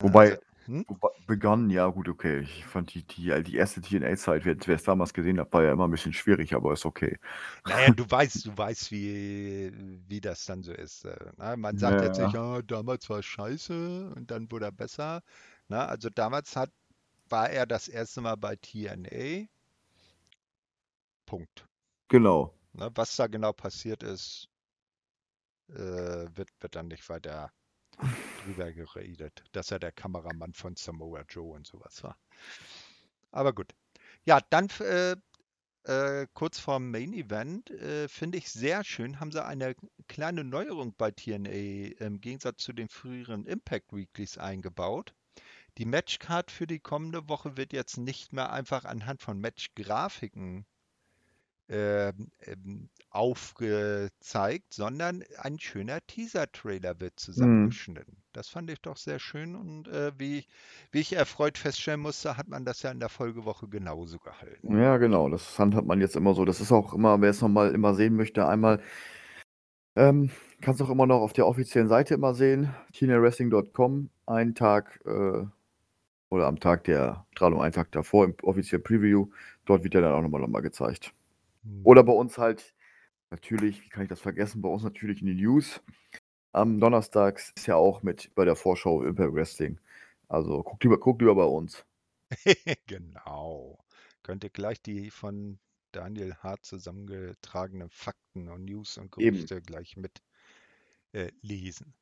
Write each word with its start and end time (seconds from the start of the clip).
Wobei, 0.00 0.32
also, 0.32 0.42
hm? 0.66 0.84
begann, 1.26 1.70
ja 1.70 1.86
gut, 1.88 2.08
okay. 2.08 2.40
Ich 2.40 2.64
fand 2.64 2.94
die, 2.94 3.02
die, 3.04 3.42
die 3.42 3.56
erste 3.56 3.80
TNA-Zeit, 3.80 4.44
wer 4.44 4.74
es 4.74 4.82
damals 4.82 5.12
gesehen 5.12 5.40
hat, 5.40 5.52
war 5.52 5.62
ja 5.62 5.72
immer 5.72 5.86
ein 5.86 5.90
bisschen 5.90 6.12
schwierig, 6.12 6.54
aber 6.54 6.72
ist 6.72 6.84
okay. 6.84 7.18
Naja, 7.66 7.90
du 7.90 8.04
weißt, 8.10 8.46
du 8.46 8.56
weißt, 8.56 8.90
wie, 8.90 9.72
wie 10.08 10.20
das 10.20 10.44
dann 10.44 10.62
so 10.62 10.72
ist. 10.72 11.04
Na, 11.04 11.12
äh, 11.12 11.50
ne? 11.50 11.56
man 11.56 11.78
sagt 11.78 12.00
ja. 12.00 12.06
jetzt 12.06 12.20
nicht, 12.20 12.36
oh, 12.36 12.62
damals 12.62 13.08
war 13.10 13.18
es 13.18 13.26
scheiße 13.26 14.12
und 14.14 14.30
dann 14.30 14.50
wurde 14.50 14.66
er 14.66 14.72
besser. 14.72 15.22
Na, 15.68 15.86
also 15.86 16.08
damals 16.10 16.54
hat, 16.56 16.70
war 17.28 17.50
er 17.50 17.66
das 17.66 17.88
erste 17.88 18.20
Mal 18.20 18.36
bei 18.36 18.56
TNA 18.56 19.46
Punkt. 21.26 21.66
Genau. 22.08 22.54
Ne, 22.74 22.90
was 22.94 23.16
da 23.16 23.26
genau 23.26 23.52
passiert 23.52 24.02
ist, 24.02 24.50
äh, 25.70 26.26
wird, 26.34 26.50
wird 26.60 26.76
dann 26.76 26.88
nicht 26.88 27.08
weiter 27.08 27.50
drüber 28.44 28.72
geredet, 28.72 29.44
dass 29.52 29.70
er 29.70 29.78
der 29.78 29.92
Kameramann 29.92 30.52
von 30.52 30.76
Samoa 30.76 31.22
Joe 31.28 31.54
und 31.54 31.66
sowas 31.66 32.02
war. 32.02 32.16
Aber 33.30 33.52
gut. 33.52 33.74
Ja, 34.24 34.40
dann 34.50 34.68
äh, 34.80 35.16
äh, 35.84 36.26
kurz 36.34 36.60
vorm 36.60 36.90
Main 36.90 37.12
Event 37.12 37.70
äh, 37.70 38.08
finde 38.08 38.38
ich 38.38 38.50
sehr 38.50 38.84
schön, 38.84 39.18
haben 39.18 39.32
sie 39.32 39.44
eine 39.44 39.74
kleine 40.06 40.44
Neuerung 40.44 40.94
bei 40.96 41.10
TNA 41.10 42.04
im 42.04 42.20
Gegensatz 42.20 42.62
zu 42.62 42.72
den 42.72 42.88
früheren 42.88 43.46
Impact 43.46 43.92
Weeklies 43.92 44.38
eingebaut. 44.38 45.12
Die 45.78 45.86
Matchcard 45.86 46.50
für 46.50 46.66
die 46.66 46.80
kommende 46.80 47.28
Woche 47.28 47.56
wird 47.56 47.72
jetzt 47.72 47.96
nicht 47.96 48.32
mehr 48.32 48.52
einfach 48.52 48.84
anhand 48.84 49.22
von 49.22 49.40
Matchgrafiken 49.40 50.66
aufgezeigt, 53.10 54.72
sondern 54.74 55.22
ein 55.38 55.58
schöner 55.58 56.00
Teaser-Trailer 56.06 57.00
wird 57.00 57.18
Mhm. 57.36 57.76
zusammengeschnitten. 57.76 58.22
Das 58.32 58.48
fand 58.48 58.70
ich 58.70 58.80
doch 58.80 58.96
sehr 58.96 59.18
schön 59.18 59.54
und 59.54 59.88
äh, 59.88 60.12
wie, 60.18 60.46
wie 60.90 61.00
ich 61.00 61.12
erfreut 61.14 61.58
feststellen 61.58 62.00
musste, 62.00 62.36
hat 62.36 62.48
man 62.48 62.64
das 62.64 62.82
ja 62.82 62.90
in 62.90 63.00
der 63.00 63.08
Folgewoche 63.10 63.68
genauso 63.68 64.18
gehalten. 64.18 64.68
Ja, 64.68 64.96
genau, 64.98 65.28
das 65.28 65.58
handhabt 65.58 65.86
man 65.86 66.00
jetzt 66.00 66.14
immer 66.16 66.34
so. 66.34 66.44
Das 66.44 66.60
ist 66.60 66.70
auch 66.72 66.94
immer, 66.94 67.20
wer 67.20 67.30
es 67.30 67.40
nochmal 67.40 67.74
immer 67.74 67.94
sehen 67.94 68.14
möchte, 68.16 68.46
einmal 68.46 68.80
ähm, 69.96 70.30
kannst 70.60 70.80
auch 70.82 70.90
immer 70.90 71.06
noch 71.06 71.20
auf 71.20 71.32
der 71.32 71.46
offiziellen 71.46 71.88
Seite 71.88 72.14
immer 72.14 72.34
sehen, 72.34 72.74
tinawrestling.com, 72.92 74.10
einen 74.26 74.54
Tag 74.54 75.00
äh, 75.04 75.44
oder 76.30 76.46
am 76.48 76.60
Tag 76.60 76.84
der 76.84 77.26
Strahlung, 77.32 77.62
einen 77.62 77.72
Tag 77.74 77.92
davor 77.92 78.24
im 78.26 78.34
offiziellen 78.42 78.82
Preview. 78.84 79.28
Dort 79.66 79.84
wird 79.84 79.94
er 79.94 80.02
dann 80.02 80.12
auch 80.14 80.22
nochmal 80.22 80.40
noch 80.42 80.48
mal 80.48 80.60
gezeigt. 80.62 81.14
Hm. 81.64 81.80
Oder 81.84 82.02
bei 82.02 82.12
uns 82.12 82.38
halt, 82.38 82.74
natürlich, 83.30 83.82
wie 83.84 83.88
kann 83.88 84.02
ich 84.02 84.08
das 84.08 84.20
vergessen, 84.20 84.62
bei 84.62 84.68
uns 84.68 84.82
natürlich 84.82 85.20
in 85.20 85.26
den 85.26 85.36
News. 85.36 85.80
Am 86.52 86.80
Donnerstag 86.80 87.40
ist 87.56 87.66
ja 87.66 87.76
auch 87.76 88.02
mit 88.02 88.34
bei 88.34 88.44
der 88.44 88.56
Vorschau 88.56 89.02
Impact 89.02 89.34
Wrestling. 89.34 89.78
Also 90.28 90.62
guckt 90.62 90.84
lieber, 90.84 90.98
guckt 90.98 91.20
lieber 91.22 91.34
bei 91.34 91.44
uns. 91.44 91.84
genau. 92.86 93.78
Könnt 94.22 94.44
ihr 94.44 94.50
gleich 94.50 94.80
die 94.82 95.10
von 95.10 95.58
Daniel 95.92 96.34
Hart 96.36 96.64
zusammengetragenen 96.64 97.90
Fakten 97.90 98.48
und 98.48 98.64
News 98.64 98.98
und 98.98 99.16
Eben. 99.18 99.36
Gerüchte 99.36 99.60
gleich 99.60 99.96
mit 99.96 100.22
äh, 101.12 101.30
lesen. 101.42 101.94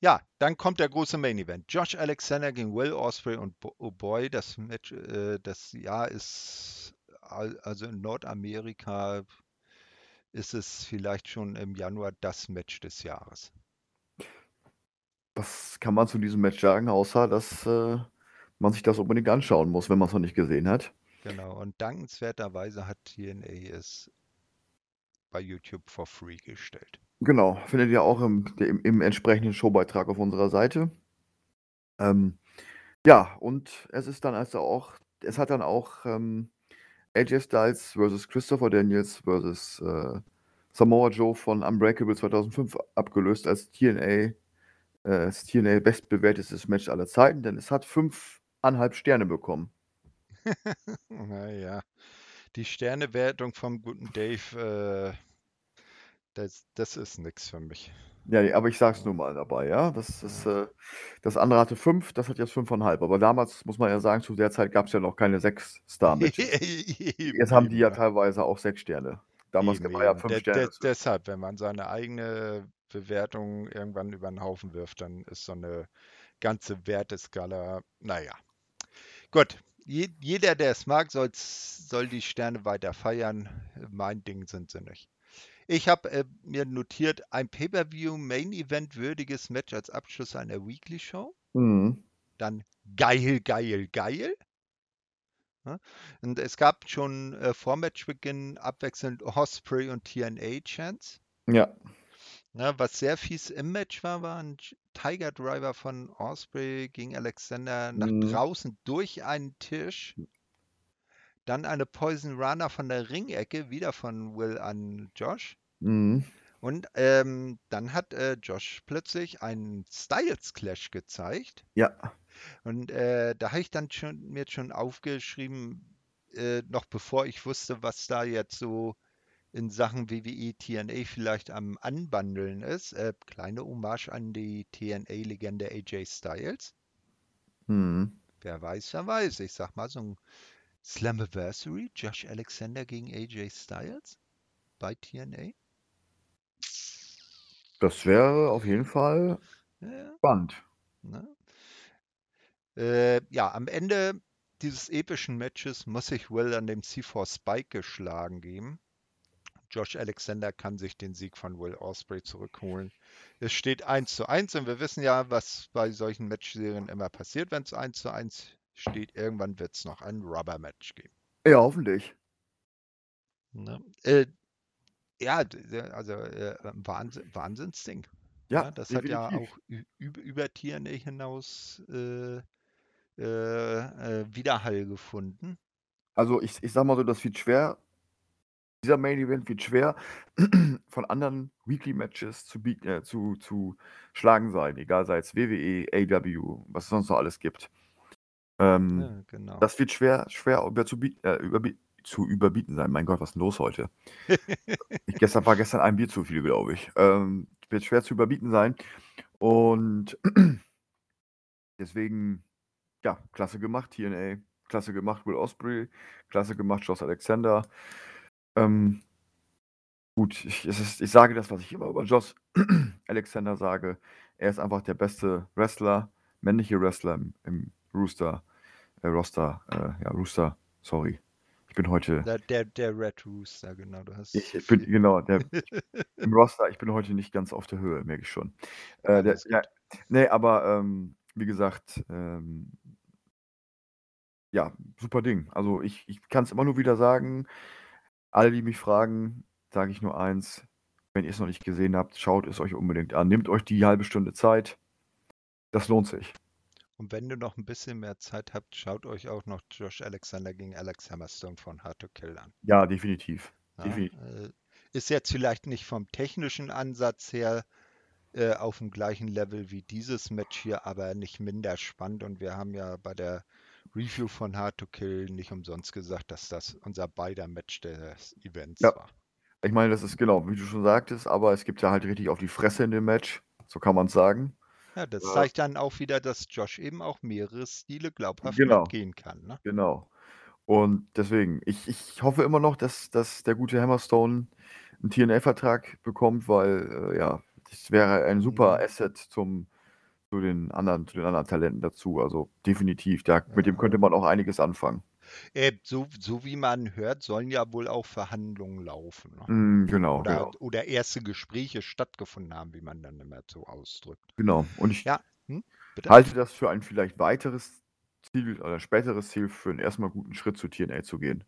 Ja, 0.00 0.22
dann 0.38 0.56
kommt 0.56 0.80
der 0.80 0.88
große 0.88 1.18
Main 1.18 1.38
Event. 1.38 1.66
Josh 1.68 1.94
Alexander 1.94 2.52
gegen 2.52 2.74
Will 2.74 2.92
Ospreay 2.92 3.36
und 3.36 3.58
Bo 3.60 3.74
oh 3.78 3.90
Boy. 3.90 4.30
Das 4.30 4.56
Match, 4.56 4.92
äh, 4.92 5.38
das 5.42 5.72
Jahr 5.72 6.10
ist 6.10 6.94
also 7.30 7.86
in 7.86 8.00
Nordamerika 8.00 9.24
ist 10.32 10.54
es 10.54 10.84
vielleicht 10.84 11.28
schon 11.28 11.56
im 11.56 11.74
Januar 11.74 12.12
das 12.20 12.48
Match 12.48 12.80
des 12.80 13.02
Jahres. 13.02 13.52
Was 15.34 15.78
kann 15.80 15.94
man 15.94 16.08
zu 16.08 16.18
diesem 16.18 16.40
Match 16.40 16.60
sagen, 16.60 16.88
außer 16.88 17.28
dass 17.28 17.66
äh, 17.66 17.98
man 18.58 18.72
sich 18.72 18.82
das 18.82 18.98
unbedingt 18.98 19.28
anschauen 19.28 19.70
muss, 19.70 19.88
wenn 19.88 19.98
man 19.98 20.08
es 20.08 20.12
noch 20.12 20.20
nicht 20.20 20.34
gesehen 20.34 20.68
hat? 20.68 20.92
Genau. 21.22 21.60
Und 21.60 21.80
dankenswerterweise 21.80 22.86
hat 22.86 22.98
TNA 23.04 23.70
es 23.72 24.10
bei 25.30 25.40
YouTube 25.40 25.88
for 25.88 26.06
free 26.06 26.36
gestellt. 26.36 27.00
Genau, 27.20 27.60
findet 27.66 27.90
ihr 27.90 28.02
auch 28.02 28.22
im, 28.22 28.46
im, 28.58 28.80
im 28.82 29.00
entsprechenden 29.02 29.52
Showbeitrag 29.52 30.08
auf 30.08 30.18
unserer 30.18 30.48
Seite. 30.48 30.90
Ähm, 31.98 32.38
ja, 33.06 33.36
und 33.40 33.88
es 33.92 34.06
ist 34.06 34.24
dann 34.24 34.34
also 34.34 34.60
auch, 34.60 34.94
es 35.22 35.38
hat 35.38 35.50
dann 35.50 35.62
auch 35.62 36.04
ähm, 36.06 36.50
AJ 37.14 37.40
Styles 37.40 37.92
versus 37.92 38.28
Christopher 38.28 38.70
Daniels 38.70 39.16
versus 39.16 39.80
äh, 39.80 40.20
Samoa 40.72 41.10
Joe 41.10 41.34
von 41.34 41.62
Unbreakable 41.62 42.14
2005 42.14 42.76
abgelöst 42.94 43.46
als 43.46 43.70
TNA, 43.70 44.32
äh, 45.04 45.30
TNA 45.30 45.80
bestbewertetes 45.80 46.68
Match 46.68 46.88
aller 46.88 47.06
Zeiten, 47.06 47.42
denn 47.42 47.56
es 47.56 47.70
hat 47.70 47.84
fünfeinhalb 47.84 48.94
Sterne 48.94 49.26
bekommen. 49.26 49.70
naja, 51.08 51.82
die 52.56 52.64
Sternewertung 52.64 53.54
vom 53.54 53.82
guten 53.82 54.12
Dave, 54.12 55.14
äh, 55.14 55.82
das, 56.34 56.64
das 56.74 56.96
ist 56.96 57.18
nichts 57.18 57.50
für 57.50 57.60
mich. 57.60 57.92
Ja, 58.26 58.42
nee, 58.42 58.52
aber 58.52 58.68
ich 58.68 58.78
sag's 58.78 59.04
nur 59.04 59.14
mal 59.14 59.34
dabei, 59.34 59.66
ja. 59.68 59.90
Das 59.90 60.22
ist, 60.22 60.46
äh, 60.46 60.66
das 61.22 61.36
andere 61.36 61.60
hatte 61.60 61.76
fünf, 61.76 62.12
das 62.12 62.28
hat 62.28 62.38
jetzt 62.38 62.52
fünfeinhalb. 62.52 63.02
Aber 63.02 63.18
damals 63.18 63.64
muss 63.64 63.78
man 63.78 63.90
ja 63.90 64.00
sagen, 64.00 64.22
zu 64.22 64.34
der 64.34 64.50
Zeit 64.50 64.72
gab 64.72 64.86
es 64.86 64.92
ja 64.92 65.00
noch 65.00 65.16
keine 65.16 65.40
sechs 65.40 65.80
Star-Matches. 65.88 66.60
Jetzt 67.18 67.52
haben 67.52 67.68
die 67.68 67.78
ja 67.78 67.90
teilweise 67.90 68.44
auch 68.44 68.58
sechs 68.58 68.82
Sterne. 68.82 69.20
Damals 69.50 69.80
eben, 69.80 69.92
war 69.92 70.04
ja 70.04 70.14
fünf 70.14 70.32
De 70.32 70.40
Sterne. 70.40 70.60
de 70.60 70.70
deshalb, 70.82 71.26
wenn 71.26 71.40
man 71.40 71.56
seine 71.56 71.88
eigene 71.88 72.68
Bewertung 72.92 73.68
irgendwann 73.68 74.12
über 74.12 74.28
den 74.30 74.40
Haufen 74.40 74.74
wirft, 74.74 75.00
dann 75.00 75.22
ist 75.24 75.44
so 75.44 75.52
eine 75.52 75.88
ganze 76.40 76.86
Werteskala, 76.86 77.80
naja. 78.00 78.32
Gut, 79.30 79.58
Je 79.86 80.08
jeder, 80.20 80.54
der 80.54 80.70
es 80.70 80.86
mag, 80.86 81.10
soll 81.10 82.06
die 82.06 82.22
Sterne 82.22 82.64
weiter 82.64 82.92
feiern. 82.92 83.48
Mein 83.90 84.22
Ding 84.22 84.46
sind 84.46 84.70
sie 84.70 84.80
nicht. 84.80 85.08
Ich 85.72 85.88
habe 85.88 86.10
äh, 86.10 86.24
mir 86.42 86.64
notiert, 86.64 87.22
ein 87.32 87.48
Pay-Per-View 87.48 88.16
Main 88.16 88.52
Event 88.52 88.96
würdiges 88.96 89.50
Match 89.50 89.72
als 89.72 89.88
Abschluss 89.88 90.34
einer 90.34 90.66
Weekly 90.66 90.98
Show. 90.98 91.32
Mhm. 91.52 92.02
Dann 92.38 92.64
geil, 92.96 93.38
geil, 93.38 93.86
geil. 93.86 94.34
Ja? 95.64 95.78
Und 96.22 96.40
es 96.40 96.56
gab 96.56 96.90
schon 96.90 97.34
äh, 97.34 97.54
vor 97.54 97.76
Matchbeginn 97.76 98.58
abwechselnd 98.58 99.22
Osprey 99.22 99.90
und 99.90 100.04
TNA 100.04 100.58
Chance. 100.64 101.20
Ja. 101.46 101.72
Ja, 102.54 102.76
was 102.80 102.98
sehr 102.98 103.16
fies 103.16 103.50
im 103.50 103.70
Match 103.70 104.02
war, 104.02 104.22
war 104.22 104.42
ein 104.42 104.56
Tiger 104.92 105.30
Driver 105.30 105.72
von 105.72 106.10
Osprey 106.18 106.88
gegen 106.88 107.14
Alexander 107.14 107.92
nach 107.92 108.08
Mhm. 108.08 108.22
draußen 108.22 108.76
durch 108.82 109.22
einen 109.22 109.56
Tisch. 109.60 110.16
Dann 111.44 111.64
eine 111.64 111.86
Poison 111.86 112.42
Runner 112.42 112.68
von 112.68 112.88
der 112.88 113.08
Ringecke, 113.08 113.70
wieder 113.70 113.92
von 113.92 114.36
Will 114.36 114.58
an 114.58 115.12
Josh. 115.14 115.56
Mhm. 115.80 116.24
Und 116.60 116.88
ähm, 116.94 117.58
dann 117.70 117.94
hat 117.94 118.12
äh, 118.12 118.34
Josh 118.34 118.82
plötzlich 118.84 119.42
einen 119.42 119.84
Styles 119.90 120.52
Clash 120.52 120.90
gezeigt. 120.90 121.64
Ja. 121.74 121.96
Und 122.64 122.90
äh, 122.90 123.34
da 123.34 123.50
habe 123.50 123.60
ich 123.60 123.70
dann 123.70 123.90
schon, 123.90 124.20
mir 124.28 124.44
schon 124.46 124.70
aufgeschrieben, 124.70 125.96
äh, 126.34 126.62
noch 126.68 126.84
bevor 126.84 127.26
ich 127.26 127.44
wusste, 127.46 127.82
was 127.82 128.06
da 128.06 128.24
jetzt 128.24 128.58
so 128.58 128.94
in 129.52 129.70
Sachen 129.70 130.10
WWE 130.10 130.54
TNA 130.54 131.04
vielleicht 131.04 131.50
am 131.50 131.76
Anbandeln 131.80 132.62
ist. 132.62 132.92
Äh, 132.92 133.14
kleine 133.26 133.64
Hommage 133.64 134.08
an 134.08 134.32
die 134.32 134.66
TNA-Legende 134.72 135.70
AJ 135.70 136.06
Styles. 136.06 136.74
Mhm. 137.66 138.20
Wer 138.42 138.60
weiß, 138.60 138.92
wer 138.92 139.06
weiß. 139.06 139.40
Ich 139.40 139.52
sag 139.52 139.76
mal, 139.76 139.88
so 139.88 140.00
ein 140.00 140.16
Slammiversary, 140.84 141.90
Josh 141.94 142.26
Alexander 142.26 142.84
gegen 142.84 143.12
AJ 143.12 143.50
Styles 143.50 144.18
bei 144.78 144.94
TNA. 144.94 145.52
Das 147.80 148.06
wäre 148.06 148.50
auf 148.52 148.64
jeden 148.64 148.84
Fall 148.84 149.40
Ja, 149.80 150.18
spannend. 150.18 150.64
ne? 151.02 151.26
Äh, 152.76 153.20
ja, 153.30 153.52
am 153.54 153.68
Ende 153.68 154.20
dieses 154.62 154.88
epischen 154.88 155.36
Matches 155.38 155.86
muss 155.86 156.08
sich 156.08 156.30
Will 156.32 156.52
an 156.54 156.66
dem 156.66 156.82
C4 156.82 157.24
Spike 157.26 157.68
geschlagen 157.70 158.40
geben. 158.40 158.80
Josh 159.70 159.96
Alexander 159.96 160.52
kann 160.52 160.78
sich 160.78 160.96
den 160.96 161.14
Sieg 161.14 161.36
von 161.38 161.58
Will 161.58 161.74
Osprey 161.76 162.22
zurückholen. 162.22 162.92
Es 163.40 163.52
steht 163.52 163.84
1 163.84 164.14
zu 164.16 164.26
1 164.28 164.54
und 164.56 164.66
wir 164.66 164.80
wissen 164.80 165.02
ja, 165.02 165.30
was 165.30 165.68
bei 165.72 165.90
solchen 165.92 166.28
Matchserien 166.28 166.88
immer 166.88 167.08
passiert, 167.08 167.50
wenn 167.52 167.62
es 167.64 167.72
1 167.74 167.98
zu 168.02 168.10
1 168.12 168.56
steht. 168.74 169.16
Irgendwann 169.16 169.58
wird 169.58 169.74
es 169.74 169.84
noch 169.84 170.02
ein 170.02 170.22
Rubber-Match 170.22 170.94
geben. 170.94 171.14
Ja, 171.46 171.58
hoffentlich. 171.60 172.14
Ne? 173.52 173.80
Äh, 174.04 174.26
ja, 175.20 175.42
also 175.92 176.12
äh, 176.14 176.56
Wahnsinn, 176.62 177.34
Wahnsinnsding. 177.34 178.06
Ja, 178.48 178.64
Ja, 178.64 178.70
das 178.70 178.94
hat 178.94 179.04
ja 179.04 179.28
definitiv. 179.28 179.52
auch 179.52 179.58
über, 179.98 180.20
über 180.20 180.52
TNA 180.52 180.90
hinaus 180.90 181.82
äh, 181.88 182.40
äh, 183.18 183.20
äh, 183.20 184.26
Widerhall 184.34 184.86
gefunden. 184.86 185.58
Also 186.14 186.40
ich, 186.42 186.62
ich 186.62 186.72
sag 186.72 186.84
mal 186.84 186.96
so, 186.96 187.02
das 187.02 187.22
wird 187.22 187.38
schwer. 187.38 187.78
Dieser 188.82 188.96
Main 188.96 189.18
Event 189.18 189.46
wird 189.48 189.62
schwer 189.62 189.94
von 190.88 191.04
anderen 191.04 191.50
Weekly 191.66 191.92
Matches 191.92 192.46
zu, 192.46 192.58
äh, 192.64 193.02
zu, 193.02 193.36
zu 193.36 193.76
schlagen 194.14 194.50
sein, 194.50 194.78
egal 194.78 195.04
sei 195.04 195.18
es 195.18 195.34
WWE, 195.36 195.86
AW, 195.92 196.64
was 196.68 196.84
es 196.84 196.90
sonst 196.90 197.10
noch 197.10 197.18
alles 197.18 197.38
gibt. 197.38 197.70
Ähm, 198.58 199.00
Ja, 199.00 199.22
genau. 199.26 199.58
Das 199.58 199.78
wird 199.78 199.92
schwer, 199.92 200.24
schwer 200.28 200.64
über 200.66 200.86
zu, 200.86 200.98
äh, 201.22 201.36
überbi 201.42 201.78
zu 202.04 202.26
überbieten 202.26 202.74
sein. 202.76 202.90
Mein 202.90 203.06
Gott, 203.06 203.20
was 203.20 203.30
ist 203.30 203.34
denn 203.34 203.40
los 203.40 203.58
heute? 203.58 203.90
Ich 205.06 205.16
gestern 205.16 205.44
war 205.44 205.56
gestern 205.56 205.80
ein 205.80 205.96
Bier 205.96 206.08
zu 206.08 206.24
viel, 206.24 206.42
glaube 206.42 206.72
ich. 206.72 206.90
Ähm, 206.96 207.48
wird 207.68 207.84
schwer 207.84 208.02
zu 208.02 208.14
überbieten 208.14 208.50
sein. 208.50 208.76
Und 209.38 210.16
deswegen, 211.78 212.44
ja, 213.04 213.18
klasse 213.32 213.58
gemacht, 213.58 213.92
TNA. 213.92 214.36
Klasse 214.68 214.92
gemacht, 214.92 215.26
Will 215.26 215.34
Osprey. 215.34 215.88
Klasse 216.28 216.56
gemacht, 216.56 216.84
Josh 216.84 217.02
Alexander. 217.02 217.66
Ähm, 218.56 219.02
Gut, 220.20 220.44
ich, 220.44 220.66
ist, 220.66 221.00
ich 221.00 221.10
sage 221.10 221.32
das, 221.32 221.50
was 221.50 221.62
ich 221.62 221.72
immer 221.72 221.86
über 221.86 222.02
Josh 222.02 222.34
Alexander 223.08 223.56
sage. 223.56 223.96
Er 224.36 224.50
ist 224.50 224.58
einfach 224.58 224.82
der 224.82 224.92
beste 224.92 225.46
Wrestler, 225.54 226.10
männliche 226.42 226.78
Wrestler 226.78 227.14
im, 227.14 227.32
im 227.44 227.72
Rooster, 227.94 228.42
äh, 229.02 229.08
Roster, 229.08 229.62
äh, 229.70 230.04
ja, 230.04 230.10
Rooster, 230.10 230.58
sorry. 230.82 231.18
Ich 231.70 231.76
bin 231.76 231.88
heute. 231.88 232.24
Der, 232.24 232.38
der, 232.38 232.64
der, 232.64 232.98
Red 232.98 233.24
Rooster, 233.24 233.76
genau. 233.76 234.02
Du 234.02 234.16
hast 234.16 234.34
ich 234.34 234.66
bin, 234.66 234.80
genau, 234.80 235.20
der, 235.20 235.38
im 236.16 236.34
Roster, 236.34 236.68
ich 236.68 236.78
bin 236.78 236.92
heute 236.92 237.14
nicht 237.14 237.32
ganz 237.32 237.52
auf 237.52 237.68
der 237.68 237.78
Höhe, 237.78 238.02
merke 238.02 238.22
ich 238.22 238.28
schon. 238.28 238.52
Äh, 239.04 239.22
der, 239.22 239.38
ja, 239.48 239.62
nee, 240.08 240.26
aber 240.26 240.64
ähm, 240.66 241.14
wie 241.36 241.46
gesagt, 241.46 242.02
ähm, 242.10 242.72
ja, 244.50 244.72
super 244.98 245.22
Ding. 245.22 245.48
Also 245.52 245.80
ich, 245.80 246.02
ich 246.08 246.20
kann 246.28 246.42
es 246.42 246.50
immer 246.50 246.64
nur 246.64 246.76
wieder 246.76 246.96
sagen, 246.96 247.46
alle, 248.32 248.50
die 248.50 248.62
mich 248.62 248.76
fragen, 248.76 249.44
sage 249.72 249.92
ich 249.92 250.02
nur 250.02 250.18
eins, 250.18 250.66
wenn 251.14 251.22
ihr 251.22 251.30
es 251.30 251.38
noch 251.38 251.46
nicht 251.46 251.64
gesehen 251.64 251.94
habt, 251.94 252.18
schaut 252.18 252.48
es 252.48 252.58
euch 252.58 252.74
unbedingt 252.74 253.14
an. 253.14 253.28
Nehmt 253.28 253.48
euch 253.48 253.62
die 253.62 253.84
halbe 253.84 254.02
Stunde 254.02 254.32
Zeit. 254.32 254.76
Das 255.70 255.86
lohnt 255.86 256.08
sich. 256.08 256.32
Und 257.00 257.12
wenn 257.12 257.30
ihr 257.30 257.38
noch 257.38 257.56
ein 257.56 257.64
bisschen 257.64 257.98
mehr 257.98 258.18
Zeit 258.18 258.52
habt, 258.52 258.76
schaut 258.76 259.06
euch 259.06 259.30
auch 259.30 259.46
noch 259.46 259.62
Josh 259.70 260.02
Alexander 260.02 260.52
gegen 260.52 260.76
Alex 260.76 261.10
Hammerstone 261.10 261.56
von 261.56 261.82
Hard 261.82 261.98
to 262.00 262.08
Kill 262.12 262.36
an. 262.36 262.52
Ja, 262.60 262.84
definitiv. 262.84 263.54
Ja, 263.78 263.84
definitiv. 263.84 264.20
Äh, 264.20 264.50
ist 264.92 265.08
jetzt 265.08 265.32
vielleicht 265.32 265.66
nicht 265.66 265.86
vom 265.86 266.06
technischen 266.12 266.70
Ansatz 266.70 267.32
her 267.32 267.64
äh, 268.34 268.52
auf 268.52 268.76
dem 268.78 268.90
gleichen 268.90 269.28
Level 269.28 269.70
wie 269.70 269.80
dieses 269.80 270.30
Match 270.30 270.58
hier, 270.58 270.86
aber 270.86 271.14
nicht 271.14 271.40
minder 271.40 271.78
spannend. 271.78 272.22
Und 272.22 272.38
wir 272.38 272.58
haben 272.58 272.74
ja 272.74 272.98
bei 272.98 273.14
der 273.14 273.46
Review 273.96 274.28
von 274.28 274.58
Hard 274.58 274.76
to 274.76 274.86
Kill 274.86 275.24
nicht 275.24 275.52
umsonst 275.52 275.94
gesagt, 275.94 276.30
dass 276.30 276.50
das 276.50 276.74
unser 276.82 277.08
beider 277.08 277.48
Match 277.48 277.80
des 277.80 278.36
Events 278.44 278.82
ja. 278.82 278.94
war. 278.94 279.08
Ich 279.62 279.72
meine, 279.72 279.88
das 279.88 280.02
ist 280.02 280.18
genau, 280.18 280.46
wie 280.46 280.54
du 280.54 280.66
schon 280.66 280.84
sagtest, 280.84 281.26
aber 281.26 281.54
es 281.54 281.64
gibt 281.64 281.80
ja 281.80 281.90
halt 281.90 282.04
richtig 282.04 282.28
auf 282.28 282.38
die 282.38 282.48
Fresse 282.48 282.84
in 282.84 282.90
dem 282.90 283.06
Match. 283.06 283.42
So 283.68 283.80
kann 283.80 283.94
man 283.94 284.08
es 284.08 284.12
sagen. 284.12 284.54
Ja, 284.96 285.06
das 285.06 285.24
äh, 285.24 285.34
zeigt 285.34 285.58
dann 285.58 285.76
auch 285.76 285.98
wieder, 285.98 286.20
dass 286.20 286.46
Josh 286.48 286.78
eben 286.78 287.02
auch 287.02 287.22
mehrere 287.22 287.66
Stile 287.66 288.10
glaubhaft 288.10 288.58
genau, 288.58 288.82
mitgehen 288.82 289.14
kann. 289.14 289.42
Ne? 289.46 289.58
Genau. 289.62 290.08
Und 290.66 291.08
deswegen, 291.16 291.60
ich, 291.64 291.88
ich 291.88 292.22
hoffe 292.22 292.42
immer 292.44 292.60
noch, 292.60 292.76
dass, 292.76 293.10
dass 293.10 293.42
der 293.42 293.54
gute 293.54 293.80
Hammerstone 293.80 294.46
einen 295.02 295.10
TNA-Vertrag 295.10 296.02
bekommt, 296.02 296.48
weil, 296.48 297.12
äh, 297.12 297.18
ja, 297.18 297.42
das 297.68 297.90
wäre 297.90 298.24
ein 298.24 298.40
super 298.40 298.76
mhm. 298.76 298.84
Asset 298.84 299.16
zum, 299.16 299.66
zu, 300.28 300.40
den 300.40 300.70
anderen, 300.70 301.06
zu 301.06 301.16
den 301.16 301.26
anderen 301.26 301.46
Talenten 301.46 301.80
dazu. 301.80 302.20
Also 302.20 302.50
definitiv, 302.66 303.22
da, 303.24 303.42
mit 303.54 303.66
dem 303.66 303.78
könnte 303.78 303.98
man 303.98 304.14
auch 304.14 304.24
einiges 304.24 304.60
anfangen. 304.60 305.02
Äh, 305.54 305.72
so, 305.82 306.06
so 306.18 306.44
wie 306.44 306.56
man 306.56 306.94
hört, 306.96 307.22
sollen 307.22 307.50
ja 307.50 307.72
wohl 307.72 307.88
auch 307.88 308.06
Verhandlungen 308.06 308.84
laufen. 308.84 309.34
Ne? 309.36 309.54
Mm, 309.54 309.86
genau, 309.86 310.20
oder, 310.20 310.30
genau. 310.30 310.52
oder 310.58 310.84
erste 310.86 311.20
Gespräche 311.20 311.82
stattgefunden 311.82 312.54
haben, 312.54 312.74
wie 312.74 312.80
man 312.80 313.02
dann 313.02 313.20
immer 313.20 313.40
so 313.50 313.66
ausdrückt. 313.66 314.32
Genau. 314.36 314.66
Und 314.76 314.90
ich 314.90 315.04
ja. 315.04 315.20
hm? 315.46 315.64
halte 316.08 316.34
das 316.34 316.52
für 316.52 316.70
ein 316.70 316.82
vielleicht 316.82 317.18
weiteres 317.18 317.82
Ziel 318.22 318.60
oder 318.60 318.80
späteres 318.80 319.28
Ziel 319.28 319.48
für 319.48 319.70
einen 319.70 319.78
erstmal 319.78 320.10
guten 320.10 320.34
Schritt 320.34 320.58
zu 320.58 320.68
TNA 320.68 321.02
zu 321.02 321.18
gehen. 321.18 321.44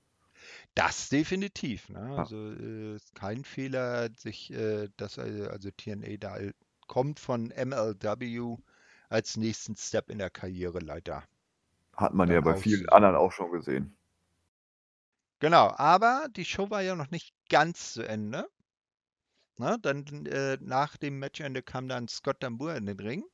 Das 0.75 1.09
definitiv. 1.09 1.89
Ne? 1.89 2.01
Ja. 2.01 2.17
Also 2.17 2.53
äh, 2.53 2.99
kein 3.15 3.45
Fehler, 3.45 4.11
sich 4.17 4.53
äh, 4.53 4.89
das 4.97 5.19
äh, 5.19 5.49
also 5.51 5.71
TNA 5.71 6.17
da 6.19 6.39
kommt 6.89 7.21
von 7.21 7.53
MLW 7.57 8.57
als 9.09 9.37
nächsten 9.37 9.77
Step 9.77 10.11
in 10.11 10.19
der 10.19 10.31
Karriereleiter 10.31 11.23
hat 11.97 12.15
man 12.15 12.31
ja 12.31 12.41
bei 12.41 12.57
vielen 12.57 12.89
anderen 12.89 13.17
auch 13.17 13.33
schon 13.33 13.51
gesehen. 13.53 13.97
Genau, 15.41 15.73
aber 15.77 16.29
die 16.37 16.45
Show 16.45 16.71
war 16.71 16.83
ja 16.83 16.95
noch 16.95 17.11
nicht 17.11 17.35
ganz 17.49 17.95
zu 17.95 18.03
Ende. 18.03 18.49
Na, 19.59 19.77
dann 19.77 20.27
äh, 20.27 20.57
nach 20.61 20.97
dem 20.97 21.19
Matchende 21.19 21.63
kam 21.63 21.89
dann 21.89 22.09
Scott 22.09 22.43
Dambour 22.43 22.75
in 22.75 22.87
den 22.87 22.99
Ring 22.99 23.25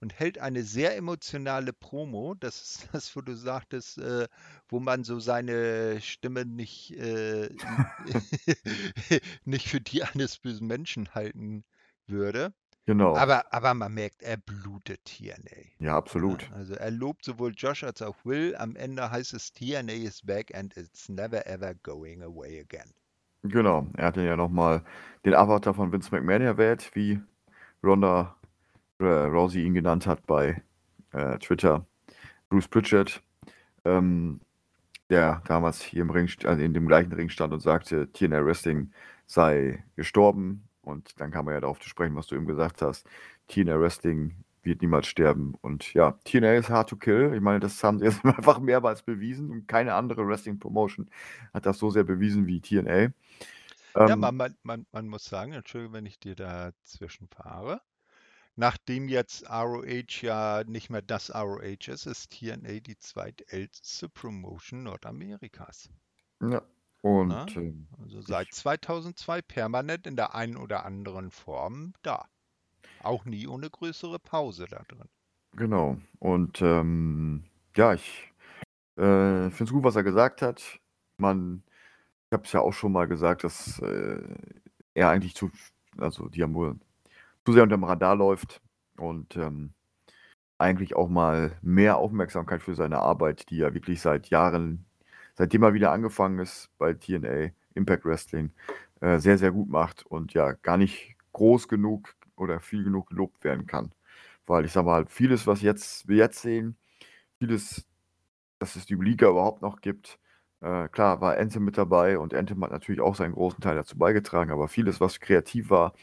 und 0.00 0.12
hält 0.12 0.38
eine 0.38 0.62
sehr 0.64 0.96
emotionale 0.96 1.72
Promo. 1.72 2.34
Das 2.34 2.60
ist 2.60 2.88
das, 2.92 3.16
wo 3.16 3.20
du 3.22 3.34
sagtest, 3.34 3.98
äh, 3.98 4.28
wo 4.68 4.80
man 4.80 5.04
so 5.04 5.18
seine 5.18 6.00
Stimme 6.00 6.44
nicht, 6.44 6.90
äh, 6.92 7.48
nicht 9.44 9.68
für 9.68 9.80
die 9.80 10.02
eines 10.02 10.38
bösen 10.38 10.66
Menschen 10.66 11.14
halten 11.14 11.64
würde. 12.06 12.52
Genau. 12.86 13.16
Aber, 13.16 13.50
aber 13.52 13.72
man 13.72 13.94
merkt, 13.94 14.22
er 14.22 14.36
blutet 14.36 15.04
TNA. 15.06 15.70
Ja, 15.78 15.96
absolut. 15.96 16.42
Ja, 16.42 16.56
also 16.56 16.74
er 16.74 16.90
lobt 16.90 17.24
sowohl 17.24 17.54
Josh 17.56 17.82
als 17.82 18.02
auch 18.02 18.16
Will. 18.24 18.54
Am 18.56 18.76
Ende 18.76 19.10
heißt 19.10 19.32
es, 19.32 19.52
TNA 19.54 19.92
is 19.92 20.20
back 20.22 20.54
and 20.54 20.76
it's 20.76 21.08
never 21.08 21.46
ever 21.46 21.74
going 21.82 22.22
away 22.22 22.60
again. 22.60 22.92
Genau. 23.42 23.86
Er 23.96 24.06
hat 24.06 24.16
ja 24.16 24.36
nochmal 24.36 24.82
den 25.24 25.34
Avatar 25.34 25.72
von 25.72 25.92
Vince 25.92 26.10
McMahon 26.14 26.42
erwähnt, 26.42 26.90
wie 26.94 27.20
Ronda 27.82 28.36
äh, 28.98 29.04
Rousey 29.04 29.64
ihn 29.64 29.74
genannt 29.74 30.06
hat 30.06 30.26
bei 30.26 30.62
äh, 31.12 31.38
Twitter. 31.38 31.86
Bruce 32.50 32.68
Pritchard, 32.68 33.22
ähm, 33.84 34.40
der 35.08 35.42
damals 35.46 35.80
hier 35.82 36.02
im 36.02 36.10
Ring, 36.10 36.30
also 36.44 36.62
in 36.62 36.74
dem 36.74 36.86
gleichen 36.86 37.12
Ring 37.12 37.30
stand 37.30 37.52
und 37.52 37.60
sagte, 37.60 38.12
TNA 38.12 38.44
Wrestling 38.44 38.92
sei 39.26 39.84
gestorben 39.96 40.68
und 40.84 41.20
dann 41.20 41.30
kam 41.30 41.46
man 41.46 41.54
ja 41.54 41.60
darauf 41.60 41.80
zu 41.80 41.88
sprechen, 41.88 42.16
was 42.16 42.26
du 42.26 42.36
eben 42.36 42.46
gesagt 42.46 42.82
hast. 42.82 43.06
TNA 43.48 43.80
Wrestling 43.80 44.34
wird 44.62 44.82
niemals 44.82 45.06
sterben. 45.06 45.54
Und 45.60 45.92
ja, 45.94 46.12
TNA 46.24 46.54
ist 46.54 46.70
hard 46.70 46.88
to 46.88 46.96
kill. 46.96 47.32
Ich 47.34 47.40
meine, 47.40 47.60
das 47.60 47.82
haben 47.82 47.98
sie 47.98 48.06
jetzt 48.06 48.24
einfach 48.24 48.58
mehrmals 48.60 49.02
bewiesen 49.02 49.50
und 49.50 49.68
keine 49.68 49.94
andere 49.94 50.26
Wrestling-Promotion 50.26 51.10
hat 51.52 51.66
das 51.66 51.78
so 51.78 51.90
sehr 51.90 52.04
bewiesen 52.04 52.46
wie 52.46 52.60
TNA. 52.60 53.12
Ja, 53.94 54.10
ähm, 54.10 54.20
man, 54.20 54.36
man, 54.36 54.56
man, 54.62 54.86
man 54.92 55.08
muss 55.08 55.24
sagen, 55.24 55.52
Entschuldigung, 55.52 55.94
wenn 55.94 56.06
ich 56.06 56.18
dir 56.18 56.34
dazwischen 56.34 57.28
fahre. 57.28 57.80
Nachdem 58.56 59.08
jetzt 59.08 59.50
ROH 59.50 60.22
ja 60.22 60.62
nicht 60.64 60.88
mehr 60.88 61.02
das 61.02 61.34
ROH 61.34 61.88
ist, 61.88 62.06
ist 62.06 62.30
TNA 62.30 62.80
die 62.80 62.96
zweitälteste 62.96 64.08
Promotion 64.08 64.84
Nordamerikas. 64.84 65.90
Ja, 66.40 66.62
und 67.04 67.28
Ne? 67.28 67.46
Ähm, 67.56 67.86
Also 68.02 68.22
seit 68.22 68.52
2002 68.54 69.42
permanent 69.42 70.06
in 70.06 70.16
der 70.16 70.34
einen 70.34 70.56
oder 70.56 70.86
anderen 70.86 71.30
Form 71.30 71.92
da. 72.02 72.24
Auch 73.02 73.26
nie 73.26 73.46
ohne 73.46 73.68
größere 73.68 74.18
Pause 74.18 74.66
da 74.70 74.82
drin. 74.88 75.08
genau. 75.54 75.98
Und 76.18 76.62
ähm, 76.62 77.44
ja, 77.76 77.92
ich 77.92 78.32
äh, 78.96 79.50
finde 79.50 79.64
es 79.64 79.70
gut, 79.72 79.84
was 79.84 79.96
er 79.96 80.02
gesagt 80.02 80.40
hat. 80.40 80.80
Man, 81.18 81.62
ich 82.30 82.32
habe 82.32 82.44
es 82.44 82.52
ja 82.52 82.60
auch 82.60 82.72
schon 82.72 82.92
mal 82.92 83.06
gesagt, 83.06 83.44
dass 83.44 83.78
äh, 83.80 84.22
er 84.94 85.10
eigentlich 85.10 85.34
zu, 85.34 85.50
also 85.98 86.30
wohl 86.32 86.76
zu 87.44 87.52
sehr 87.52 87.64
unter 87.64 87.76
dem 87.76 87.84
Radar 87.84 88.16
läuft 88.16 88.62
und 88.96 89.36
ähm, 89.36 89.74
eigentlich 90.58 90.96
auch 90.96 91.08
mal 91.10 91.58
mehr 91.60 91.98
Aufmerksamkeit 91.98 92.62
für 92.62 92.74
seine 92.74 93.00
Arbeit, 93.00 93.50
die 93.50 93.60
er 93.60 93.74
wirklich 93.74 94.00
seit 94.00 94.28
Jahren 94.30 94.86
seitdem 95.34 95.62
er 95.62 95.74
wieder 95.74 95.92
angefangen 95.92 96.38
ist 96.38 96.70
bei 96.78 96.94
TNA, 96.94 97.50
Impact 97.74 98.04
Wrestling, 98.04 98.52
äh, 99.00 99.18
sehr, 99.18 99.38
sehr 99.38 99.52
gut 99.52 99.68
macht 99.68 100.06
und 100.06 100.34
ja, 100.34 100.52
gar 100.52 100.76
nicht 100.76 101.16
groß 101.32 101.68
genug 101.68 102.14
oder 102.36 102.60
viel 102.60 102.84
genug 102.84 103.08
gelobt 103.08 103.44
werden 103.44 103.66
kann. 103.66 103.92
Weil 104.46 104.64
ich 104.64 104.72
sage 104.72 104.86
mal, 104.86 105.06
vieles, 105.06 105.46
was 105.46 105.62
jetzt, 105.62 106.08
wir 106.08 106.16
jetzt 106.16 106.42
sehen, 106.42 106.76
vieles, 107.38 107.86
dass 108.58 108.76
es 108.76 108.86
die 108.86 108.94
Liga 108.94 109.28
überhaupt 109.28 109.62
noch 109.62 109.80
gibt, 109.80 110.18
äh, 110.60 110.88
klar 110.88 111.20
war 111.20 111.36
Anthem 111.36 111.64
mit 111.64 111.76
dabei 111.78 112.18
und 112.18 112.34
Anthem 112.34 112.62
hat 112.64 112.70
natürlich 112.70 113.00
auch 113.00 113.14
seinen 113.14 113.34
großen 113.34 113.60
Teil 113.60 113.76
dazu 113.76 113.98
beigetragen, 113.98 114.50
aber 114.50 114.68
vieles, 114.68 115.00
was 115.00 115.20
kreativ 115.20 115.70
war, 115.70 115.94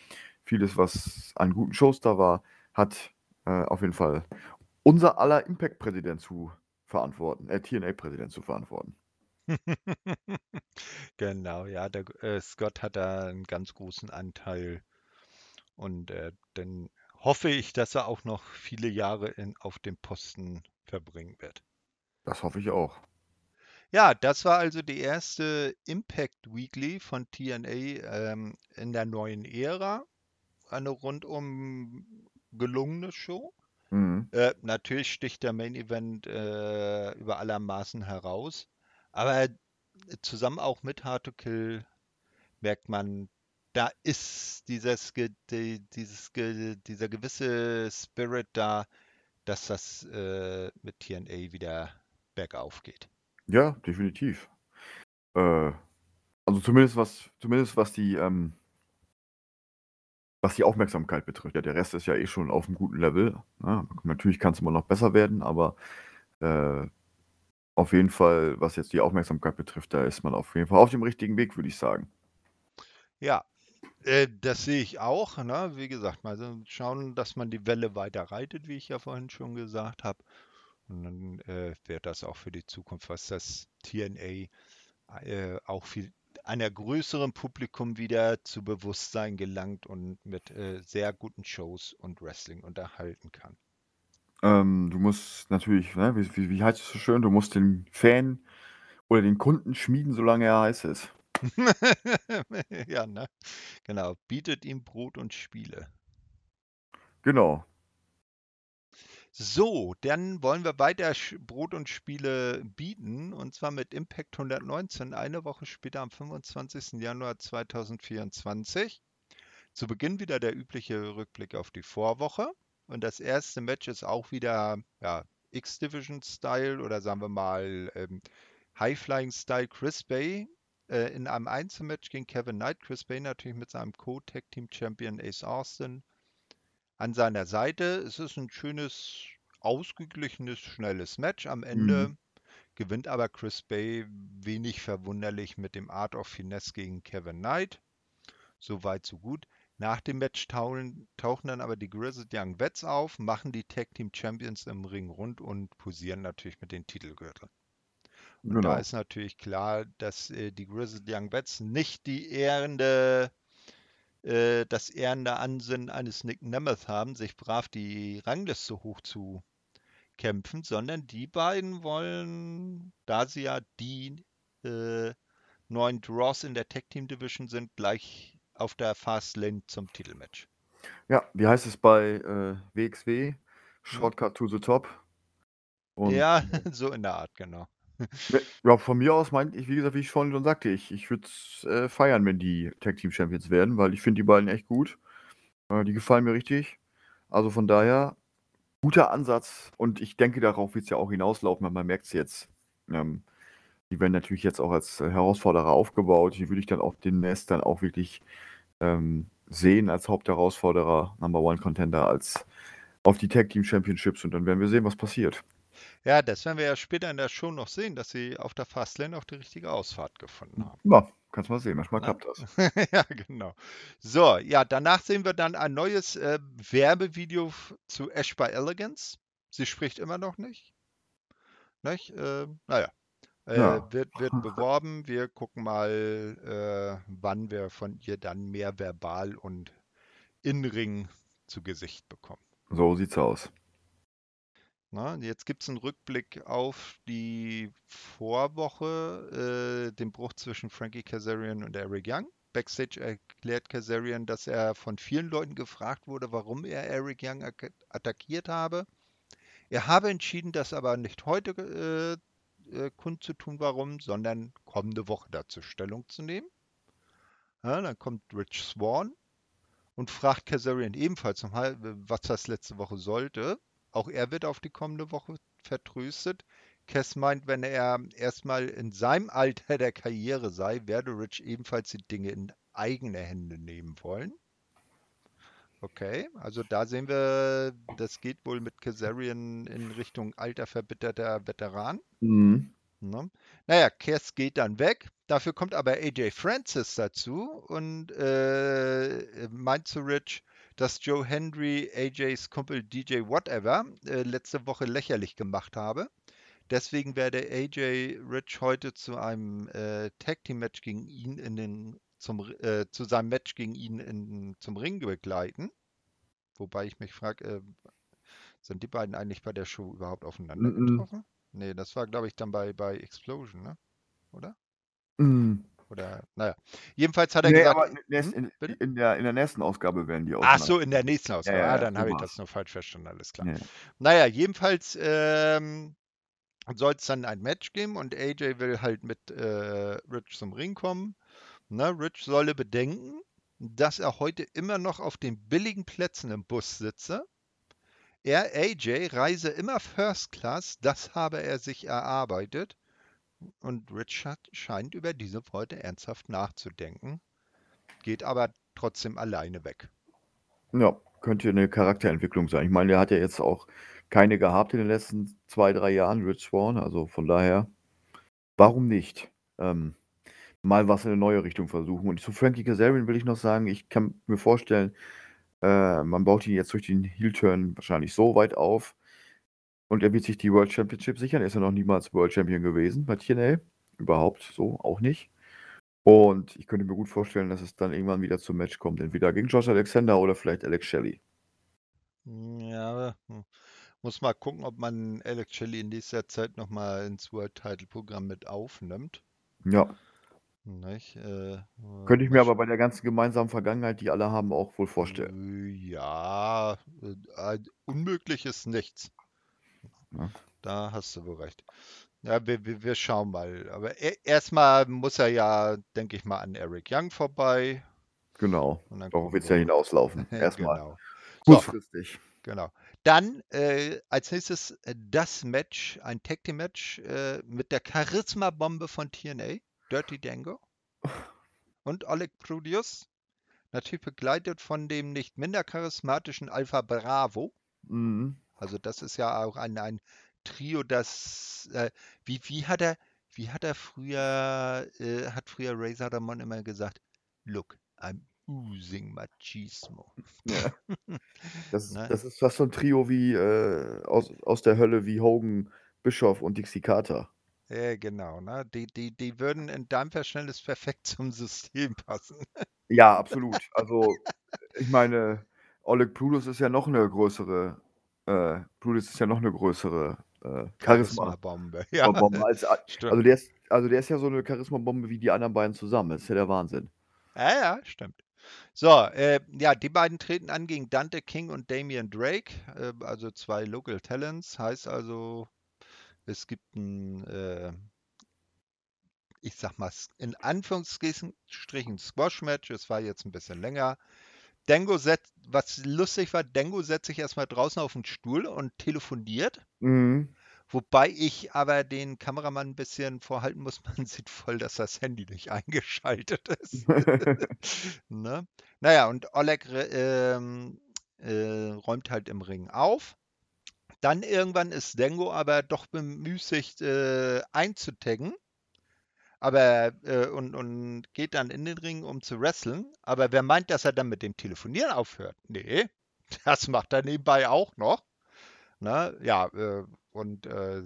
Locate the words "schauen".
76.66-77.16, 412.96-413.32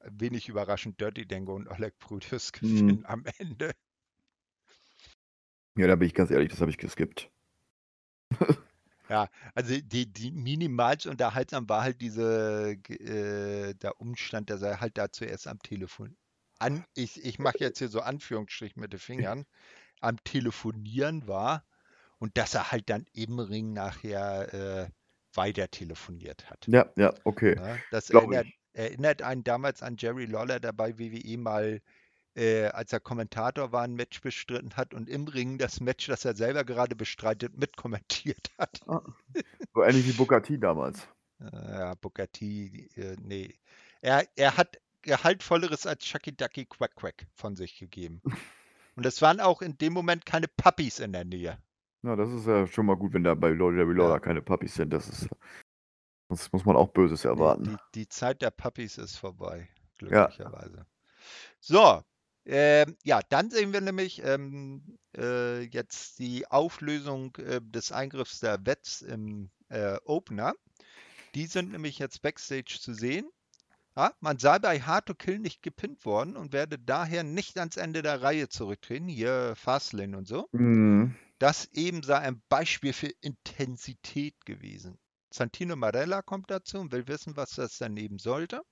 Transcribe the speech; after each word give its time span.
wenig 0.00 0.48
überraschend 0.48 1.00
Dirty 1.00 1.26
Dango 1.26 1.54
und 1.54 1.68
Oleg 1.68 1.98
Prudius 1.98 2.52
gewinnen 2.52 2.98
mhm. 2.98 3.06
am 3.06 3.24
Ende. 3.38 3.72
Ja, 5.76 5.86
da 5.86 5.96
bin 5.96 6.08
ich 6.08 6.14
ganz 6.14 6.30
ehrlich, 6.30 6.50
das 6.50 6.60
habe 6.60 6.70
ich 6.70 6.78
geskippt. 6.78 7.30
ja, 9.08 9.28
also 9.54 9.74
die, 9.80 10.12
die 10.12 10.32
minimals 10.32 11.06
unterhaltsam 11.06 11.68
war 11.68 11.82
halt 11.82 12.00
diese, 12.00 12.76
äh, 12.88 13.74
der 13.74 14.00
Umstand, 14.00 14.50
dass 14.50 14.62
er 14.62 14.80
halt 14.80 14.98
da 14.98 15.10
zuerst 15.10 15.46
am 15.46 15.60
Telefon 15.60 16.16
an, 16.58 16.84
ich, 16.94 17.24
ich 17.24 17.38
mache 17.38 17.58
jetzt 17.60 17.78
hier 17.78 17.88
so 17.88 18.00
Anführungsstrich 18.00 18.76
mit 18.76 18.92
den 18.92 19.00
Fingern, 19.00 19.46
am 20.00 20.22
Telefonieren 20.24 21.26
war 21.26 21.64
und 22.18 22.36
dass 22.38 22.54
er 22.54 22.70
halt 22.70 22.88
dann 22.88 23.06
im 23.12 23.38
Ring 23.38 23.72
nachher 23.72 24.54
äh, 24.54 24.90
weiter 25.34 25.70
telefoniert 25.70 26.48
hat. 26.50 26.66
Ja, 26.66 26.90
ja, 26.96 27.12
okay. 27.24 27.56
Ja, 27.56 27.78
das 27.90 28.10
erinnert, 28.10 28.46
erinnert, 28.72 29.22
einen 29.22 29.44
damals 29.44 29.82
an 29.82 29.96
Jerry 29.98 30.24
Lawler, 30.24 30.60
der 30.60 30.72
bei 30.72 30.98
WWE 30.98 31.38
mal, 31.38 31.80
äh, 32.36 32.66
als 32.66 32.92
er 32.92 33.00
Kommentator 33.00 33.72
war, 33.72 33.82
ein 33.82 33.94
Match 33.94 34.20
bestritten 34.20 34.76
hat 34.76 34.92
und 34.92 35.08
im 35.08 35.26
Ring 35.26 35.58
das 35.58 35.80
Match, 35.80 36.06
das 36.06 36.24
er 36.24 36.34
selber 36.34 36.64
gerade 36.64 36.94
bestreitet, 36.94 37.56
mitkommentiert 37.56 38.50
hat. 38.58 38.80
Ah, 38.86 39.02
so 39.74 39.82
ähnlich 39.82 40.06
wie 40.06 40.12
Booker 40.12 40.42
T 40.42 40.58
damals. 40.58 41.08
Ja, 41.40 41.94
Booker 41.94 42.30
T, 42.30 42.88
äh, 42.96 43.16
nee. 43.20 43.54
Er, 44.00 44.26
er 44.36 44.56
hat 44.56 44.78
gehaltvolleres 45.02 45.86
als 45.86 46.04
Chucky 46.04 46.36
Ducky 46.36 46.66
Quack 46.66 46.94
Quack 46.96 47.26
von 47.34 47.56
sich 47.56 47.78
gegeben. 47.78 48.20
Und 48.96 49.04
es 49.04 49.20
waren 49.20 49.40
auch 49.40 49.60
in 49.60 49.76
dem 49.76 49.92
Moment 49.92 50.24
keine 50.24 50.48
Puppies 50.48 51.00
in 51.00 51.12
der 51.12 51.24
Nähe. 51.24 51.58
Ja, 52.02 52.16
das 52.16 52.32
ist 52.32 52.46
ja 52.46 52.66
schon 52.66 52.86
mal 52.86 52.96
gut, 52.96 53.12
wenn 53.12 53.24
da 53.24 53.34
bei 53.34 53.50
Lord 53.50 53.74
Reloader 53.74 54.14
ja. 54.14 54.20
keine 54.20 54.40
Puppies 54.40 54.74
sind. 54.74 54.90
Das 54.90 55.08
ist, 55.08 55.28
sonst 56.28 56.52
muss 56.52 56.64
man 56.64 56.76
auch 56.76 56.88
Böses 56.88 57.24
erwarten. 57.24 57.78
Die, 57.94 58.00
die 58.00 58.08
Zeit 58.08 58.40
der 58.40 58.50
Puppies 58.50 58.96
ist 58.96 59.16
vorbei, 59.16 59.68
glücklicherweise. 59.98 60.78
Ja. 60.78 60.86
So, 61.60 62.02
äh, 62.46 62.86
ja, 63.02 63.20
dann 63.28 63.50
sehen 63.50 63.72
wir 63.72 63.80
nämlich 63.80 64.22
ähm, 64.24 64.98
äh, 65.16 65.62
jetzt 65.62 66.18
die 66.18 66.46
Auflösung 66.46 67.34
äh, 67.36 67.60
des 67.62 67.92
Eingriffs 67.92 68.40
der 68.40 68.64
Wets 68.64 69.02
im 69.02 69.50
äh, 69.68 69.96
Opener. 70.04 70.54
Die 71.34 71.46
sind 71.46 71.72
nämlich 71.72 71.98
jetzt 71.98 72.22
backstage 72.22 72.78
zu 72.80 72.94
sehen. 72.94 73.28
Ja, 73.96 74.12
man 74.20 74.38
sei 74.38 74.58
bei 74.58 74.80
Hard 74.80 75.06
to 75.06 75.14
Kill 75.14 75.38
nicht 75.38 75.62
gepinnt 75.62 76.04
worden 76.04 76.36
und 76.36 76.52
werde 76.52 76.78
daher 76.78 77.24
nicht 77.24 77.58
ans 77.58 77.76
Ende 77.76 78.02
der 78.02 78.22
Reihe 78.22 78.48
zurücktreten. 78.48 79.08
Hier 79.08 79.54
Fastlane 79.56 80.16
und 80.16 80.28
so. 80.28 80.48
Mhm. 80.52 81.16
Das 81.38 81.66
eben 81.72 82.02
sei 82.02 82.18
ein 82.18 82.42
Beispiel 82.48 82.92
für 82.92 83.10
Intensität 83.20 84.34
gewesen. 84.44 84.98
Santino 85.30 85.76
Marella 85.76 86.22
kommt 86.22 86.50
dazu 86.50 86.78
und 86.78 86.92
will 86.92 87.08
wissen, 87.08 87.36
was 87.36 87.50
das 87.50 87.78
daneben 87.78 88.18
sollte. 88.18 88.62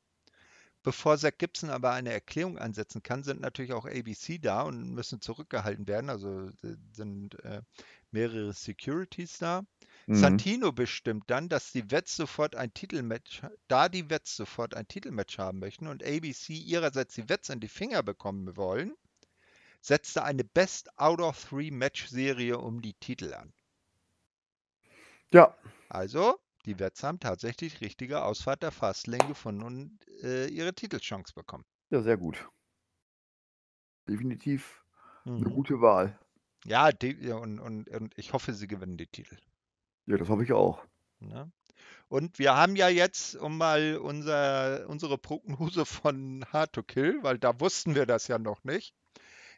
Bevor 0.85 1.17
Zach 1.17 1.33
Gibson 1.39 1.71
aber 1.71 1.93
eine 1.93 2.13
Erklärung 2.13 2.59
ansetzen 2.59 3.03
kann, 3.03 3.25
sind 3.25 3.41
natürlich 3.41 3.73
auch 3.73 3.87
ABC 3.87 4.39
da 4.39 4.63
und 4.63 4.91
müssen 4.93 5.23
zurückgehalten 5.23 5.89
werden. 5.89 6.11
Also 6.11 6.51
sind 6.93 7.43
äh, 7.43 7.63
mehrere 8.11 8.53
Securities 8.53 9.39
da. 9.39 9.63
Mhm. 10.07 10.15
Santino 10.15 10.73
bestimmt 10.73 11.25
dann, 11.29 11.49
dass 11.49 11.73
die 11.73 11.91
Wets 11.91 12.17
sofort 12.17 12.55
ein 12.55 12.75
Titelmatch, 12.75 13.41
da 13.67 13.89
die 13.89 14.11
Wets 14.11 14.37
sofort 14.37 14.75
ein 14.75 14.87
Titelmatch 14.87 15.39
haben 15.39 15.59
möchten 15.59 15.87
und 15.87 16.05
ABC 16.05 16.53
ihrerseits 16.53 17.15
die 17.15 17.31
Wets 17.31 17.49
in 17.49 17.61
die 17.61 17.69
Finger 17.69 18.03
bekommen 18.03 18.55
wollen, 18.55 18.95
setzte 19.81 20.23
eine 20.23 20.45
Best 20.45 20.91
Out 20.99 21.21
of 21.21 21.43
Three 21.49 21.71
Match 21.71 22.09
Serie 22.09 22.59
um 22.59 22.83
die 22.83 22.95
Titel 22.95 23.33
an. 23.33 23.55
Ja. 25.33 25.57
Also, 25.89 26.39
die 26.67 26.79
Wets 26.79 27.03
haben 27.03 27.21
tatsächlich 27.21 27.81
richtige 27.81 28.25
Ausfahrt 28.25 28.63
der 28.63 28.71
Fastlane 28.71 29.27
gefunden 29.29 29.63
und 29.63 29.99
äh, 30.23 30.47
ihre 30.47 30.75
Titelchance 30.75 31.33
bekommen. 31.35 31.65
Ja, 31.91 32.03
sehr 32.03 32.17
gut. 32.17 32.49
Definitiv 34.09 34.85
mhm. 35.25 35.37
eine 35.37 35.51
gute 35.51 35.81
Wahl. 35.81 36.19
Ja, 36.65 36.89
und, 36.89 37.61
und, 37.61 37.89
und 37.89 38.19
ich 38.19 38.33
hoffe, 38.33 38.55
sie 38.55 38.67
gewinnen 38.67 38.97
die 38.97 39.07
Titel. 39.07 39.37
Ja, 40.07 40.17
das 40.17 40.29
habe 40.29 40.45
ich 40.45 40.53
auch. 40.53 40.85
Ne? 41.21 41.53
Und 42.09 42.39
wir 42.39 42.55
haben 42.57 42.77
ja 42.77 42.89
jetzt, 42.89 43.37
um 43.37 43.59
mal 43.59 43.97
unser, 43.97 44.89
unsere 44.89 45.19
Prognose 45.19 45.85
von 45.85 46.45
Hard 46.53 46.73
to 46.73 46.83
Kill, 46.83 47.23
weil 47.23 47.39
da 47.39 47.59
wussten 47.61 47.95
wir 47.95 48.07
das 48.07 48.29
ja 48.29 48.39
noch 48.39 48.65
nicht. 48.65 48.95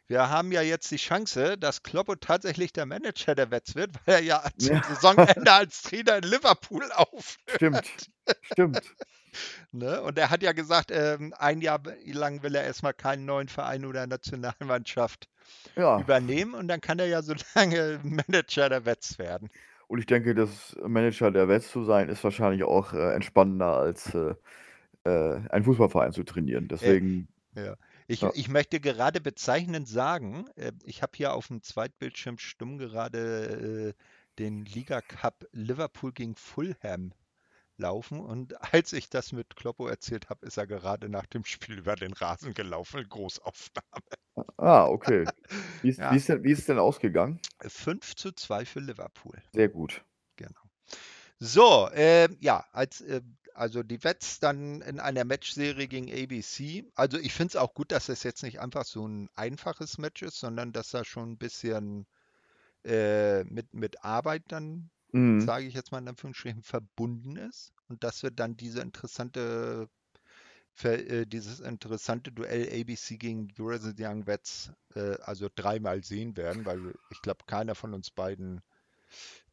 Wir 0.07 0.29
haben 0.29 0.51
ja 0.53 0.61
jetzt 0.61 0.89
die 0.91 0.97
Chance, 0.97 1.57
dass 1.57 1.83
Kloppo 1.83 2.15
tatsächlich 2.15 2.71
der 2.73 2.85
Manager 2.85 3.35
der 3.35 3.51
Wets 3.51 3.75
wird, 3.75 3.91
weil 4.05 4.15
er 4.15 4.21
ja 4.23 4.43
zum 4.57 4.75
Ja. 4.75 4.81
Saisonende 4.81 5.51
als 5.51 5.81
Trainer 5.83 6.17
in 6.17 6.23
Liverpool 6.23 6.89
aufhört. 6.93 7.35
Stimmt, 7.55 8.09
stimmt. 8.43 8.81
Ne? 9.71 10.01
Und 10.01 10.17
er 10.17 10.31
hat 10.31 10.41
ja 10.41 10.51
gesagt, 10.53 10.89
ähm, 10.91 11.31
ein 11.37 11.61
Jahr 11.61 11.79
lang 12.05 12.41
will 12.41 12.55
er 12.55 12.63
erstmal 12.63 12.93
keinen 12.93 13.25
neuen 13.25 13.49
Verein 13.49 13.85
oder 13.85 14.07
Nationalmannschaft 14.07 15.27
Ja, 15.75 15.99
übernehmen 15.99 16.55
und 16.55 16.67
dann 16.69 16.81
kann 16.81 16.97
er 16.97 17.05
ja 17.07 17.21
so 17.21 17.35
lange 17.53 17.99
Manager 18.03 18.69
der 18.69 18.85
Wets 18.85 19.19
werden. 19.19 19.49
und 19.87 19.99
ich 19.99 20.05
denke, 20.05 20.33
das 20.35 20.75
Manager 20.85 21.31
der 21.31 21.47
Wets 21.47 21.71
zu 21.71 21.83
sein, 21.83 22.09
ist 22.09 22.23
wahrscheinlich 22.23 22.63
auch 22.63 22.93
äh, 22.93 23.13
entspannender 23.13 23.77
als 23.77 24.13
äh, 24.13 24.33
äh, 25.05 25.41
einen 25.49 25.65
Fußballverein 25.65 26.11
zu 26.13 26.23
trainieren. 26.23 26.67
Deswegen, 26.67 27.27
Ja. 27.55 27.75
Ich, 28.07 28.21
Ja. 28.21 28.31
ich 28.33 28.47
möchte 28.47 28.79
gerade 28.79 29.21
bezeichnend 29.21 29.87
sagen, 29.87 30.47
äh, 30.55 30.71
ich 30.83 31.01
habe 31.01 31.11
hier 31.15 31.33
auf 31.33 31.47
dem 31.47 31.61
Zweitbildschirm 31.61 32.37
stumm 32.37 32.77
gerade 32.77 33.93
äh, 33.97 34.03
den 34.39 34.65
Liga 34.65 35.01
Cup 35.01 35.45
Liverpool 35.51 36.13
gegen 36.13 36.35
Fulham 36.35 37.13
laufen 37.77 38.19
und 38.21 38.55
als 38.73 38.93
ich 38.93 39.09
das 39.09 39.31
mit 39.33 39.55
Kloppo 39.55 39.87
erzählt 39.87 40.29
habe, 40.29 40.45
ist 40.45 40.57
er 40.57 40.67
gerade 40.67 41.09
nach 41.09 41.25
dem 41.27 41.45
Spiel 41.45 41.79
über 41.79 41.95
den 41.95 42.13
Rasen 42.13 42.53
gelaufen, 42.53 43.07
Großaufnahme. 43.07 44.03
ah, 44.57 44.85
okay. 44.87 45.25
Wie 45.81 45.89
ist, 45.89 45.99
Ja. 45.99 46.11
wie, 46.11 46.17
ist 46.17 46.29
denn, 46.29 46.43
wie 46.43 46.51
ist 46.51 46.59
es 46.59 46.65
denn 46.65 46.79
ausgegangen? 46.79 47.39
5 47.67 48.15
zu 48.15 48.31
2 48.31 48.65
für 48.65 48.79
Liverpool. 48.79 49.41
Sehr 49.53 49.67
gut. 49.69 50.03
Genau. 50.35 50.61
So, 51.39 51.89
äh, 51.93 52.29
ja, 52.39 52.65
als, 52.71 53.01
äh, 53.01 53.21
also 53.57 53.83
die 53.83 54.03
Wets 54.03 54.39
dann 54.39 54.81
in 54.81 54.99
einer 54.99 55.25
Matchserie 55.25 55.87
gegen 55.87 56.11
ABC. 56.11 56.85
Also 56.95 57.17
ich 57.17 57.33
finde 57.33 57.51
es 57.51 57.55
auch 57.55 57.73
gut, 57.73 57.91
dass 57.91 58.09
es 58.09 58.23
jetzt 58.23 58.43
nicht 58.43 58.59
einfach 58.59 58.85
so 58.85 59.07
ein 59.07 59.29
einfaches 59.35 59.97
Match 59.97 60.21
ist, 60.21 60.39
sondern 60.39 60.73
dass 60.73 60.91
da 60.91 61.03
schon 61.03 61.31
ein 61.31 61.37
bisschen 61.37 62.05
äh, 62.85 63.43
mit, 63.45 63.73
mit 63.73 64.03
Arbeit 64.03 64.43
dann, 64.49 64.89
Mhm. 65.13 65.39
sage 65.39 65.65
ich 65.65 65.73
jetzt 65.73 65.91
mal 65.91 65.99
in 65.99 66.07
Anführungsstrichen, 66.09 66.63
verbunden 66.63 67.35
ist. 67.37 67.73
Und 67.89 68.03
dass 68.03 68.23
wir 68.23 68.31
dann 68.31 68.57
diese 68.57 68.81
interessante, 68.81 69.89
äh, 70.83 71.25
dieses 71.25 71.59
interessante 71.59 72.31
Duell 72.31 72.67
ABC 72.81 73.17
gegen 73.17 73.47
Eurasian 73.59 73.95
Young 73.99 74.27
Vets 74.27 74.71
äh, 74.95 75.17
also 75.21 75.49
dreimal 75.55 76.03
sehen 76.03 76.37
werden, 76.37 76.65
weil 76.65 76.93
ich 77.09 77.21
glaube, 77.21 77.45
keiner 77.47 77.75
von 77.75 77.93
uns 77.93 78.11
beiden 78.11 78.61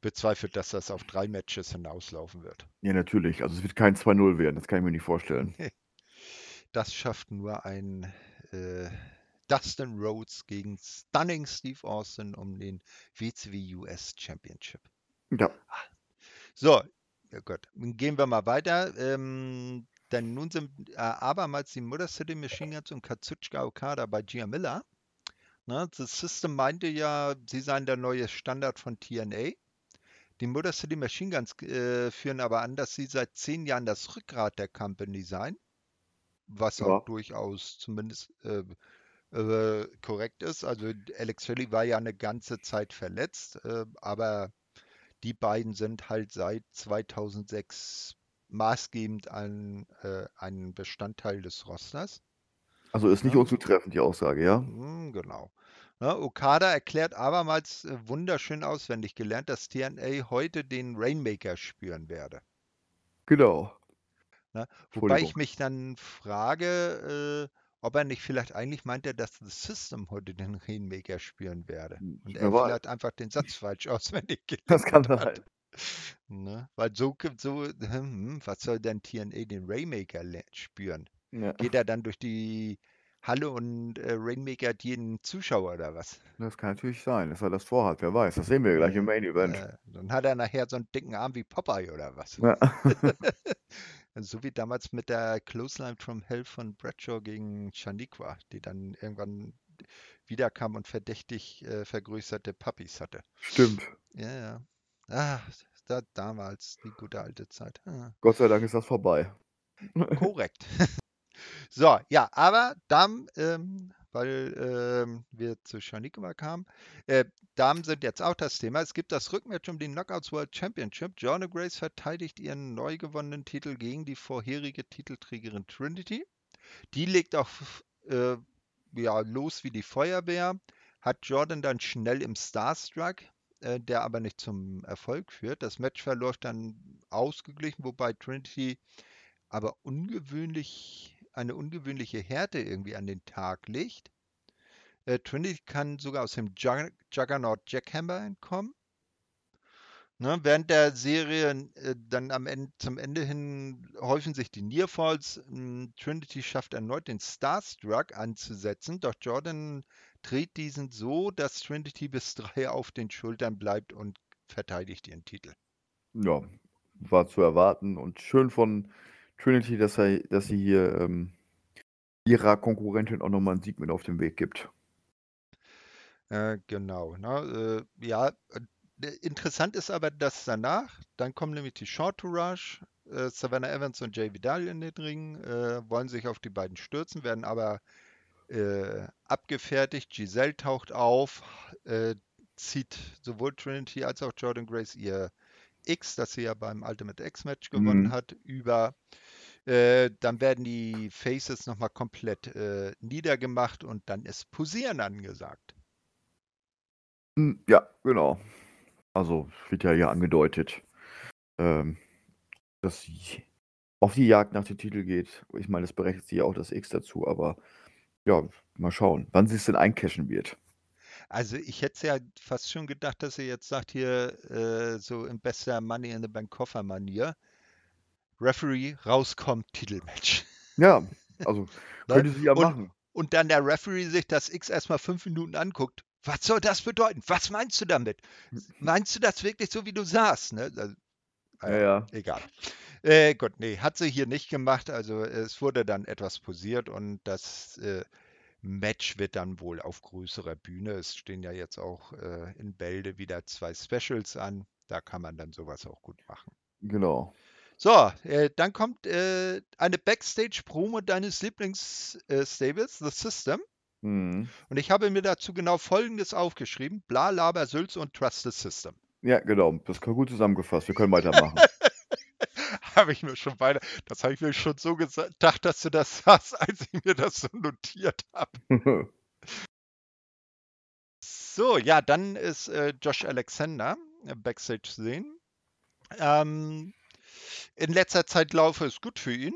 bezweifelt, 0.00 0.56
dass 0.56 0.70
das 0.70 0.90
auf 0.90 1.04
drei 1.04 1.28
Matches 1.28 1.72
hinauslaufen 1.72 2.42
wird. 2.42 2.66
Ja, 2.82 2.92
natürlich. 2.92 3.42
Also 3.42 3.56
es 3.56 3.62
wird 3.62 3.76
kein 3.76 3.96
2-0 3.96 4.38
werden, 4.38 4.56
das 4.56 4.66
kann 4.68 4.78
ich 4.78 4.84
mir 4.84 4.90
nicht 4.92 5.02
vorstellen. 5.02 5.54
Das 6.72 6.92
schafft 6.92 7.30
nur 7.30 7.64
ein 7.64 8.12
äh, 8.50 8.90
Dustin 9.46 9.96
Rhodes 10.00 10.44
gegen 10.46 10.76
Stunning 10.78 11.46
Steve 11.46 11.84
Austin 11.84 12.34
um 12.34 12.58
den 12.58 12.82
WCW 13.16 13.76
US 13.76 14.12
Championship. 14.18 14.80
Ja, 15.30 15.50
So, 16.54 16.82
ja 17.30 17.40
gut, 17.40 17.68
dann 17.74 17.96
gehen 17.96 18.18
wir 18.18 18.26
mal 18.26 18.44
weiter. 18.46 18.92
Ähm, 18.98 19.86
denn 20.12 20.34
nun 20.34 20.50
sind 20.50 20.90
äh, 20.90 20.96
abermals 20.96 21.72
die 21.72 21.80
Motor 21.80 22.08
City 22.08 22.34
Machine 22.34 22.74
Guns 22.74 22.90
und 22.92 23.02
Katsuchika 23.02 23.64
Okada 23.64 24.06
bei 24.06 24.22
Gia 24.22 24.46
Miller. 24.46 24.84
Ne, 25.66 25.88
das 25.96 26.18
System 26.20 26.54
meinte 26.54 26.86
ja, 26.86 27.34
sie 27.48 27.60
seien 27.60 27.84
der 27.86 27.96
neue 27.96 28.28
Standard 28.28 28.78
von 28.78 28.98
TNA. 28.98 29.52
Die 30.40 30.46
Motor 30.48 30.72
City 30.72 30.96
Machine 30.96 31.30
Guns 31.36 31.54
äh, 31.62 32.10
führen 32.10 32.40
aber 32.40 32.62
an, 32.62 32.76
dass 32.76 32.94
sie 32.94 33.06
seit 33.06 33.36
zehn 33.36 33.66
Jahren 33.66 33.86
das 33.86 34.16
Rückgrat 34.16 34.58
der 34.58 34.68
Company 34.68 35.22
seien. 35.22 35.58
Was 36.48 36.80
Ja. 36.80 36.86
auch 36.86 37.00
durchaus 37.00 37.78
zumindest 37.78 38.30
äh, 38.44 38.64
äh, 39.32 39.88
korrekt 40.02 40.42
ist. 40.44 40.64
Also 40.64 40.92
Alex 41.18 41.46
Shelley 41.46 41.72
war 41.72 41.84
ja 41.84 41.98
eine 41.98 42.14
ganze 42.14 42.60
Zeit 42.60 42.92
verletzt, 42.94 43.64
äh, 43.64 43.86
aber 44.02 44.52
die 45.24 45.34
beiden 45.34 45.74
sind 45.74 46.10
halt 46.10 46.32
seit 46.32 46.64
2006 46.72 48.16
maßgebend 48.48 49.28
ein, 49.30 49.88
äh, 50.02 50.26
ein 50.36 50.74
Bestandteil 50.74 51.42
des 51.42 51.66
Rosters. 51.68 52.23
Also 52.94 53.08
ist 53.10 53.24
nicht 53.24 53.36
Ja. 53.36 53.36
unzutreffend, 53.36 53.92
die 53.94 54.00
Aussage, 54.00 54.42
ja? 54.44 54.64
Hm, 54.64 55.12
genau. 55.12 55.52
Ne, 56.00 56.18
Okada 56.18 56.72
erklärt 56.72 57.14
abermals 57.14 57.84
äh, 57.84 57.96
wunderschön 58.08 58.64
auswendig 58.64 59.14
gelernt, 59.14 59.48
dass 59.48 59.68
TNA 59.68 60.28
heute 60.30 60.64
den 60.64 60.96
Rainmaker 60.96 61.56
spüren 61.56 62.08
werde. 62.08 62.40
Genau. 63.26 63.76
Ne? 64.54 64.66
Wobei 64.92 65.20
ich 65.20 65.34
Entschuldigung. 65.34 65.36
mich 65.36 65.56
dann 65.56 65.96
frage, 65.96 67.48
äh, 67.52 67.56
ob 67.80 67.96
er 67.96 68.04
nicht 68.04 68.22
vielleicht 68.22 68.54
eigentlich 68.54 68.84
meinte, 68.84 69.14
dass 69.14 69.38
das 69.38 69.62
System 69.62 70.08
heute 70.10 70.34
den 70.34 70.54
Rainmaker 70.56 71.18
spüren 71.18 71.68
werde. 71.68 72.00
Hm, 72.00 72.20
Und 72.24 72.36
wer 72.36 72.50
er 72.50 72.52
weiß. 72.52 72.72
vielleicht 72.72 72.86
einfach 72.86 73.10
den 73.12 73.30
Satz 73.30 73.54
falsch 73.54 73.86
auswendig 73.88 74.46
Das 74.66 74.84
kann 74.84 75.04
gelernt 75.04 75.08
hat. 75.08 75.40
sein. 75.40 75.44
Ne? 76.28 76.68
Weil 76.76 76.94
so, 76.94 77.16
so 77.38 77.64
hm, 77.66 78.40
was 78.44 78.60
soll 78.60 78.80
denn 78.80 79.02
TNA 79.02 79.44
den 79.46 79.64
Rainmaker 79.70 80.22
le- 80.24 80.44
spüren? 80.52 81.08
Ja, 81.34 81.52
Geht 81.52 81.74
er 81.74 81.84
dann 81.84 82.02
durch 82.02 82.18
die 82.18 82.78
Halle 83.22 83.50
und 83.50 83.98
äh, 83.98 84.14
Rainmaker 84.16 84.68
hat 84.68 84.84
jeden 84.84 85.20
Zuschauer 85.22 85.74
oder 85.74 85.94
was? 85.94 86.20
das 86.38 86.56
kann 86.56 86.70
natürlich 86.70 87.02
sein, 87.02 87.30
dass 87.30 87.42
er 87.42 87.50
das 87.50 87.64
vorhat, 87.64 88.02
wer 88.02 88.12
weiß. 88.14 88.34
Das 88.36 88.46
sehen 88.46 88.62
wir 88.64 88.76
gleich 88.76 88.94
im 88.94 89.04
Main 89.04 89.24
Event. 89.24 89.56
äh, 89.56 89.72
dann 89.86 90.12
hat 90.12 90.24
er 90.26 90.34
nachher 90.34 90.66
so 90.68 90.76
einen 90.76 90.88
dicken 90.94 91.14
Arm 91.14 91.34
wie 91.34 91.42
Popeye 91.44 91.90
oder 91.90 92.16
was? 92.16 92.36
Ja. 92.38 92.56
So 94.16 94.44
wie 94.44 94.52
damals 94.52 94.92
mit 94.92 95.08
der 95.08 95.40
Clothesline 95.40 95.96
from 95.98 96.22
Hell 96.22 96.44
von 96.44 96.76
Bradshaw 96.76 97.20
gegen 97.20 97.72
Shaniqua, 97.74 98.38
die 98.52 98.60
dann 98.60 98.96
irgendwann 99.00 99.54
wiederkam 100.26 100.76
und 100.76 100.86
verdächtig 100.86 101.64
äh, 101.64 101.84
vergrößerte 101.84 102.52
Puppies 102.54 103.00
hatte. 103.00 103.24
Stimmt. 103.40 103.82
Ja, 104.12 104.32
ja. 104.32 104.60
Ah, 105.08 105.40
da, 105.88 106.00
damals, 106.14 106.76
die 106.84 106.90
gute 106.90 107.20
alte 107.20 107.48
Zeit. 107.48 107.80
Ah. 107.86 108.12
Gott 108.20 108.36
sei 108.36 108.46
Dank 108.46 108.62
ist 108.62 108.74
das 108.74 108.86
vorbei. 108.86 109.32
Korrekt. 110.16 110.64
So, 111.76 111.98
ja, 112.08 112.28
aber 112.30 112.76
Damen, 112.86 113.26
ähm, 113.36 113.92
weil 114.12 114.54
ähm, 114.56 115.24
wir 115.32 115.56
zu 115.64 115.80
Shaniqua 115.80 116.32
kamen, 116.32 116.66
äh, 117.08 117.24
Damen 117.56 117.82
sind 117.82 118.04
jetzt 118.04 118.22
auch 118.22 118.34
das 118.34 118.58
Thema. 118.58 118.80
Es 118.80 118.94
gibt 118.94 119.10
das 119.10 119.32
Rückmatch 119.32 119.68
um 119.68 119.80
den 119.80 119.90
Knockouts 119.90 120.30
World 120.30 120.54
Championship. 120.54 121.14
Jordan 121.16 121.50
Grace 121.50 121.76
verteidigt 121.76 122.38
ihren 122.38 122.74
neu 122.74 122.96
gewonnenen 122.96 123.44
Titel 123.44 123.74
gegen 123.74 124.04
die 124.04 124.14
vorherige 124.14 124.84
Titelträgerin 124.84 125.66
Trinity. 125.66 126.24
Die 126.94 127.06
legt 127.06 127.34
auch 127.34 127.48
äh, 128.08 128.36
ja, 128.94 129.18
los 129.22 129.64
wie 129.64 129.72
die 129.72 129.82
Feuerwehr, 129.82 130.54
hat 131.00 131.18
Jordan 131.22 131.60
dann 131.60 131.80
schnell 131.80 132.22
im 132.22 132.36
Starstruck, 132.36 133.16
äh, 133.62 133.80
der 133.80 134.02
aber 134.02 134.20
nicht 134.20 134.40
zum 134.40 134.84
Erfolg 134.84 135.32
führt. 135.32 135.64
Das 135.64 135.80
Match 135.80 136.04
verläuft 136.04 136.44
dann 136.44 137.00
ausgeglichen, 137.10 137.82
wobei 137.82 138.12
Trinity 138.12 138.78
aber 139.54 139.76
ungewöhnlich, 139.82 141.13
eine 141.34 141.54
ungewöhnliche 141.54 142.18
Härte 142.18 142.60
irgendwie 142.60 142.96
an 142.96 143.06
den 143.06 143.24
Tag 143.24 143.68
legt. 143.68 144.10
Äh, 145.06 145.18
Trinity 145.18 145.60
kann 145.66 145.98
sogar 145.98 146.24
aus 146.24 146.32
dem 146.32 146.52
Jug 146.56 146.92
Juggernaut 147.12 147.60
Jackhammer 147.66 148.20
entkommen. 148.24 148.74
Ne, 150.18 150.38
während 150.42 150.70
der 150.70 150.94
Serie 150.94 151.50
äh, 151.74 151.96
dann 152.08 152.30
am 152.30 152.46
Ende, 152.46 152.72
zum 152.78 152.98
Ende 152.98 153.24
hin 153.24 153.92
häufen 154.00 154.32
sich 154.32 154.50
die 154.50 154.62
Nearfalls. 154.62 155.38
M, 155.48 155.92
Trinity 155.98 156.42
schafft 156.42 156.72
erneut 156.72 157.08
den 157.08 157.18
Starstruck 157.18 158.16
anzusetzen, 158.16 159.00
doch 159.00 159.14
Jordan 159.20 159.84
dreht 160.22 160.56
diesen 160.56 160.90
so, 160.90 161.32
dass 161.32 161.60
Trinity 161.60 162.08
bis 162.08 162.34
drei 162.36 162.70
auf 162.70 162.92
den 162.92 163.10
Schultern 163.10 163.58
bleibt 163.58 163.92
und 163.92 164.20
verteidigt 164.48 165.08
ihren 165.08 165.24
Titel. 165.24 165.52
Ja, 166.14 166.42
war 166.94 167.26
zu 167.26 167.42
erwarten 167.42 167.98
und 167.98 168.20
schön 168.20 168.50
von 168.50 168.92
Trinity, 169.38 169.76
dass, 169.76 169.98
er, 169.98 170.20
dass 170.30 170.46
sie 170.46 170.56
hier 170.56 171.00
ähm, 171.00 171.32
ihrer 172.24 172.56
Konkurrentin 172.56 173.20
auch 173.20 173.28
nochmal 173.28 173.54
einen 173.54 173.62
Sieg 173.62 173.78
mit 173.78 173.90
auf 173.90 174.02
den 174.02 174.18
Weg 174.18 174.36
gibt. 174.36 174.68
Äh, 176.30 176.58
genau. 176.66 177.16
Ne? 177.16 177.84
Äh, 178.00 178.06
ja, 178.06 178.28
äh, 178.28 179.08
interessant 179.20 179.76
ist 179.76 179.90
aber, 179.90 180.10
dass 180.10 180.44
danach, 180.44 181.00
dann 181.16 181.34
kommen 181.34 181.54
nämlich 181.54 181.74
die 181.74 181.86
Short 181.86 182.18
to 182.18 182.28
Rush, 182.28 182.82
äh, 183.10 183.28
Savannah 183.28 183.70
Evans 183.70 184.00
und 184.00 184.16
Jay 184.16 184.32
Vidal 184.32 184.66
in 184.66 184.80
den 184.80 184.92
Ring, 184.96 185.36
äh, 185.42 185.88
wollen 185.88 186.08
sich 186.08 186.26
auf 186.26 186.38
die 186.38 186.50
beiden 186.50 186.76
stürzen, 186.76 187.24
werden 187.24 187.44
aber 187.44 187.80
äh, 188.48 189.06
abgefertigt. 189.24 190.10
Giselle 190.10 190.56
taucht 190.56 190.92
auf, 190.92 191.42
zieht 192.56 192.96
sowohl 193.22 193.54
Trinity 193.54 194.04
als 194.04 194.22
auch 194.22 194.32
Jordan 194.36 194.66
Grace 194.66 194.94
ihr 194.94 195.30
X, 195.86 196.16
das 196.16 196.32
sie 196.32 196.42
ja 196.42 196.54
beim 196.54 196.82
Ultimate 196.82 197.24
X-Match 197.24 197.70
gewonnen 197.70 198.04
Mhm. 198.04 198.10
hat, 198.10 198.32
über. 198.44 198.94
Äh, 199.66 200.10
dann 200.20 200.40
werden 200.40 200.64
die 200.64 201.10
Faces 201.10 201.66
nochmal 201.66 201.90
komplett 201.90 202.48
äh, 202.56 202.92
niedergemacht 203.00 203.84
und 203.84 204.02
dann 204.06 204.24
ist 204.24 204.50
Posieren 204.50 205.00
angesagt. 205.00 205.74
Hm, 207.38 207.60
Ja, 207.68 207.88
genau. 208.02 208.40
Also, 209.14 209.50
wird 209.70 209.84
ja 209.84 209.92
hier 209.92 210.10
angedeutet, 210.10 210.82
ähm, 211.58 211.98
dass 212.82 213.02
sie 213.02 213.44
auf 214.00 214.14
die 214.14 214.26
Jagd 214.28 214.54
nach 214.54 214.64
dem 214.64 214.78
Titel 214.78 215.04
geht. 215.04 215.44
Ich 215.58 215.68
meine, 215.68 215.84
es 215.84 215.92
berechnet 215.94 216.26
sich 216.28 216.38
ja 216.38 216.44
auch 216.44 216.54
das 216.54 216.72
X 216.72 216.90
dazu, 216.90 217.26
aber 217.28 217.56
ja, 218.26 218.48
mal 218.78 218.92
schauen, 218.92 219.28
wann 219.32 219.46
sie 219.48 219.56
es 219.56 219.66
denn 219.66 219.76
eincashen 219.76 220.28
wird. 220.30 220.58
Also 221.28 221.56
ich 221.56 221.82
hätte 221.82 222.06
ja 222.06 222.18
fast 222.40 222.70
schon 222.70 222.86
gedacht, 222.86 223.22
dass 223.22 223.38
er 223.38 223.46
jetzt 223.46 223.68
sagt 223.68 223.92
hier 223.92 224.38
äh, 224.50 224.98
so 224.98 225.26
in 225.26 225.40
bester 225.40 225.80
Money 225.80 226.10
in 226.10 226.22
the 226.22 226.28
Bank 226.28 226.50
Koffer 226.50 226.82
Manier, 226.82 227.36
Referee 228.40 228.96
rauskommt, 229.06 229.66
Titelmatch. 229.72 230.44
Ja, 230.76 231.02
also 231.44 231.66
könnte 232.08 232.32
sie 232.32 232.44
ja 232.44 232.52
und, 232.52 232.62
machen. 232.62 232.92
Und 233.12 233.32
dann 233.32 233.48
der 233.48 233.64
Referee 233.64 234.06
sich 234.06 234.26
das 234.26 234.48
X 234.48 234.68
erstmal 234.68 234.98
fünf 234.98 235.24
Minuten 235.24 235.54
anguckt. 235.54 236.04
Was 236.24 236.42
soll 236.42 236.60
das 236.60 236.82
bedeuten? 236.82 237.22
Was 237.26 237.50
meinst 237.50 237.80
du 237.80 237.84
damit? 237.84 238.20
Meinst 238.78 239.14
du 239.14 239.20
das 239.20 239.44
wirklich 239.44 239.70
so, 239.70 239.84
wie 239.84 239.92
du 239.92 240.04
sagst? 240.04 240.54
Ne? 240.54 240.72
Also, 240.76 240.94
ja, 241.62 241.78
ja. 241.78 242.06
Egal. 242.12 242.40
Äh, 243.02 243.34
Gott, 243.34 243.52
nee, 243.58 243.76
hat 243.78 243.98
sie 243.98 244.10
hier 244.10 244.26
nicht 244.26 244.48
gemacht. 244.48 244.88
Also 244.88 245.22
es 245.22 245.60
wurde 245.60 245.84
dann 245.84 246.06
etwas 246.06 246.38
posiert 246.38 246.88
und 246.88 247.20
das 247.24 247.76
äh, 247.78 248.04
Match 248.64 249.18
wird 249.18 249.36
dann 249.36 249.60
wohl 249.60 249.80
auf 249.80 250.00
größerer 250.02 250.56
Bühne. 250.56 250.92
Es 250.92 251.14
stehen 251.14 251.42
ja 251.42 251.52
jetzt 251.52 251.78
auch 251.78 252.12
äh, 252.14 252.52
in 252.58 252.74
Bälde 252.74 253.18
wieder 253.18 253.44
zwei 253.44 253.74
Specials 253.74 254.36
an. 254.36 254.66
Da 254.88 255.00
kann 255.00 255.22
man 255.22 255.36
dann 255.36 255.52
sowas 255.52 255.86
auch 255.86 256.00
gut 256.02 256.20
machen. 256.28 256.52
Genau. 256.80 257.34
So, 257.76 258.12
äh, 258.24 258.50
dann 258.54 258.72
kommt 258.72 259.06
äh, 259.06 259.60
eine 259.78 259.98
Backstage-Promo 259.98 261.00
deines 261.00 261.42
Lieblingsstables, 261.42 262.98
The 262.98 263.10
System. 263.10 263.60
Mhm. 264.02 264.48
Und 264.68 264.76
ich 264.78 264.90
habe 264.90 265.10
mir 265.10 265.22
dazu 265.22 265.52
genau 265.52 265.78
Folgendes 265.78 266.34
aufgeschrieben: 266.34 267.02
Bla, 267.08 267.30
Laber, 267.30 267.66
Sülz 267.66 267.96
und 267.96 268.14
Trust 268.14 268.42
the 268.42 268.50
System. 268.50 268.94
Ja, 269.22 269.40
genau. 269.40 269.72
Das 269.86 269.96
ist 269.96 270.02
gut 270.02 270.28
zusammengefasst. 270.28 270.88
Wir 270.88 270.94
können 270.94 271.12
weitermachen. 271.12 271.56
habe 272.96 273.12
ich 273.12 273.22
mir 273.22 273.36
schon 273.36 273.58
weiter, 273.60 273.80
das 274.06 274.24
habe 274.24 274.34
ich 274.34 274.40
mir 274.40 274.52
schon 274.52 274.76
so 274.78 274.96
gedacht, 274.96 275.64
dass 275.64 275.82
du 275.82 275.90
das 275.90 276.24
hast, 276.26 276.54
als 276.60 276.82
ich 276.92 277.04
mir 277.04 277.14
das 277.14 277.36
so 277.36 277.48
notiert 277.52 278.22
habe. 278.32 278.50
so, 281.20 281.78
ja, 281.78 282.00
dann 282.00 282.36
ist 282.36 282.68
äh, 282.68 282.94
Josh 283.00 283.24
Alexander 283.24 283.96
äh, 284.26 284.34
Backstage 284.34 284.90
sehen. 284.90 285.38
Ähm, 286.18 286.92
in 287.76 287.92
letzter 287.92 288.26
Zeit 288.26 288.52
laufe 288.52 288.84
es 288.84 289.00
gut 289.00 289.18
für 289.18 289.34
ihn. 289.34 289.54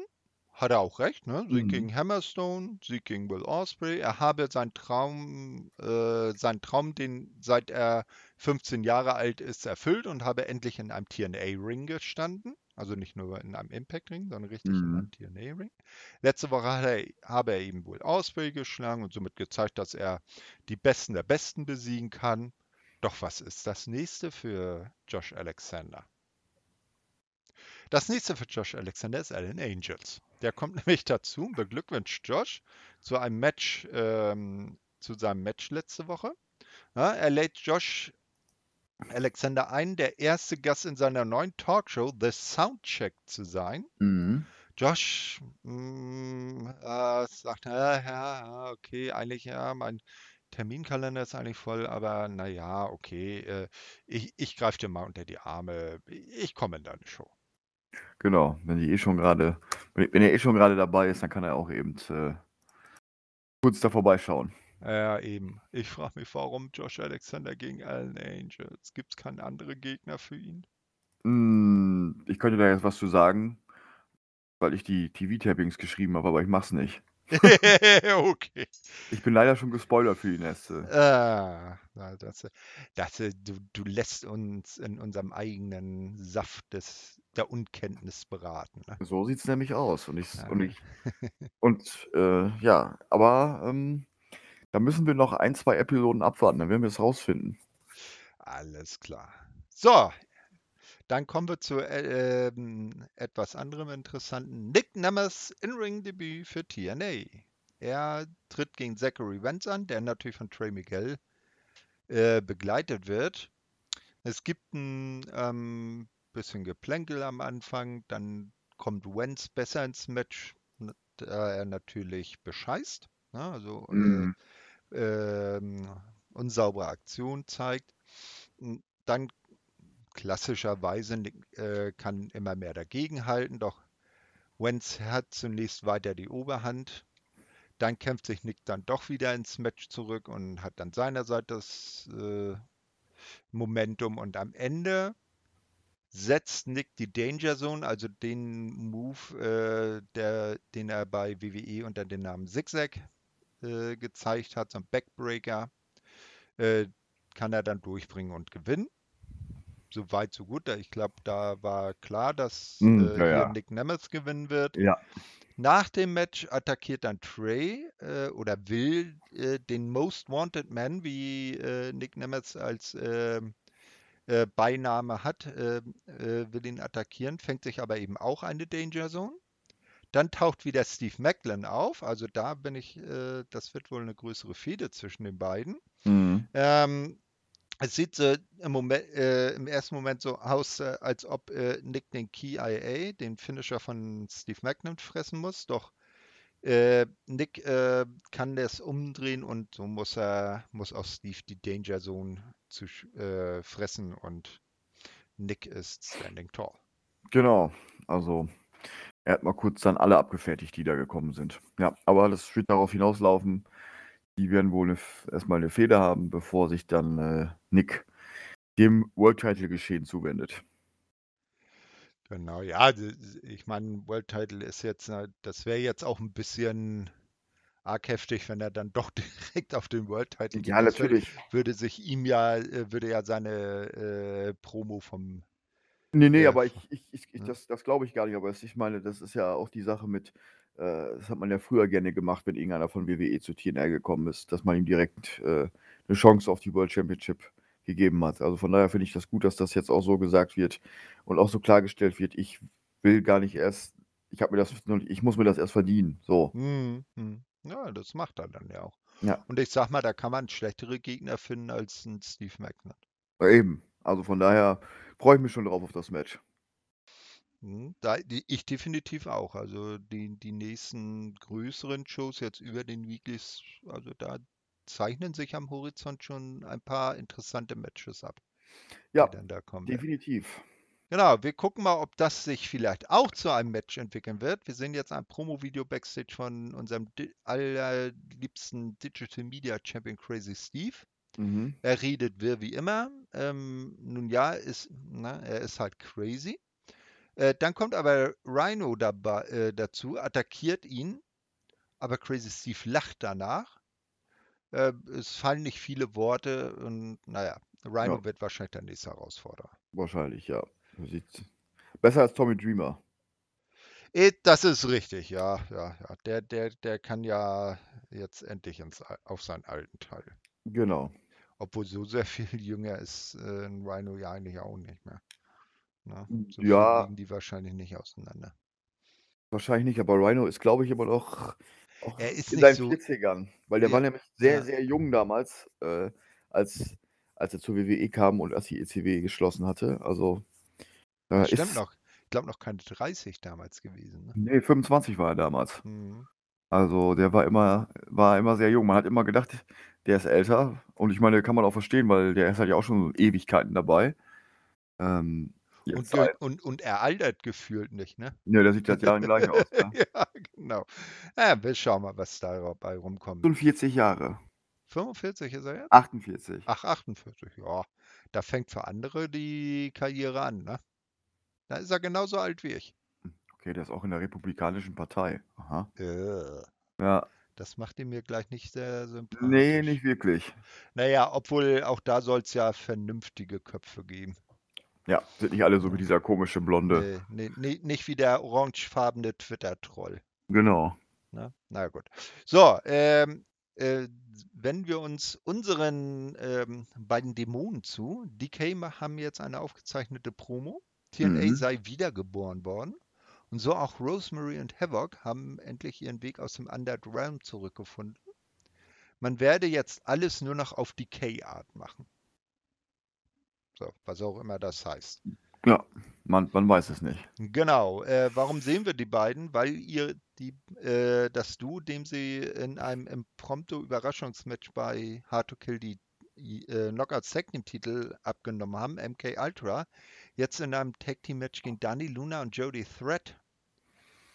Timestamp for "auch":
0.81-0.99, 61.57-61.71, 178.17-178.43, 200.93-201.05, 226.05-226.21, 239.53-239.69, 249.91-250.03, 251.39-251.49, 258.83-258.99, 269.27-269.55, 283.11-283.31, 324.59-324.77, 351.65-351.73, 352.77-352.83, 373.91-374.05, 381.83-382.01, 403.75-403.99, 414.23-414.39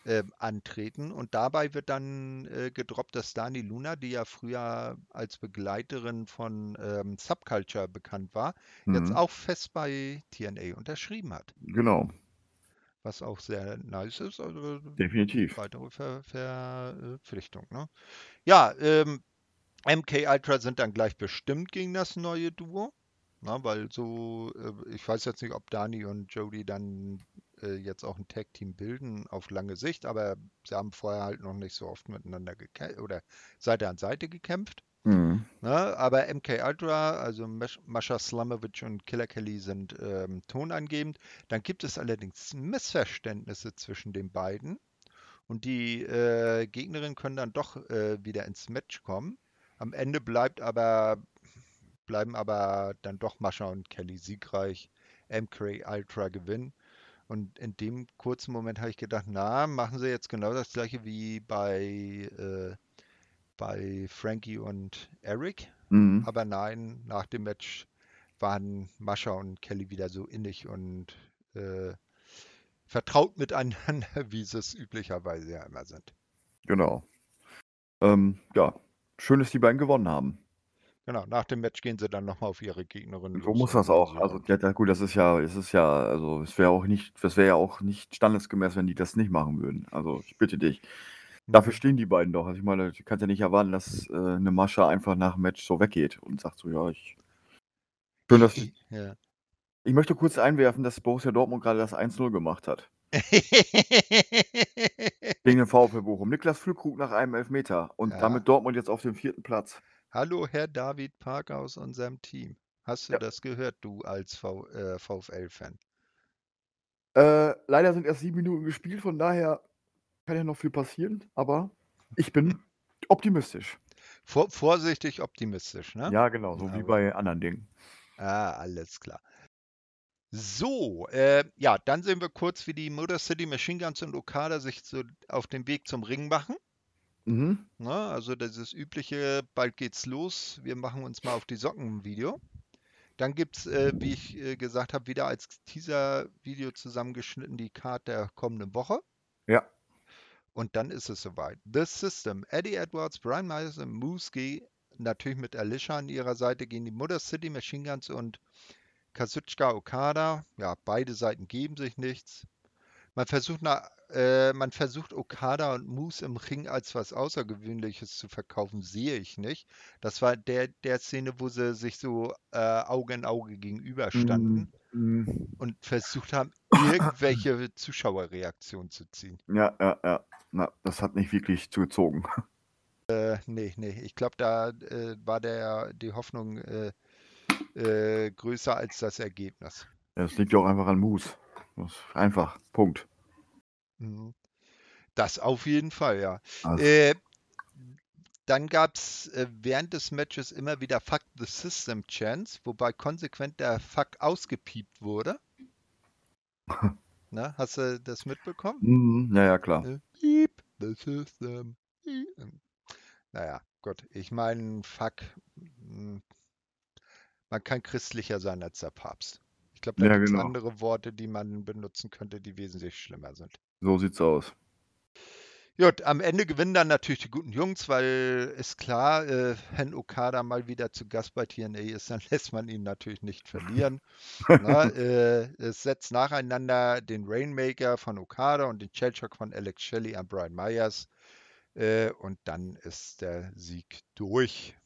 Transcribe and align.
äh, 0.05 0.23
antreten. 0.37 1.11
Und 1.11 1.33
dabei 1.33 1.73
wird 1.73 1.89
dann 1.89 2.45
äh, 2.47 2.71
gedroppt, 2.71 3.15
dass 3.15 3.33
Dani 3.33 3.61
Luna, 3.61 3.95
die 3.95 4.11
ja 4.11 4.25
früher 4.25 4.97
als 5.09 5.37
Begleiterin 5.37 6.27
von 6.27 6.77
ähm, 6.79 7.17
Subculture 7.17 7.87
bekannt 7.87 8.35
war, 8.35 8.53
mhm. 8.85 8.95
jetzt 8.95 9.15
auch 9.15 9.29
fest 9.29 9.71
bei 9.73 10.21
TNA 10.31 10.75
unterschrieben 10.75 11.33
hat. 11.33 11.53
Genau. 11.61 12.09
Was 13.03 13.21
auch 13.21 13.39
sehr 13.39 13.77
nice 13.77 14.19
ist. 14.19 14.39
Also 14.39 14.79
Definitiv. 14.79 15.57
Weitere 15.57 15.89
Ver 15.89 16.23
Verpflichtung. 16.23 17.65
Ne? 17.69 17.87
Ja, 18.45 18.73
ähm, 18.79 19.23
MK 19.85 20.29
Ultra 20.29 20.59
sind 20.59 20.79
dann 20.79 20.93
gleich 20.93 21.17
bestimmt 21.17 21.71
gegen 21.71 21.93
das 21.93 22.15
neue 22.15 22.51
Duo. 22.51 22.93
Na, 23.45 23.61
weil 23.63 23.91
so, 23.91 24.51
äh, 24.55 24.93
ich 24.95 25.05
weiß 25.07 25.25
jetzt 25.25 25.41
nicht, 25.41 25.53
ob 25.53 25.69
Dani 25.69 26.05
und 26.05 26.33
Jody 26.33 26.63
dann 26.63 27.21
äh, 27.61 27.73
jetzt 27.73 28.05
auch 28.05 28.17
ein 28.17 28.27
Tag-Team 28.27 28.73
bilden 28.73 29.27
auf 29.27 29.49
lange 29.49 29.75
Sicht, 29.75 30.05
aber 30.05 30.37
sie 30.65 30.75
haben 30.75 30.93
vorher 30.93 31.23
halt 31.23 31.41
noch 31.41 31.53
nicht 31.53 31.75
so 31.75 31.87
oft 31.87 32.07
miteinander 32.07 32.55
gekämpft 32.55 32.99
oder 32.99 33.21
Seite 33.59 33.89
an 33.89 33.97
Seite 33.97 34.29
gekämpft. 34.29 34.83
Mhm. 35.03 35.43
Na, 35.59 35.93
aber 35.95 36.33
MK 36.33 36.65
Ultra, 36.65 37.17
also 37.17 37.45
Mascha 37.85 38.17
Slamovic 38.17 38.81
und 38.83 39.05
Killer 39.05 39.27
Kelly 39.27 39.59
sind 39.59 39.93
ähm, 39.99 40.43
tonangebend. 40.47 41.19
Dann 41.49 41.61
gibt 41.61 41.83
es 41.83 41.97
allerdings 41.97 42.53
Missverständnisse 42.53 43.75
zwischen 43.75 44.13
den 44.13 44.31
beiden. 44.31 44.79
Und 45.47 45.65
die 45.65 46.03
äh, 46.03 46.67
Gegnerinnen 46.67 47.15
können 47.15 47.35
dann 47.35 47.51
doch 47.51 47.75
äh, 47.89 48.23
wieder 48.23 48.45
ins 48.45 48.69
Match 48.69 49.03
kommen. 49.03 49.37
Am 49.77 49.91
Ende 49.91 50.21
bleibt 50.21 50.61
aber, 50.61 51.17
bleiben 52.05 52.35
aber 52.35 52.93
dann 53.01 53.19
doch 53.19 53.39
Mascha 53.39 53.65
und 53.65 53.89
Kelly 53.89 54.17
siegreich. 54.17 54.89
MK 55.29 55.83
Ultra 55.87 56.29
gewinnen. 56.29 56.73
Und 57.27 57.57
in 57.57 57.75
dem 57.77 58.07
kurzen 58.17 58.51
Moment 58.51 58.79
habe 58.79 58.89
ich 58.89 58.97
gedacht, 58.97 59.25
na, 59.27 59.65
machen 59.65 59.97
sie 59.97 60.07
jetzt 60.07 60.29
genau 60.29 60.53
das 60.53 60.71
gleiche 60.71 61.03
wie 61.05 61.39
bei, 61.39 62.29
äh, 62.37 62.75
bei 63.57 64.05
Frankie 64.09 64.57
und 64.57 65.09
Eric. 65.21 65.71
Mhm. 65.89 66.23
Aber 66.25 66.45
nein, 66.45 67.01
nach 67.05 67.25
dem 67.25 67.43
Match 67.43 67.87
waren 68.39 68.89
Mascha 68.99 69.31
und 69.31 69.61
Kelly 69.61 69.89
wieder 69.89 70.09
so 70.09 70.25
innig 70.25 70.67
und 70.67 71.15
äh, 71.55 71.93
vertraut 72.85 73.37
miteinander, 73.37 74.07
wie 74.29 74.43
sie 74.43 74.57
es 74.57 74.73
üblicherweise 74.73 75.53
ja 75.53 75.63
immer 75.63 75.85
sind. 75.85 76.13
Genau. 76.67 77.03
Ähm, 78.01 78.39
ja, 78.53 78.73
schön, 79.17 79.39
dass 79.39 79.51
die 79.51 79.59
beiden 79.59 79.77
gewonnen 79.77 80.07
haben. 80.07 80.42
Genau, 81.07 81.25
nach 81.25 81.43
dem 81.43 81.59
Match 81.59 81.81
gehen 81.81 81.97
sie 81.99 82.07
dann 82.07 82.23
nochmal 82.25 82.49
auf 82.49 82.61
ihre 82.61 82.85
Gegnerin 82.85 83.41
So 83.41 83.53
muss 83.55 83.71
das 83.71 83.89
auch. 83.89 84.15
Also, 84.15 84.39
ja, 84.47 84.57
da 84.57 84.71
gut, 84.73 84.89
das 84.89 85.01
ist 85.01 85.15
ja 85.15 85.39
es 85.39 85.55
ist 85.55 85.71
ja 85.71 86.03
also, 86.03 86.43
es 86.43 86.57
wäre 86.59 86.69
auch 86.69 86.85
nicht 86.85 87.13
das 87.23 87.35
wäre 87.35 87.47
ja 87.47 87.55
auch 87.55 87.81
nicht 87.81 88.13
standesgemäß, 88.15 88.75
wenn 88.75 88.85
die 88.85 88.93
das 88.93 89.15
nicht 89.15 89.31
machen 89.31 89.59
würden. 89.61 89.87
Also, 89.91 90.21
ich 90.27 90.37
bitte 90.37 90.57
dich. 90.59 90.81
Dafür 91.51 91.73
stehen 91.73 91.97
die 91.97 92.05
beiden 92.05 92.31
doch. 92.33 92.45
Also, 92.47 92.59
ich 92.59 92.63
meine, 92.65 92.91
du 92.91 93.03
kannst 93.03 93.21
ja 93.21 93.27
nicht 93.27 93.41
erwarten, 93.41 93.71
dass, 93.71 94.07
äh, 94.09 94.13
'ne 94.39 94.51
Mascha 94.51 94.87
einfach 94.87 95.15
nach 95.15 95.35
'm 95.37 95.41
Match 95.41 95.65
so 95.65 95.79
weggeht 95.79 96.19
und 96.21 96.41
sagt 96.41 96.59
so: 96.59 96.69
„Ja, 96.69 96.89
ich“ 96.89 97.15
Schön, 98.29 98.39
dass 98.41 98.69
Ja. 98.89 99.15
Ich 99.85 99.93
möchte 99.93 100.15
kurz 100.15 100.37
einwerfen, 100.37 100.81
dass 100.83 101.01
Borussia 101.01 101.31
Dortmund 101.33 101.61
gerade 101.61 101.79
das 101.79 101.93
1:0 101.93 102.31
gemacht 102.31 102.67
hat. 102.69 102.89
Gegen 105.45 105.57
den 105.57 105.67
VfL 105.67 106.01
Bochum. 106.03 106.29
Niklas 106.29 106.57
Füllkrug 106.57 106.97
nach 106.97 107.11
einem 107.11 107.33
Elfmeter 107.33 107.91
und 107.97 108.11
Ja. 108.11 108.21
damit 108.21 108.47
Dortmund 108.47 108.77
jetzt 108.77 108.89
auf 108.89 109.01
dem 109.01 109.13
4. 109.13 109.43
Platz. 109.43 109.81
Hallo, 110.13 110.47
Herr 110.47 110.67
David 110.67 111.17
Parker 111.17 111.57
aus 111.57 111.75
unserem 111.75 112.21
Team. 112.21 112.55
Hast 112.83 113.09
du 113.09 113.13
Ja. 113.13 113.19
das 113.19 113.41
gehört, 113.41 113.77
du 113.81 114.01
als 114.01 114.35
V 114.35 114.67
äh, 114.67 114.99
VfL-Fan? 114.99 115.79
Äh, 117.15 117.55
leider 117.65 117.95
sind 117.95 118.05
erst 118.05 118.19
7 118.19 118.35
Minuten 118.35 118.63
gespielt, 118.63 119.01
von 119.01 119.17
daher 119.17 119.63
kann 120.27 120.37
ja 120.37 120.43
noch 120.43 120.55
viel 120.55 120.69
passieren, 120.69 121.23
aber 121.33 121.71
ich 122.15 122.31
bin 122.31 122.59
optimistisch. 123.07 123.79
Vor 124.23 124.51
vorsichtig 124.51 125.19
optimistisch, 125.19 125.95
ne? 125.95 126.11
Ja, 126.13 126.29
genau, 126.29 126.59
so 126.59 126.71
wie 126.71 126.81
Aber 126.81 126.83
bei 126.83 127.15
anderen 127.15 127.41
Dingen. 127.41 127.67
Ah, 128.17 128.51
alles 128.51 128.99
klar. 128.99 129.19
So, 130.29 131.07
äh, 131.07 131.43
ja, 131.57 131.79
dann 131.79 132.03
sehen 132.03 132.21
wir 132.21 132.29
kurz, 132.29 132.67
wie 132.67 132.75
die 132.75 132.91
Motor 132.91 133.17
City 133.17 133.47
Machine 133.47 133.83
Guns 133.83 134.03
und 134.03 134.13
Okada 134.13 134.59
sich 134.59 134.83
so 134.83 135.01
auf 135.27 135.47
den 135.47 135.67
Weg 135.67 135.87
zum 135.87 136.03
Ring 136.03 136.27
machen. 136.27 136.55
Mhm. 137.25 137.65
Ne? 137.77 137.93
Also 137.93 138.35
dieses 138.35 138.73
übliche, 138.73 139.41
bald 139.55 139.77
geht's 139.77 140.05
los, 140.05 140.59
wir 140.63 140.75
machen 140.75 141.03
uns 141.03 141.23
mal 141.23 141.33
auf 141.33 141.45
die 141.45 141.55
Socken-Video. 141.55 142.41
Dann 143.17 143.35
gibt 143.35 143.57
es, 143.57 143.67
äh, 143.67 143.93
wie 143.95 144.13
ich 144.13 144.35
äh, 144.37 144.55
gesagt 144.55 144.93
habe, 144.93 145.07
wieder 145.07 145.27
als 145.27 145.47
Teaser-Video 145.65 146.71
zusammengeschnitten 146.71 147.57
die 147.57 147.69
Card 147.69 148.07
der 148.07 148.29
kommenden 148.35 148.73
Woche. 148.73 148.99
Ja. 149.47 149.67
Und 150.53 150.75
dann 150.75 150.91
ist 150.91 151.09
es 151.09 151.21
soweit. 151.21 151.59
The 151.71 151.85
System, 151.85 152.45
Eddie 152.49 152.75
Edwards, 152.75 153.19
Brian 153.19 153.47
Myers 153.47 153.77
und 153.77 153.91
Moose 153.91 154.31
G, 154.31 154.63
natürlich 154.97 155.37
mit 155.37 155.55
Alicia 155.55 155.97
an 155.97 156.09
ihrer 156.09 156.35
Seite, 156.35 156.67
gegen 156.67 156.85
die 156.85 156.91
Motor 156.91 157.19
City 157.19 157.49
Machine 157.49 157.87
Guns 157.87 158.09
und 158.09 158.39
Kazuchika 159.13 159.71
Okada. 159.71 160.45
Ja, 160.57 160.75
beide 160.85 161.13
Seiten 161.13 161.47
geben 161.47 161.77
sich 161.77 161.97
nichts. 161.97 162.47
Man 163.15 163.27
versucht, 163.27 163.61
na, 163.61 163.87
äh, 164.13 164.53
man 164.53 164.71
versucht 164.71 165.13
Okada 165.13 165.73
und 165.75 165.87
Moose 165.87 166.25
im 166.25 166.37
Ring 166.37 166.67
als 166.67 166.95
was 166.95 167.13
Außergewöhnliches 167.13 168.17
zu 168.17 168.27
verkaufen, 168.27 168.81
sehe 168.81 169.17
ich 169.17 169.37
nicht. 169.37 169.67
Das 170.01 170.21
war 170.21 170.37
der, 170.37 170.67
der 170.83 170.99
Szene, 170.99 171.33
wo 171.39 171.49
sie 171.49 171.73
sich 171.75 171.97
so 171.97 172.33
äh, 172.51 172.59
Auge 172.59 173.13
in 173.13 173.25
Auge 173.25 173.57
gegenüberstanden 173.57 174.71
Mhm. 174.93 175.25
Mhm. 175.25 175.47
und 175.57 175.75
versucht 175.81 176.33
haben, 176.33 176.51
irgendwelche 176.71 177.73
Zuschauerreaktionen 177.73 178.91
zu 178.91 179.05
ziehen. 179.11 179.39
Ja, 179.47 179.75
ja, 179.79 179.99
ja. 180.03 180.25
Na, 180.51 180.71
das 180.83 181.01
hat 181.01 181.15
nicht 181.15 181.31
wirklich 181.31 181.71
zugezogen. 181.71 182.23
Äh, 183.09 183.37
nee, 183.47 183.73
nee, 183.75 183.99
ich 184.01 184.15
glaube, 184.15 184.35
da 184.37 184.69
äh, 184.69 185.17
war 185.25 185.41
der, 185.41 185.93
die 185.93 186.13
Hoffnung 186.13 186.57
äh, 186.59 186.91
äh, 187.75 188.31
größer 188.31 188.77
als 188.77 188.99
das 188.99 189.19
Ergebnis. 189.19 189.87
Ja, 190.15 190.23
das 190.23 190.37
liegt 190.37 190.53
ja 190.53 190.59
auch 190.59 190.65
einfach 190.65 190.87
an 190.87 190.99
Moose. 190.99 191.29
Einfach. 192.13 192.59
Punkt. 192.71 193.07
Mhm. 193.99 194.33
Das 195.15 195.39
auf 195.39 195.65
jeden 195.67 195.91
Fall, 195.91 196.19
ja. 196.21 196.41
Also, 196.63 196.85
Äh, 196.85 197.15
dann 198.45 198.67
gab 198.67 198.95
es 198.95 199.27
äh, 199.29 199.47
während 199.51 199.91
des 199.93 200.11
Matches 200.11 200.51
immer 200.53 200.79
wieder 200.79 201.01
Fuck 201.01 201.23
the 201.37 201.45
System 201.45 202.07
Chance, 202.07 202.59
wobei 202.63 202.93
konsequent 202.93 203.59
der 203.59 203.79
Fuck 203.81 204.15
ausgepiept 204.19 205.01
wurde. 205.01 205.39
Na, 207.31 207.53
hast 207.57 207.75
du 207.77 207.99
das 207.99 208.25
mitbekommen? 208.25 208.81
mhm. 208.81 209.35
Ja, 209.35 209.43
ja, 209.45 209.57
klar. 209.57 209.87
Äh, 209.87 209.99
Piep 210.13 210.63
the 210.79 210.95
System. 210.95 211.75
Naja, 213.33 213.61
gut. 213.81 214.05
Ich 214.11 214.31
meine, 214.31 214.81
Fuck. 214.83 215.23
mh, 215.55 216.21
Man 217.49 217.63
kann 217.63 217.81
christlicher 217.81 218.41
sein 218.41 218.61
als 218.63 218.79
der 218.79 218.91
Papst. 218.91 219.39
Ich 219.75 219.79
glaube, 219.79 219.99
da 219.99 220.07
Ja, 220.07 220.17
gibt 220.17 220.27
es 220.27 220.33
genau. 220.33 220.35
andere 220.35 220.81
Worte, 220.81 221.13
die 221.13 221.27
man 221.27 221.63
benutzen 221.63 222.09
könnte, 222.09 222.41
die 222.41 222.57
wesentlich 222.57 222.99
schlimmer 222.99 223.33
sind. 223.33 223.57
So 223.83 223.97
sieht's 223.97 224.21
aus. 224.21 224.53
Gut, 225.77 226.03
am 226.03 226.21
Ende 226.21 226.45
gewinnen 226.45 226.73
dann 226.73 226.87
natürlich 226.87 227.23
die 227.23 227.31
guten 227.31 227.51
Jungs, 227.51 227.89
weil 227.89 228.53
ist 228.57 228.77
klar, 228.77 229.27
äh, 229.27 229.55
wenn 229.75 229.93
Okada 229.93 230.41
mal 230.41 230.67
wieder 230.67 230.93
zu 230.93 231.05
Gast 231.05 231.33
bei 231.33 231.45
TNA 231.45 231.79
ist, 231.79 232.09
dann 232.09 232.21
lässt 232.31 232.53
man 232.53 232.69
ihn 232.69 232.83
natürlich 232.83 233.23
nicht 233.23 233.49
verlieren. 233.49 233.99
Na, 234.47 234.83
äh, 234.89 235.49
es 235.57 235.83
setzt 235.83 236.13
nacheinander 236.13 237.01
den 237.01 237.25
Rainmaker 237.27 237.97
von 237.97 238.19
Okada 238.19 238.65
und 238.65 238.81
den 238.81 238.89
Shellshock 238.93 239.35
von 239.35 239.51
Alex 239.51 239.81
Shelley 239.81 240.15
an 240.15 240.27
Brian 240.27 240.55
Myers. 240.55 241.09
Äh, 241.73 242.11
und 242.11 242.37
dann 242.45 242.77
ist 242.83 243.21
der 243.21 243.51
Sieg 243.55 244.03
durch. 244.15 244.77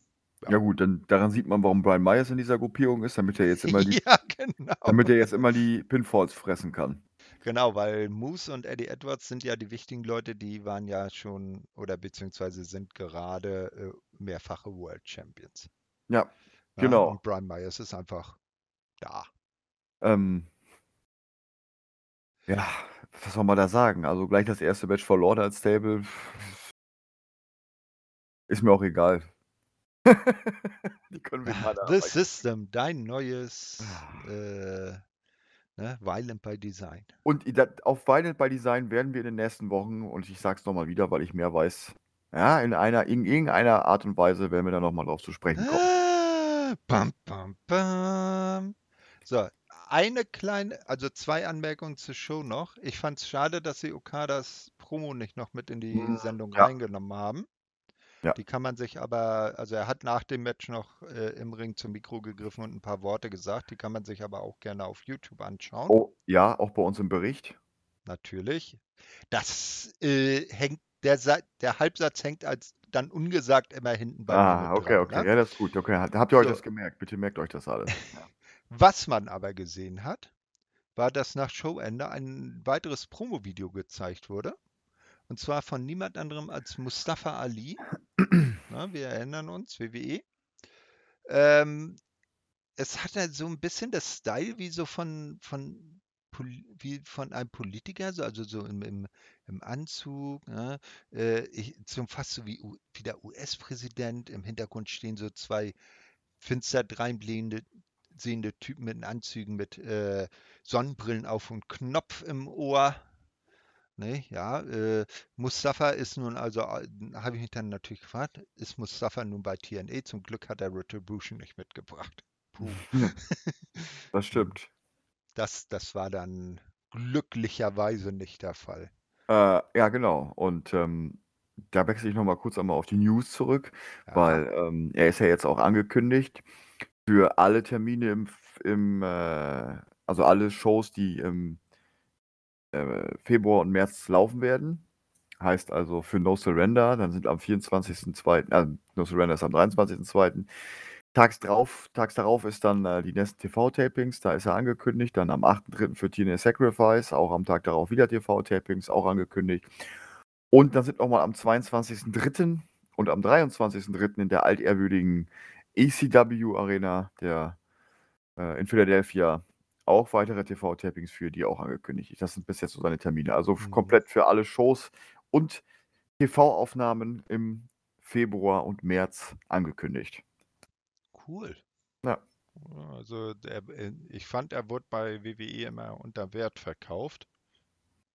Ja 0.50 0.58
gut, 0.58 0.82
dann 0.82 1.04
daran 1.08 1.30
sieht 1.30 1.46
man, 1.46 1.62
warum 1.62 1.84
Brian 1.84 2.02
Myers 2.02 2.32
in 2.32 2.38
dieser 2.38 2.58
Gruppierung 2.58 3.04
ist, 3.04 3.18
damit 3.18 3.40
er 3.40 3.48
jetzt 3.48 3.66
immer 3.66 3.82
die 3.84 4.02
Ja, 4.04 4.18
genau. 4.36 4.74
damit 4.82 5.10
er 5.10 5.18
jetzt 5.18 5.34
immer 5.34 5.52
die 5.52 5.84
Pinfalls 5.84 6.34
fressen 6.34 6.72
kann. 6.72 7.04
Genau, 7.48 7.76
weil 7.76 8.10
Moose 8.10 8.52
und 8.52 8.66
Eddie 8.66 8.90
Edwards 8.90 9.30
sind 9.30 9.42
ja 9.42 9.56
die 9.56 9.72
wichtigen 9.72 10.04
Leute, 10.04 10.36
die 10.36 10.66
waren 10.66 10.86
ja 10.86 11.10
schon 11.10 11.64
oder 11.76 11.96
beziehungsweise 11.96 12.66
sind 12.66 12.94
gerade 12.94 13.72
äh, 13.72 13.94
mehrfache 14.22 14.70
World 14.70 15.08
Champions. 15.08 15.70
Ja, 16.10 16.30
Ja, 16.76 16.84
genau. 16.84 17.12
und 17.12 17.24
Brian 17.24 17.48
Myers 17.48 17.80
ist 17.80 17.94
einfach 17.94 18.38
da. 19.00 19.24
Ähm 20.02 20.46
ja, 22.48 22.68
was 23.24 23.34
soll 23.34 23.46
man 23.46 23.56
da 23.56 23.70
sagen? 23.70 24.04
Also 24.04 24.28
gleich 24.28 24.46
das 24.46 24.60
erste 24.60 24.88
Match 24.88 25.06
verloren 25.06 25.40
als 25.40 25.60
Stable. 25.60 26.04
Ist 28.50 28.62
mir 28.62 28.74
auch 28.74 28.84
egal. 28.84 29.24
Die 31.12 31.22
können 31.22 31.46
wir 31.46 31.54
gerade 31.54 31.76
The 31.88 31.94
arbeiten. 31.96 32.02
System, 32.02 32.72
dein 32.72 33.06
neues 33.06 33.82
äh, 34.28 34.96
ne, 35.78 35.98
Violent 36.02 36.42
by 36.42 36.58
Design. 36.58 37.06
Und 37.24 37.46
auf 37.86 38.08
Violent 38.08 38.38
by 38.38 38.50
Design 38.50 38.90
werden 38.90 39.14
wir 39.14 39.22
in 39.22 39.26
den 39.26 39.36
nächsten 39.36 39.70
Wochen, 39.70 40.02
und 40.04 40.30
ich 40.30 40.40
sage 40.40 40.60
es 40.60 40.66
noch 40.66 40.74
mal 40.74 40.88
wieder, 40.88 41.12
weil 41.12 41.22
ich 41.22 41.34
mehr 41.34 41.54
weiß, 41.54 41.94
ja, 42.34 42.60
in 42.62 42.74
einer 42.74 43.06
in 43.08 43.26
irgendeiner 43.26 43.86
Art 43.86 44.06
und 44.06 44.18
Weise 44.18 44.50
werden 44.52 44.66
wir 44.66 44.72
da 44.72 44.80
noch 44.80 44.92
mal 44.92 45.06
drauf 45.06 45.22
zu 45.22 45.32
sprechen 45.32 45.66
kommen. 45.66 45.90
Ah, 45.90 46.76
bam, 46.88 47.14
bam, 47.26 47.58
bam. 47.68 48.76
So, 49.24 49.48
eine 49.90 50.26
kleine, 50.26 50.80
also 50.88 51.10
zwei 51.10 51.48
Anmerkungen 51.48 51.98
zur 51.98 52.14
Show 52.16 52.44
noch. 52.44 52.78
Ich 52.82 52.98
fand 53.00 53.20
es 53.20 53.28
schade, 53.28 53.62
dass 53.62 53.80
sie 53.80 53.94
Okadas 53.94 54.72
Promo 54.78 55.14
nicht 55.14 55.38
noch 55.38 55.54
mit 55.54 55.70
in 55.70 55.80
die 55.82 56.16
Mhm, 56.16 56.18
Sendung 56.18 56.54
ja. 56.56 56.66
reingenommen 56.66 57.14
haben. 57.18 57.48
Ja. 58.24 58.34
Die 58.34 58.44
kann 58.44 58.62
man 58.62 58.76
sich 58.78 59.00
aber, 59.00 59.54
also 59.58 59.76
er 59.76 59.88
hat 59.88 60.04
nach 60.04 60.24
dem 60.24 60.44
Match 60.44 60.70
noch 60.70 61.02
äh, 61.04 61.30
im 61.40 61.54
Ring 61.54 61.76
zum 61.76 61.92
Mikro 61.92 62.22
gegriffen 62.22 62.64
und 62.64 62.74
ein 62.74 62.82
paar 62.82 63.02
Worte 63.02 63.30
gesagt. 63.30 63.70
Die 63.72 63.76
kann 63.76 63.92
man 63.92 64.06
sich 64.06 64.24
aber 64.24 64.42
auch 64.42 64.60
gerne 64.60 64.86
auf 64.86 65.04
YouTube 65.06 65.42
anschauen. 65.42 65.88
Oh, 65.90 66.16
ja, 66.26 66.58
auch 66.60 66.72
bei 66.72 66.82
uns 66.82 67.00
im 67.00 67.10
Bericht. 67.10 67.56
Natürlich. 68.06 68.78
Das 69.30 69.94
äh, 70.02 70.46
hängt, 70.50 70.80
der, 71.04 71.20
der 71.62 71.80
Halbsatz 71.80 72.24
hängt 72.24 72.44
als 72.44 72.74
dann 72.90 73.12
ungesagt 73.12 73.74
immer 73.74 73.92
hinten 73.92 74.26
bei 74.26 74.34
mir 74.34 74.40
Ah, 74.40 74.74
okay, 74.74 74.94
dran, 74.96 75.00
okay. 75.04 75.22
ne? 75.24 75.28
Ja, 75.28 75.36
das 75.36 75.52
ist 75.52 75.58
gut. 75.58 75.76
Okay, 75.76 75.96
habt 75.96 76.32
ihr 76.32 76.38
euch 76.38 76.46
So. 76.46 76.50
das 76.52 76.62
gemerkt. 76.64 77.00
Bitte 77.00 77.18
merkt 77.18 77.38
euch 77.38 77.50
das 77.50 77.68
alles. 77.68 77.92
Was 78.70 79.08
man 79.08 79.28
aber 79.28 79.54
gesehen 79.54 80.04
hat, 80.04 80.34
war, 80.96 81.12
dass 81.12 81.36
nach 81.36 81.50
Showende 81.50 82.10
ein 82.10 82.62
weiteres 82.66 83.06
Promo-Video 83.08 83.70
gezeigt 83.70 84.30
wurde. 84.30 84.56
Und 85.30 85.40
zwar 85.40 85.62
von 85.62 85.86
niemand 85.86 86.18
anderem 86.18 86.50
als 86.50 86.78
Mustafa 86.78 87.40
Ali. 87.40 87.80
Na, 88.70 88.92
wir 88.94 89.08
erinnern 89.08 89.50
uns, 89.50 89.80
WWE. 89.80 90.22
Ähm, 91.30 91.98
es 92.76 93.04
hat 93.04 93.16
halt 93.16 93.36
so 93.36 93.48
ein 93.48 93.60
bisschen 93.60 93.92
das 93.92 94.18
Style 94.18 94.58
wie 94.58 94.70
so 94.70 94.86
von, 94.86 95.40
von, 95.42 96.02
wie 96.80 97.02
von 97.06 97.34
einem 97.34 97.50
Politiker, 97.50 98.14
so, 98.14 98.24
also 98.24 98.44
so 98.44 98.66
im, 98.66 98.82
im, 98.84 99.08
im 99.48 99.64
Anzug, 99.64 100.48
ne? 100.48 100.80
äh, 101.14 101.46
ich, 101.48 101.76
so 101.88 102.06
fast 102.08 102.32
so 102.32 102.46
wie, 102.46 102.60
U- 102.62 102.78
wie 102.94 103.04
der 103.04 103.24
US-Präsident. 103.26 104.30
Im 104.30 104.44
Hintergrund 104.44 104.90
stehen 104.90 105.18
so 105.18 105.30
zwei 105.32 105.74
finster 106.40 106.84
dreinblickende 106.84 107.64
sehende 108.18 108.54
Typen 108.60 108.86
mit 108.86 109.04
Anzügen 109.06 109.56
mit 109.58 109.78
äh, 109.80 110.28
Sonnenbrillen 110.64 111.26
auf 111.28 111.52
und 111.52 111.70
Knopf 111.70 112.24
im 112.24 112.48
Ohr. 112.48 112.96
Ne, 114.00 114.24
ja, 114.30 114.62
äh, 114.62 115.06
Mustafa 115.38 115.90
ist 115.90 116.18
nun 116.18 116.38
also, 116.38 116.62
äh, 116.62 116.88
habe 117.16 117.36
ich 117.36 117.42
mich 117.42 117.52
dann 117.52 117.70
natürlich 117.70 118.02
gefragt, 118.02 118.40
ist 118.56 118.78
Mustafa 118.78 119.26
nun 119.26 119.42
bei 119.42 119.56
TNA? 119.56 120.04
Zum 120.04 120.22
Glück 120.22 120.50
hat 120.50 120.62
er 120.62 120.74
Retribution 120.74 121.40
nicht 121.40 121.58
mitgebracht. 121.58 122.24
Puh. 122.54 122.70
Das 124.12 124.26
stimmt. 124.26 124.70
Das, 125.36 125.68
das 125.68 125.94
war 125.94 126.10
dann 126.10 126.60
glücklicherweise 126.90 128.12
nicht 128.12 128.42
der 128.42 128.56
Fall. 128.56 128.90
Äh, 129.28 129.62
ja, 129.76 129.90
genau. 129.90 130.32
Und 130.36 130.74
ähm, 130.74 131.22
da 131.72 131.88
wechsle 131.88 132.10
ich 132.10 132.16
noch 132.16 132.24
mal 132.24 132.38
kurz 132.38 132.58
einmal 132.58 132.78
auf 132.78 132.88
die 132.88 132.98
News 132.98 133.32
zurück, 133.32 133.72
ja. 134.08 134.16
weil 134.16 134.52
ähm, 134.56 134.92
er 134.94 135.10
ist 135.10 135.20
ja 135.20 135.28
jetzt 135.28 135.46
auch 135.46 135.60
angekündigt 135.60 136.44
für 137.08 137.38
alle 137.38 137.62
Termine 137.62 138.12
im, 138.12 138.28
im 138.64 139.04
äh, 139.04 139.78
also 140.06 140.24
alle 140.24 140.50
Shows, 140.50 140.92
die 140.92 141.20
im 141.20 141.60
äh, 142.72 143.16
Februar 143.24 143.62
und 143.62 143.72
März 143.72 144.08
laufen 144.10 144.42
werden. 144.42 144.84
Heißt 145.42 145.72
also 145.72 146.02
für 146.02 146.20
No 146.20 146.36
Surrender, 146.36 146.98
dann 146.98 147.12
sind 147.12 147.28
am 147.28 147.38
24.02., 147.38 148.52
äh, 148.52 148.78
No 148.96 149.06
Surrender 149.06 149.36
ist 149.36 149.44
am 149.44 149.54
23.02. 149.54 150.46
Tags 151.14 151.40
tags 151.40 152.14
darauf 152.14 152.46
ist 152.46 152.64
dann 152.64 152.86
äh, 152.86 153.02
die 153.02 153.14
nächsten 153.14 153.40
TV-Tapings, 153.40 154.20
da 154.20 154.34
ist 154.34 154.46
er 154.46 154.54
angekündigt. 154.56 155.18
Dann 155.18 155.32
am 155.32 155.44
8.3. 155.44 155.96
für 155.96 156.12
TNA 156.12 156.38
Sacrifice, 156.38 157.12
auch 157.14 157.32
am 157.32 157.44
Tag 157.44 157.64
darauf 157.64 157.90
wieder 157.90 158.08
TV-Tapings, 158.08 158.90
auch 158.90 159.06
angekündigt. 159.08 159.66
Und 160.50 160.76
dann 160.76 160.84
sind 160.84 161.00
nochmal 161.00 161.22
am 161.22 161.32
22.03. 161.32 162.60
und 162.96 163.10
am 163.10 163.22
23.03. 163.22 164.22
in 164.22 164.30
der 164.30 164.44
altehrwürdigen 164.46 165.28
ECW 165.76 166.56
Arena 166.56 167.12
der, 167.22 167.58
äh, 168.38 168.60
in 168.60 168.68
Philadelphia 168.68 169.44
auch 169.88 170.14
weitere 170.14 170.44
TV-Tapings 170.44 171.12
für 171.12 171.32
die 171.32 171.46
auch 171.46 171.60
angekündigt. 171.60 172.16
Das 172.20 172.34
sind 172.34 172.46
bis 172.46 172.62
jetzt 172.62 172.74
so 172.74 172.82
seine 172.82 172.98
Termine. 172.98 173.34
Also 173.34 173.56
mhm. 173.56 173.72
komplett 173.72 174.08
für 174.08 174.28
alle 174.28 174.46
Shows 174.46 174.92
und 175.32 175.64
TV-Aufnahmen 176.20 177.24
im 177.28 177.68
Februar 178.00 178.66
und 178.66 178.84
März 178.84 179.36
angekündigt. 179.48 180.24
Cool. 181.28 181.56
Ja. 182.06 182.20
Also 182.96 183.34
der, 183.34 183.58
äh, 183.70 183.92
ich 184.10 184.26
fand, 184.26 184.54
er 184.54 184.70
wurde 184.70 184.86
bei 184.90 185.24
WWE 185.24 185.66
immer 185.66 186.00
unter 186.00 186.34
Wert 186.34 186.60
verkauft. 186.60 187.28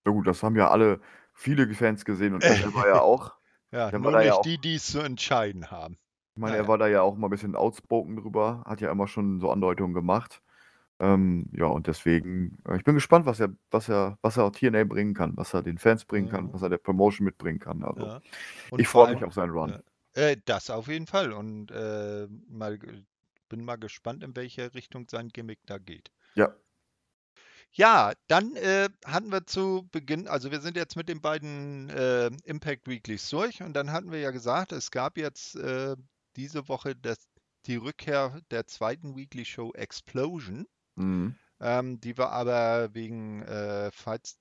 Ja 0.07 0.13
gut, 0.13 0.27
das 0.27 0.43
haben 0.43 0.57
ja 0.57 0.71
alle 0.71 1.01
viele 1.33 1.73
Fans 1.75 2.05
gesehen 2.05 2.35
und 2.35 2.43
er 2.43 2.75
war 2.75 2.89
ja 2.89 3.01
auch. 3.03 3.33
ja, 3.71 3.91
der 3.91 4.01
nur 4.01 4.13
nicht 4.13 4.27
ja 4.27 4.35
auch, 4.35 4.43
die, 4.43 4.59
die 4.59 4.75
es 4.75 4.87
zu 4.87 5.01
entscheiden 5.01 5.71
haben. 5.71 5.99
Ich 6.35 6.41
meine, 6.41 6.53
naja. 6.53 6.65
er 6.65 6.69
war 6.69 6.79
da 6.79 6.89
ja 6.89 7.03
auch 7.03 7.17
mal 7.17 7.29
ein 7.29 7.31
bisschen 7.31 7.55
outspoken 7.55 8.17
drüber, 8.17 8.63
hat 8.67 8.81
ja 8.81 8.91
immer 8.91 9.07
schon 9.07 9.39
so 9.39 9.51
Andeutungen 9.51 9.95
gemacht. 9.95 10.42
Ähm, 11.03 11.49
ja, 11.53 11.67
und 11.67 11.89
deswegen, 11.89 12.59
äh, 12.65 12.77
ich 12.77 12.85
bin 12.85 12.95
gespannt, 12.95 13.27
was 13.27 13.41
er, 13.41 13.53
was 13.73 13.89
er, 13.89 14.19
was 14.23 14.37
er 14.37 14.53
TNA 14.53 14.85
bringen 14.85 15.15
kann, 15.15 15.37
was 15.37 15.53
er 15.53 15.63
den 15.63 15.77
Fans 15.77 16.05
bringen 16.05 16.29
ja. 16.29 16.35
kann, 16.35 16.53
was 16.53 16.63
er 16.63 16.69
der 16.69 16.79
Promotion 16.79 17.25
mitbringen 17.25 17.59
kann. 17.59 17.83
Also 17.83 18.07
ja. 18.07 18.21
ich 18.79 18.87
freue 18.87 19.13
mich 19.13 19.25
auf 19.25 19.35
seinen 19.35 19.51
Run. 19.51 19.83
Äh, 20.15 20.37
das 20.45 20.71
auf 20.71 20.87
jeden 20.87 21.09
Fall. 21.09 21.33
Und 21.33 21.73
äh, 21.73 22.29
mal, 22.49 22.79
bin 23.49 23.65
mal 23.65 23.77
gespannt, 23.77 24.23
in 24.23 24.37
welche 24.37 24.75
Richtung 24.75 25.09
sein 25.09 25.31
Gimmick 25.31 25.59
da 25.67 25.79
geht. 25.79 26.13
Ja. 26.37 26.55
Ja, 27.73 28.13
dann 28.29 28.55
äh, 28.55 28.89
hatten 29.05 29.33
wir 29.33 29.45
zu 29.47 29.89
Beginn, 29.91 30.29
also 30.29 30.53
wir 30.53 30.61
sind 30.61 30.77
jetzt 30.77 30.95
mit 30.95 31.09
den 31.09 31.21
beiden 31.21 31.89
äh, 31.91 32.31
Impact 32.45 32.87
Weeklies 32.87 33.29
durch 33.31 33.61
und 33.61 33.73
dann 33.73 33.91
hatten 33.91 34.13
wir 34.13 34.21
ja 34.21 34.31
gesagt, 34.31 34.71
es 34.71 34.93
gab 34.93 35.17
jetzt 35.17 35.57
äh, 35.57 35.97
diese 36.37 36.69
Woche 36.69 36.95
das, 36.95 37.19
die 37.67 37.77
Rückkehr 37.77 38.41
der 38.53 38.67
zweiten 38.69 39.17
Weekly 39.17 39.45
Show 39.45 39.73
Explosion. 39.73 40.67
Mhm. 40.97 41.35
Ähm, 41.61 42.01
die 42.01 42.19
wir 42.19 42.31
aber 42.31 42.93
wegen 42.93 43.43
äh, 43.43 43.91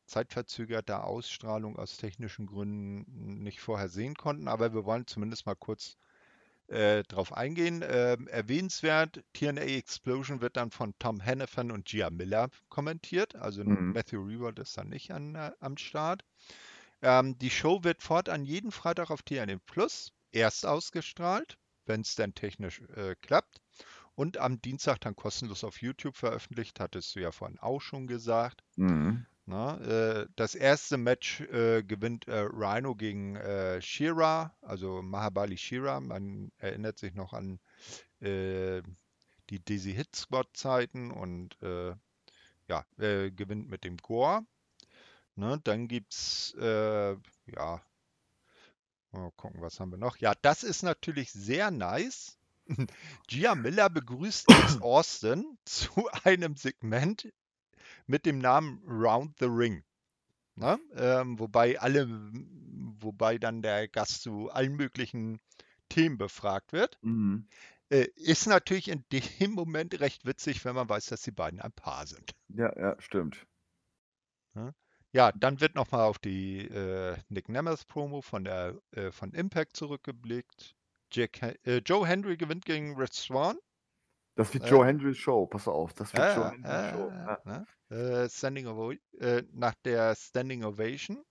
zeitverzögerter 0.07 1.03
Ausstrahlung 1.03 1.77
aus 1.77 1.97
technischen 1.97 2.47
Gründen 2.47 3.43
nicht 3.43 3.59
vorher 3.59 3.89
sehen 3.89 4.15
konnten. 4.15 4.47
Aber 4.47 4.73
wir 4.73 4.85
wollen 4.85 5.05
zumindest 5.05 5.45
mal 5.45 5.55
kurz 5.55 5.97
äh, 6.71 7.03
drauf 7.03 7.33
eingehen. 7.33 7.83
Ähm, 7.87 8.27
erwähnenswert, 8.27 9.23
TNA 9.33 9.61
Explosion 9.61 10.41
wird 10.41 10.57
dann 10.57 10.71
von 10.71 10.93
Tom 10.99 11.23
Hannafan 11.23 11.69
und 11.69 11.87
Gia 11.87 12.09
Miller 12.09 12.49
kommentiert. 12.69 13.35
Also 13.35 13.63
mhm. 13.63 13.91
Matthew 13.91 14.23
Reward 14.23 14.57
ist 14.57 14.77
dann 14.77 14.89
nicht 14.89 15.11
an, 15.11 15.35
äh, 15.35 15.51
am 15.59 15.77
Start. 15.77 16.23
Ähm, 17.01 17.37
die 17.37 17.49
Show 17.49 17.83
wird 17.83 18.01
fortan 18.01 18.45
jeden 18.45 18.71
Freitag 18.71 19.11
auf 19.11 19.21
TNA 19.21 19.57
Plus 19.65 20.11
erst 20.31 20.65
ausgestrahlt, 20.65 21.57
wenn 21.85 22.01
es 22.01 22.15
dann 22.15 22.33
technisch 22.33 22.81
äh, 22.95 23.15
klappt 23.21 23.61
und 24.15 24.37
am 24.37 24.61
Dienstag 24.61 24.99
dann 25.01 25.15
kostenlos 25.15 25.63
auf 25.63 25.81
YouTube 25.81 26.15
veröffentlicht, 26.15 26.79
hattest 26.79 27.15
du 27.15 27.19
ja 27.19 27.31
vorhin 27.31 27.59
auch 27.59 27.81
schon 27.81 28.07
gesagt. 28.07 28.63
Mhm. 28.75 29.25
Na, 29.45 29.77
äh, 29.81 30.27
das 30.35 30.53
erste 30.55 30.97
Match 30.97 31.41
äh, 31.41 31.83
gewinnt 31.83 32.27
äh, 32.27 32.41
Rhino 32.41 32.95
gegen 32.95 33.35
äh, 33.35 33.81
Shira, 33.81 34.55
also 34.61 35.01
Mahabali 35.01 35.57
Shira. 35.57 35.99
Man 35.99 36.51
erinnert 36.57 36.99
sich 36.99 37.15
noch 37.15 37.33
an 37.33 37.59
äh, 38.19 38.81
die 39.49 39.59
Dizzy 39.59 39.93
Hit 39.93 40.15
Squad 40.15 40.47
Zeiten 40.53 41.11
und 41.11 41.61
äh, 41.61 41.93
ja, 42.67 42.85
gewinnt 42.95 43.67
mit 43.69 43.83
dem 43.83 43.97
Gore. 43.97 44.45
Ne, 45.35 45.59
dann 45.65 45.89
gibt 45.89 46.13
es, 46.13 46.55
ja, 46.57 47.81
mal 49.11 49.31
gucken, 49.35 49.61
was 49.61 49.77
haben 49.79 49.91
wir 49.91 49.97
noch? 49.97 50.15
Ja, 50.17 50.33
das 50.41 50.63
ist 50.63 50.83
natürlich 50.83 51.33
sehr 51.33 51.69
nice. 51.69 52.37
Gia 53.27 53.55
Miller 53.55 53.89
begrüßt 53.89 54.49
Ace 54.51 54.81
Austin 54.81 55.57
zu 55.65 56.09
einem 56.23 56.55
Segment 56.55 57.31
mit 58.07 58.25
dem 58.25 58.39
Namen 58.39 58.81
Round 58.87 59.37
the 59.39 59.45
Ring. 59.45 59.83
Ne? 60.55 60.79
Ähm, 60.95 61.39
wobei 61.39 61.79
alle, 61.79 62.07
wobei 62.99 63.37
dann 63.37 63.61
der 63.61 63.87
Gast 63.87 64.21
zu 64.23 64.49
allen 64.49 64.75
möglichen 64.75 65.39
Themen 65.89 66.17
befragt 66.17 66.73
wird. 66.73 66.97
Mhm. 67.01 67.47
Äh, 67.89 68.07
ist 68.15 68.47
natürlich 68.47 68.87
in 68.87 69.03
dem 69.11 69.51
Moment 69.51 69.99
recht 69.99 70.25
witzig, 70.25 70.63
wenn 70.63 70.75
man 70.75 70.87
weiß, 70.87 71.07
dass 71.07 71.21
die 71.23 71.31
beiden 71.31 71.59
ein 71.59 71.73
Paar 71.73 72.07
sind. 72.07 72.31
Ja, 72.49 72.71
ja, 72.79 72.95
stimmt. 72.99 73.45
Ne? 74.53 74.73
Ja, 75.13 75.31
dann 75.33 75.59
wird 75.59 75.75
nochmal 75.75 76.01
auf 76.01 76.19
die 76.19 76.59
äh, 76.67 77.17
Nick 77.27 77.49
Nemeth 77.49 77.87
Promo 77.87 78.21
von 78.21 78.45
der 78.45 78.79
äh, 78.91 79.11
von 79.11 79.33
Impact 79.33 79.75
zurückgeblickt. 79.75 80.75
Jack, 81.11 81.41
äh, 81.41 81.77
Joe 81.77 82.07
Henry 82.07 82.37
gewinnt 82.37 82.65
gegen 82.65 82.95
Red 82.95 83.13
Swan. 83.13 83.57
Das 84.35 84.53
wird 84.53 84.65
äh, 84.65 84.69
Joe 84.69 84.85
Henrys 84.85 85.17
Show, 85.17 85.45
pass 85.45 85.67
auf, 85.67 85.93
das 85.93 86.13
wird 86.13 86.23
äh, 86.23 86.35
Joe 86.35 86.51
Henrys 86.51 86.91
Show. 86.91 87.49
Ne? 87.49 88.29
Standing 88.29 88.67
Ovo 88.67 88.93
äh, 89.19 89.43
nach 89.51 89.75
der 89.83 90.15
Standing 90.15 90.63
Ovation. 90.63 91.23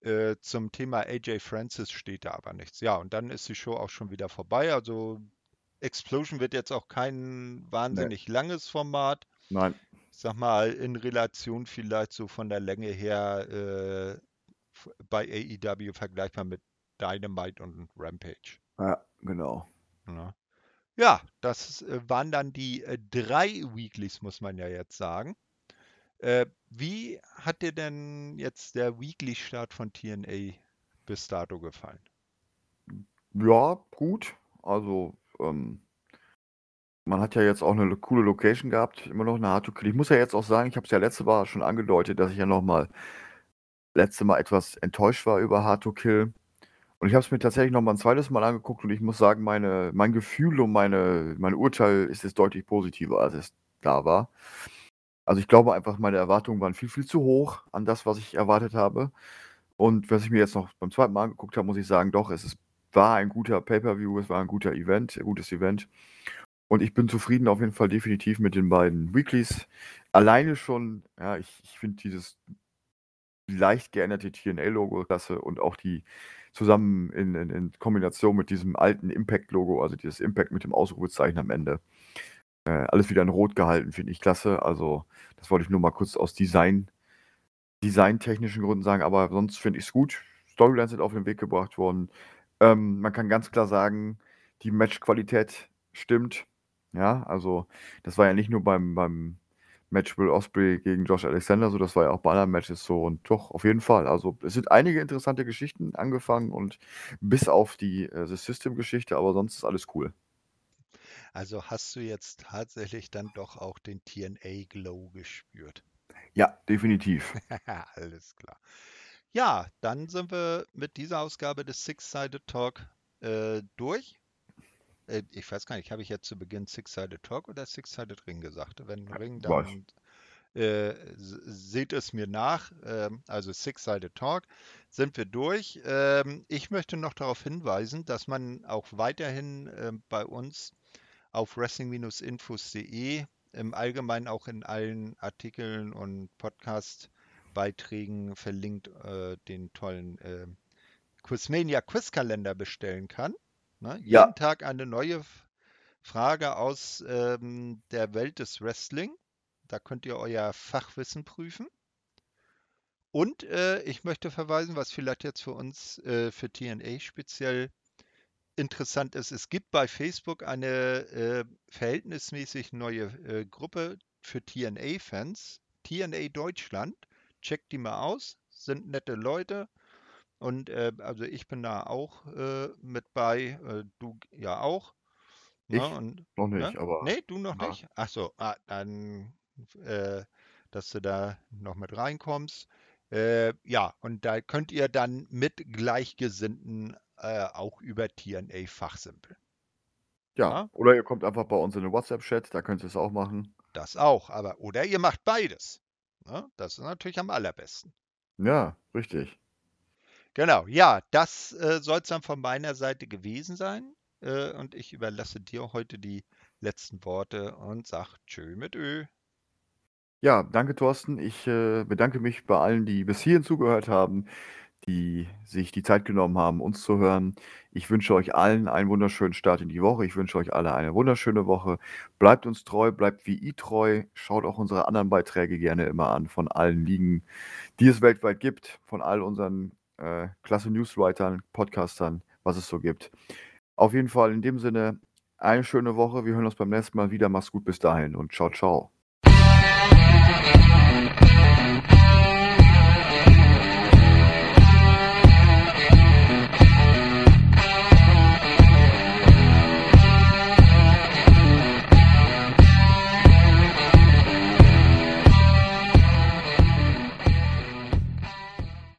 Äh, 0.00 0.36
zum 0.40 0.70
Thema 0.70 1.00
AJ 1.00 1.40
Francis 1.40 1.90
steht 1.90 2.24
da 2.24 2.30
aber 2.32 2.52
nichts. 2.52 2.80
Ja, 2.80 2.94
und 2.94 3.12
dann 3.12 3.30
ist 3.30 3.48
die 3.48 3.56
Show 3.56 3.72
auch 3.72 3.90
schon 3.90 4.10
wieder 4.12 4.28
vorbei. 4.28 4.72
Also 4.72 5.20
Explosion 5.80 6.38
wird 6.38 6.54
jetzt 6.54 6.70
auch 6.70 6.86
kein 6.86 7.66
wahnsinnig 7.70 8.28
nee. 8.28 8.32
langes 8.32 8.68
Format. 8.68 9.26
Nein. 9.50 9.74
Ich 10.12 10.18
sag 10.18 10.34
mal, 10.34 10.72
in 10.72 10.94
Relation 10.94 11.66
vielleicht 11.66 12.12
so 12.12 12.28
von 12.28 12.48
der 12.48 12.60
Länge 12.60 12.88
her 12.88 13.48
äh, 13.50 14.20
bei 15.10 15.24
AEW 15.24 15.92
vergleichbar 15.92 16.44
mit 16.44 16.60
Dynamite 17.00 17.62
und 17.62 17.88
Rampage. 17.96 18.58
Ja, 18.78 19.02
genau. 19.20 19.66
Ja, 20.06 20.34
ja 20.96 21.20
das 21.40 21.82
äh, 21.82 22.00
waren 22.08 22.30
dann 22.30 22.52
die 22.52 22.82
äh, 22.84 22.98
drei 23.10 23.62
Weeklies, 23.74 24.22
muss 24.22 24.40
man 24.40 24.58
ja 24.58 24.68
jetzt 24.68 24.96
sagen. 24.96 25.36
Äh, 26.18 26.46
wie 26.70 27.20
hat 27.34 27.62
dir 27.62 27.72
denn 27.72 28.38
jetzt 28.38 28.74
der 28.74 28.98
Weekly-Start 28.98 29.74
von 29.74 29.92
TNA 29.92 30.54
bis 31.04 31.28
dato 31.28 31.58
gefallen? 31.58 32.00
Ja, 33.34 33.78
gut. 33.90 34.34
Also, 34.62 35.14
ähm, 35.38 35.80
man 37.04 37.20
hat 37.20 37.34
ja 37.34 37.42
jetzt 37.42 37.62
auch 37.62 37.72
eine 37.72 37.96
coole 37.96 38.22
Location 38.22 38.70
gehabt, 38.70 39.06
immer 39.06 39.24
noch 39.24 39.36
eine 39.36 39.48
Hard 39.48 39.66
to 39.66 39.72
Kill. 39.72 39.88
Ich 39.88 39.94
muss 39.94 40.08
ja 40.08 40.16
jetzt 40.16 40.34
auch 40.34 40.42
sagen, 40.42 40.68
ich 40.68 40.76
habe 40.76 40.84
es 40.84 40.90
ja 40.90 40.98
letzte 40.98 41.24
Mal 41.24 41.46
schon 41.46 41.62
angedeutet, 41.62 42.18
dass 42.18 42.32
ich 42.32 42.38
ja 42.38 42.46
noch 42.46 42.62
mal 42.62 42.88
letzte 43.94 44.24
Mal 44.24 44.38
etwas 44.38 44.76
enttäuscht 44.76 45.26
war 45.26 45.38
über 45.38 45.64
Hard 45.64 45.82
to 45.82 45.92
Kill. 45.92 46.32
Und 47.02 47.08
ich 47.08 47.14
habe 47.14 47.20
es 47.24 47.30
mir 47.30 47.38
tatsächlich 47.38 47.72
noch 47.72 47.82
mal 47.82 47.90
'n 47.92 47.98
zweites 47.98 48.30
Mal 48.30 48.42
angeguckt 48.42 48.82
und 48.84 48.90
ich 48.90 49.00
muss 49.00 49.18
sagen, 49.18 49.42
meine 49.42 49.90
mein 49.92 50.12
Gefühl 50.12 50.60
und 50.60 50.72
meine 50.72 51.34
mein 51.38 51.54
Urteil 51.54 52.06
ist 52.06 52.24
jetzt 52.24 52.38
deutlich 52.38 52.64
positiver, 52.66 53.20
als 53.20 53.34
es 53.34 53.52
da 53.82 54.04
war. 54.04 54.30
Also, 55.26 55.40
ich 55.40 55.48
glaube 55.48 55.74
einfach, 55.74 55.98
meine 55.98 56.18
Erwartungen 56.18 56.60
waren 56.60 56.74
viel, 56.74 56.88
viel 56.88 57.06
zu 57.06 57.20
hoch 57.22 57.62
an 57.72 57.84
das, 57.86 58.06
was 58.06 58.18
ich 58.18 58.34
erwartet 58.36 58.74
habe. 58.74 59.12
Und 59.76 60.10
was 60.10 60.24
ich 60.24 60.30
mir 60.30 60.38
jetzt 60.40 60.54
noch 60.56 60.70
beim 60.80 60.90
zweiten 60.92 61.12
Mal 61.14 61.24
angeguckt 61.24 61.56
habe, 61.56 61.66
muss 61.66 61.76
ich 61.78 61.86
sagen, 61.88 62.12
doch, 62.12 62.30
es 62.30 62.44
ist 62.44 62.58
war 62.92 63.16
ein 63.16 63.28
guter 63.30 63.60
Pay-per-View, 63.62 64.18
es 64.20 64.28
war 64.30 64.40
ein 64.40 64.46
guter 64.48 64.72
Event 64.74 65.16
ein 65.18 65.24
gutes 65.24 65.52
Event. 65.52 65.88
Und 66.68 66.82
ich 66.82 66.94
bin 66.94 67.08
zufrieden 67.08 67.48
auf 67.48 67.60
jeden 67.60 67.72
Fall 67.72 67.88
definitiv 67.88 68.38
mit 68.40 68.54
den 68.56 68.68
beiden 68.70 69.14
Weeklies. 69.14 69.66
Alleine 70.12 70.56
schon 70.56 71.04
ja, 71.20 71.36
ich 71.38 71.60
ich 71.64 71.78
finde 71.78 71.96
dieses 72.02 72.36
leicht 73.48 73.92
geänderte 73.92 74.32
TNA-Logo 74.32 75.04
klasse 75.04 75.40
und 75.40 75.60
auch 75.60 75.76
die 75.76 76.02
zusammen 76.56 77.10
in, 77.10 77.34
in, 77.34 77.50
in 77.50 77.72
Kombination 77.78 78.34
mit 78.34 78.48
diesem 78.48 78.76
alten 78.76 79.10
Impact-Logo, 79.10 79.82
also 79.82 79.94
dieses 79.94 80.20
Impact 80.20 80.52
mit 80.52 80.64
dem 80.64 80.72
Ausrufezeichen 80.72 81.38
am 81.38 81.50
Ende. 81.50 81.80
Äh, 82.64 82.86
alles 82.88 83.10
wieder 83.10 83.22
in 83.22 83.28
Rot 83.28 83.54
gehalten, 83.54 83.92
finde 83.92 84.12
ich 84.12 84.20
klasse. 84.20 84.62
Also, 84.62 85.04
das 85.36 85.50
wollte 85.50 85.64
ich 85.64 85.70
nur 85.70 85.80
mal 85.80 85.90
kurz 85.90 86.16
aus 86.16 86.32
Design, 86.34 86.90
designtechnischen 87.84 88.62
Gründen 88.62 88.82
sagen, 88.82 89.02
aber 89.02 89.28
sonst 89.28 89.58
finde 89.58 89.78
ich 89.78 89.86
es 89.86 89.92
gut. 89.92 90.22
Storylines 90.46 90.90
sind 90.92 91.00
auf 91.00 91.12
den 91.12 91.26
Weg 91.26 91.38
gebracht 91.38 91.76
worden. 91.76 92.08
Ähm, 92.60 93.00
man 93.00 93.12
kann 93.12 93.28
ganz 93.28 93.50
klar 93.50 93.66
sagen, 93.66 94.18
die 94.62 94.70
Matchqualität 94.70 95.68
stimmt. 95.92 96.46
Ja, 96.94 97.22
also 97.24 97.66
das 98.02 98.16
war 98.18 98.26
ja 98.26 98.32
nicht 98.34 98.48
nur 98.50 98.64
beim, 98.64 98.94
beim, 98.94 99.36
Match 99.90 100.18
Will 100.18 100.28
Osprey 100.28 100.80
gegen 100.80 101.04
Josh 101.04 101.24
Alexander, 101.24 101.70
so 101.70 101.78
das 101.78 101.94
war 101.96 102.04
ja 102.04 102.10
auch 102.10 102.20
bei 102.20 102.32
anderen 102.32 102.50
Matches 102.50 102.84
so 102.84 103.02
und 103.02 103.28
doch, 103.28 103.50
auf 103.50 103.64
jeden 103.64 103.80
Fall. 103.80 104.06
Also 104.06 104.36
es 104.42 104.54
sind 104.54 104.70
einige 104.70 105.00
interessante 105.00 105.44
Geschichten 105.44 105.94
angefangen 105.94 106.50
und 106.50 106.78
bis 107.20 107.48
auf 107.48 107.76
die 107.76 108.04
äh, 108.04 108.26
The 108.26 108.36
System-Geschichte, 108.36 109.16
aber 109.16 109.32
sonst 109.32 109.56
ist 109.56 109.64
alles 109.64 109.86
cool. 109.94 110.12
Also 111.32 111.64
hast 111.64 111.94
du 111.94 112.00
jetzt 112.00 112.40
tatsächlich 112.40 113.10
dann 113.10 113.30
doch 113.34 113.56
auch 113.56 113.78
den 113.78 114.04
TNA 114.04 114.64
Glow 114.68 115.10
gespürt? 115.10 115.84
Ja, 116.34 116.58
definitiv. 116.68 117.34
Alles 117.94 118.34
klar. 118.36 118.58
Ja, 119.32 119.66
dann 119.80 120.08
sind 120.08 120.30
wir 120.30 120.66
mit 120.72 120.96
dieser 120.96 121.20
Ausgabe 121.20 121.64
des 121.64 121.84
Six-Sided 121.84 122.46
Talk 122.46 122.86
äh, 123.20 123.62
durch. 123.76 124.18
Äh, 125.06 125.22
ich 125.32 125.50
weiß 125.50 125.66
gar 125.66 125.76
nicht, 125.76 125.90
habe 125.90 126.02
ich 126.02 126.08
jetzt 126.08 126.26
zu 126.26 126.36
Beginn 126.36 126.66
Six-Sided 126.66 127.22
Talk 127.22 127.48
oder 127.48 127.66
Six-Sided 127.66 128.26
Ring 128.26 128.40
gesagt? 128.40 128.86
Wenn 128.86 129.08
Ring, 129.08 129.40
dann 129.40 129.86
äh, 130.54 130.94
seht 131.16 131.92
es 131.92 132.12
mir 132.12 132.26
nach. 132.26 132.72
Ähm, 132.84 133.22
also 133.26 133.52
Six-Sided 133.52 134.14
Talk 134.14 134.46
sind 134.88 135.16
wir 135.16 135.26
durch. 135.26 135.80
Ähm, 135.84 136.44
ich 136.48 136.70
möchte 136.70 136.96
noch 136.96 137.12
darauf 137.12 137.42
hinweisen, 137.42 138.04
dass 138.04 138.26
man 138.26 138.64
auch 138.64 138.86
weiterhin 138.90 139.66
äh, 139.66 139.92
bei 140.08 140.24
uns 140.24 140.72
auf 141.32 141.56
wrestling-infos.de 141.56 143.26
im 143.52 143.74
Allgemeinen 143.74 144.28
auch 144.28 144.48
in 144.48 144.62
allen 144.62 145.16
Artikeln 145.18 145.92
und 145.92 146.30
Podcast-Beiträgen 146.38 148.36
verlinkt 148.36 148.88
äh, 149.04 149.36
den 149.48 149.72
tollen 149.72 150.18
äh, 150.18 150.46
Quizmania 151.22 151.80
Quizkalender 151.80 152.54
bestellen 152.54 153.08
kann. 153.08 153.34
Ne? 153.86 153.96
Jeden 153.98 154.10
ja. 154.10 154.32
Tag 154.32 154.64
eine 154.64 154.84
neue 154.84 155.24
Frage 156.02 156.56
aus 156.56 157.04
ähm, 157.06 157.82
der 157.92 158.14
Welt 158.14 158.40
des 158.40 158.60
Wrestling. 158.60 159.14
Da 159.68 159.78
könnt 159.78 160.06
ihr 160.06 160.16
euer 160.16 160.52
Fachwissen 160.52 161.24
prüfen. 161.24 161.68
Und 163.12 163.44
äh, 163.44 163.80
ich 163.82 164.04
möchte 164.04 164.30
verweisen, 164.30 164.76
was 164.76 164.92
vielleicht 164.92 165.24
jetzt 165.24 165.42
für 165.42 165.52
uns, 165.52 165.98
äh, 166.00 166.30
für 166.32 166.50
TNA 166.50 167.00
speziell 167.00 167.70
interessant 168.56 169.14
ist, 169.14 169.30
es 169.30 169.48
gibt 169.48 169.70
bei 169.70 169.86
Facebook 169.86 170.42
eine 170.42 170.66
äh, 170.66 171.44
verhältnismäßig 171.68 172.72
neue 172.72 173.04
äh, 173.24 173.46
Gruppe 173.46 173.98
für 174.20 174.44
TNA-Fans, 174.44 175.60
TNA 175.84 176.28
Deutschland. 176.28 176.96
Checkt 177.40 177.70
die 177.70 177.78
mal 177.78 178.00
aus, 178.00 178.36
sind 178.50 178.88
nette 178.88 179.14
Leute. 179.14 179.68
Und 180.38 180.68
äh, 180.68 180.92
also 180.98 181.24
ich 181.24 181.48
bin 181.48 181.62
da 181.62 181.82
auch 181.82 182.26
äh, 182.34 182.68
mit 182.80 183.12
bei, 183.14 183.58
äh, 183.64 183.84
du 183.98 184.18
ja 184.30 184.60
auch. 184.60 184.94
Ne? 185.68 185.78
Ich 185.78 185.82
und, 185.82 186.26
noch 186.36 186.48
nicht, 186.48 186.74
ne? 186.74 186.80
aber. 186.80 187.02
Nee, 187.04 187.22
du 187.26 187.38
noch 187.38 187.60
ja. 187.60 187.68
nicht? 187.68 187.86
Achso, 187.94 188.32
ah, 188.36 188.54
dann, 188.66 189.32
äh, 189.84 190.24
dass 190.70 190.90
du 190.90 191.00
da 191.00 191.38
noch 191.50 191.74
mit 191.74 191.96
reinkommst. 191.96 192.68
ja, 193.08 193.94
und 194.00 194.24
da 194.24 194.40
könnt 194.40 194.72
ihr 194.72 194.88
dann 194.88 195.28
mit 195.30 195.64
Gleichgesinnten 195.72 196.96
äh, 197.18 197.46
auch 197.54 197.80
über 197.80 198.08
TNA 198.08 198.66
fachsimpeln. 198.66 199.36
Ja, 200.36 200.50
ja, 200.50 200.68
oder 200.72 200.94
ihr 200.94 201.02
kommt 201.02 201.24
einfach 201.24 201.44
bei 201.44 201.56
uns 201.56 201.74
in 201.76 201.82
den 201.82 201.92
WhatsApp-Chat, 201.92 202.52
da 202.52 202.60
könnt 202.62 202.82
ihr 202.82 202.88
es 202.88 202.96
auch 202.96 203.10
machen. 203.10 203.54
Das 203.72 203.96
auch, 203.96 204.28
aber 204.28 204.60
oder 204.60 204.84
ihr 204.84 204.98
macht 204.98 205.24
beides. 205.24 205.80
Ja, 206.26 206.42
ne? 206.42 206.50
das 206.56 206.78
ist 206.78 206.84
natürlich 206.84 207.18
am 207.18 207.30
allerbesten. 207.30 207.92
Ja, 208.38 208.76
richtig. 208.94 209.38
Genau, 210.36 210.66
ja, 210.66 211.00
das 211.12 211.52
äh, 211.52 211.80
soll 211.80 212.00
es 212.02 212.08
dann 212.08 212.20
von 212.20 212.38
meiner 212.38 212.74
Seite 212.74 213.06
gewesen 213.06 213.56
sein. 213.56 213.94
Äh, 214.20 214.52
und 214.52 214.74
ich 214.74 214.92
überlasse 214.92 215.40
dir 215.40 215.72
heute 215.72 215.98
die 215.98 216.24
letzten 216.60 217.02
Worte 217.06 217.56
und 217.56 217.86
sag 217.86 218.18
Tschö 218.26 218.54
mit 218.54 218.76
Ö. 218.76 219.04
Ja, 220.20 220.42
danke 220.42 220.74
Thorsten. 220.74 221.18
Ich 221.18 221.46
äh, 221.46 221.84
bedanke 221.84 222.20
mich 222.20 222.44
bei 222.44 222.58
allen, 222.58 222.84
die 222.84 223.04
bis 223.04 223.20
hierhin 223.20 223.44
zugehört 223.44 223.88
haben 223.88 224.26
die 224.86 225.26
sich 225.44 225.72
die 225.72 225.82
Zeit 225.82 226.04
genommen 226.04 226.38
haben, 226.38 226.60
uns 226.60 226.82
zu 226.82 226.98
hören. 226.98 227.34
Ich 227.72 227.90
wünsche 227.90 228.14
euch 228.14 228.34
allen 228.34 228.68
einen 228.68 228.88
wunderschönen 228.88 229.32
Start 229.32 229.60
in 229.60 229.68
die 229.68 229.82
Woche. 229.82 230.06
Ich 230.06 230.16
wünsche 230.16 230.38
euch 230.38 230.52
alle 230.52 230.74
eine 230.74 230.94
wunderschöne 230.94 231.46
Woche. 231.46 231.78
Bleibt 232.18 232.46
uns 232.46 232.64
treu, 232.64 232.92
bleibt 232.92 233.26
wie 233.26 233.36
i 233.48 233.52
treu. 233.52 234.04
Schaut 234.14 234.44
auch 234.44 234.58
unsere 234.58 234.86
anderen 234.86 235.08
Beiträge 235.10 235.58
gerne 235.58 235.86
immer 235.86 236.10
an 236.10 236.28
von 236.28 236.48
allen 236.48 236.84
Ligen, 236.86 237.24
die 237.80 237.88
es 237.88 238.00
weltweit 238.00 238.40
gibt, 238.40 238.78
von 238.86 239.02
all 239.02 239.22
unseren 239.22 239.72
äh, 239.98 240.28
klasse 240.42 240.70
Newswritern, 240.70 241.42
Podcastern, 241.52 242.22
was 242.42 242.56
es 242.56 242.68
so 242.68 242.78
gibt. 242.78 243.10
Auf 243.76 243.92
jeden 243.92 244.08
Fall 244.08 244.32
in 244.32 244.42
dem 244.42 244.58
Sinne 244.58 245.00
eine 245.38 245.64
schöne 245.64 245.96
Woche. 245.96 246.24
Wir 246.24 246.34
hören 246.34 246.46
uns 246.46 246.54
beim 246.54 246.70
nächsten 246.70 246.96
Mal 246.96 247.10
wieder. 247.10 247.28
Mach's 247.28 247.52
gut 247.52 247.64
bis 247.64 247.78
dahin 247.78 248.16
und 248.16 248.32
ciao, 248.32 248.50
ciao. 248.50 248.90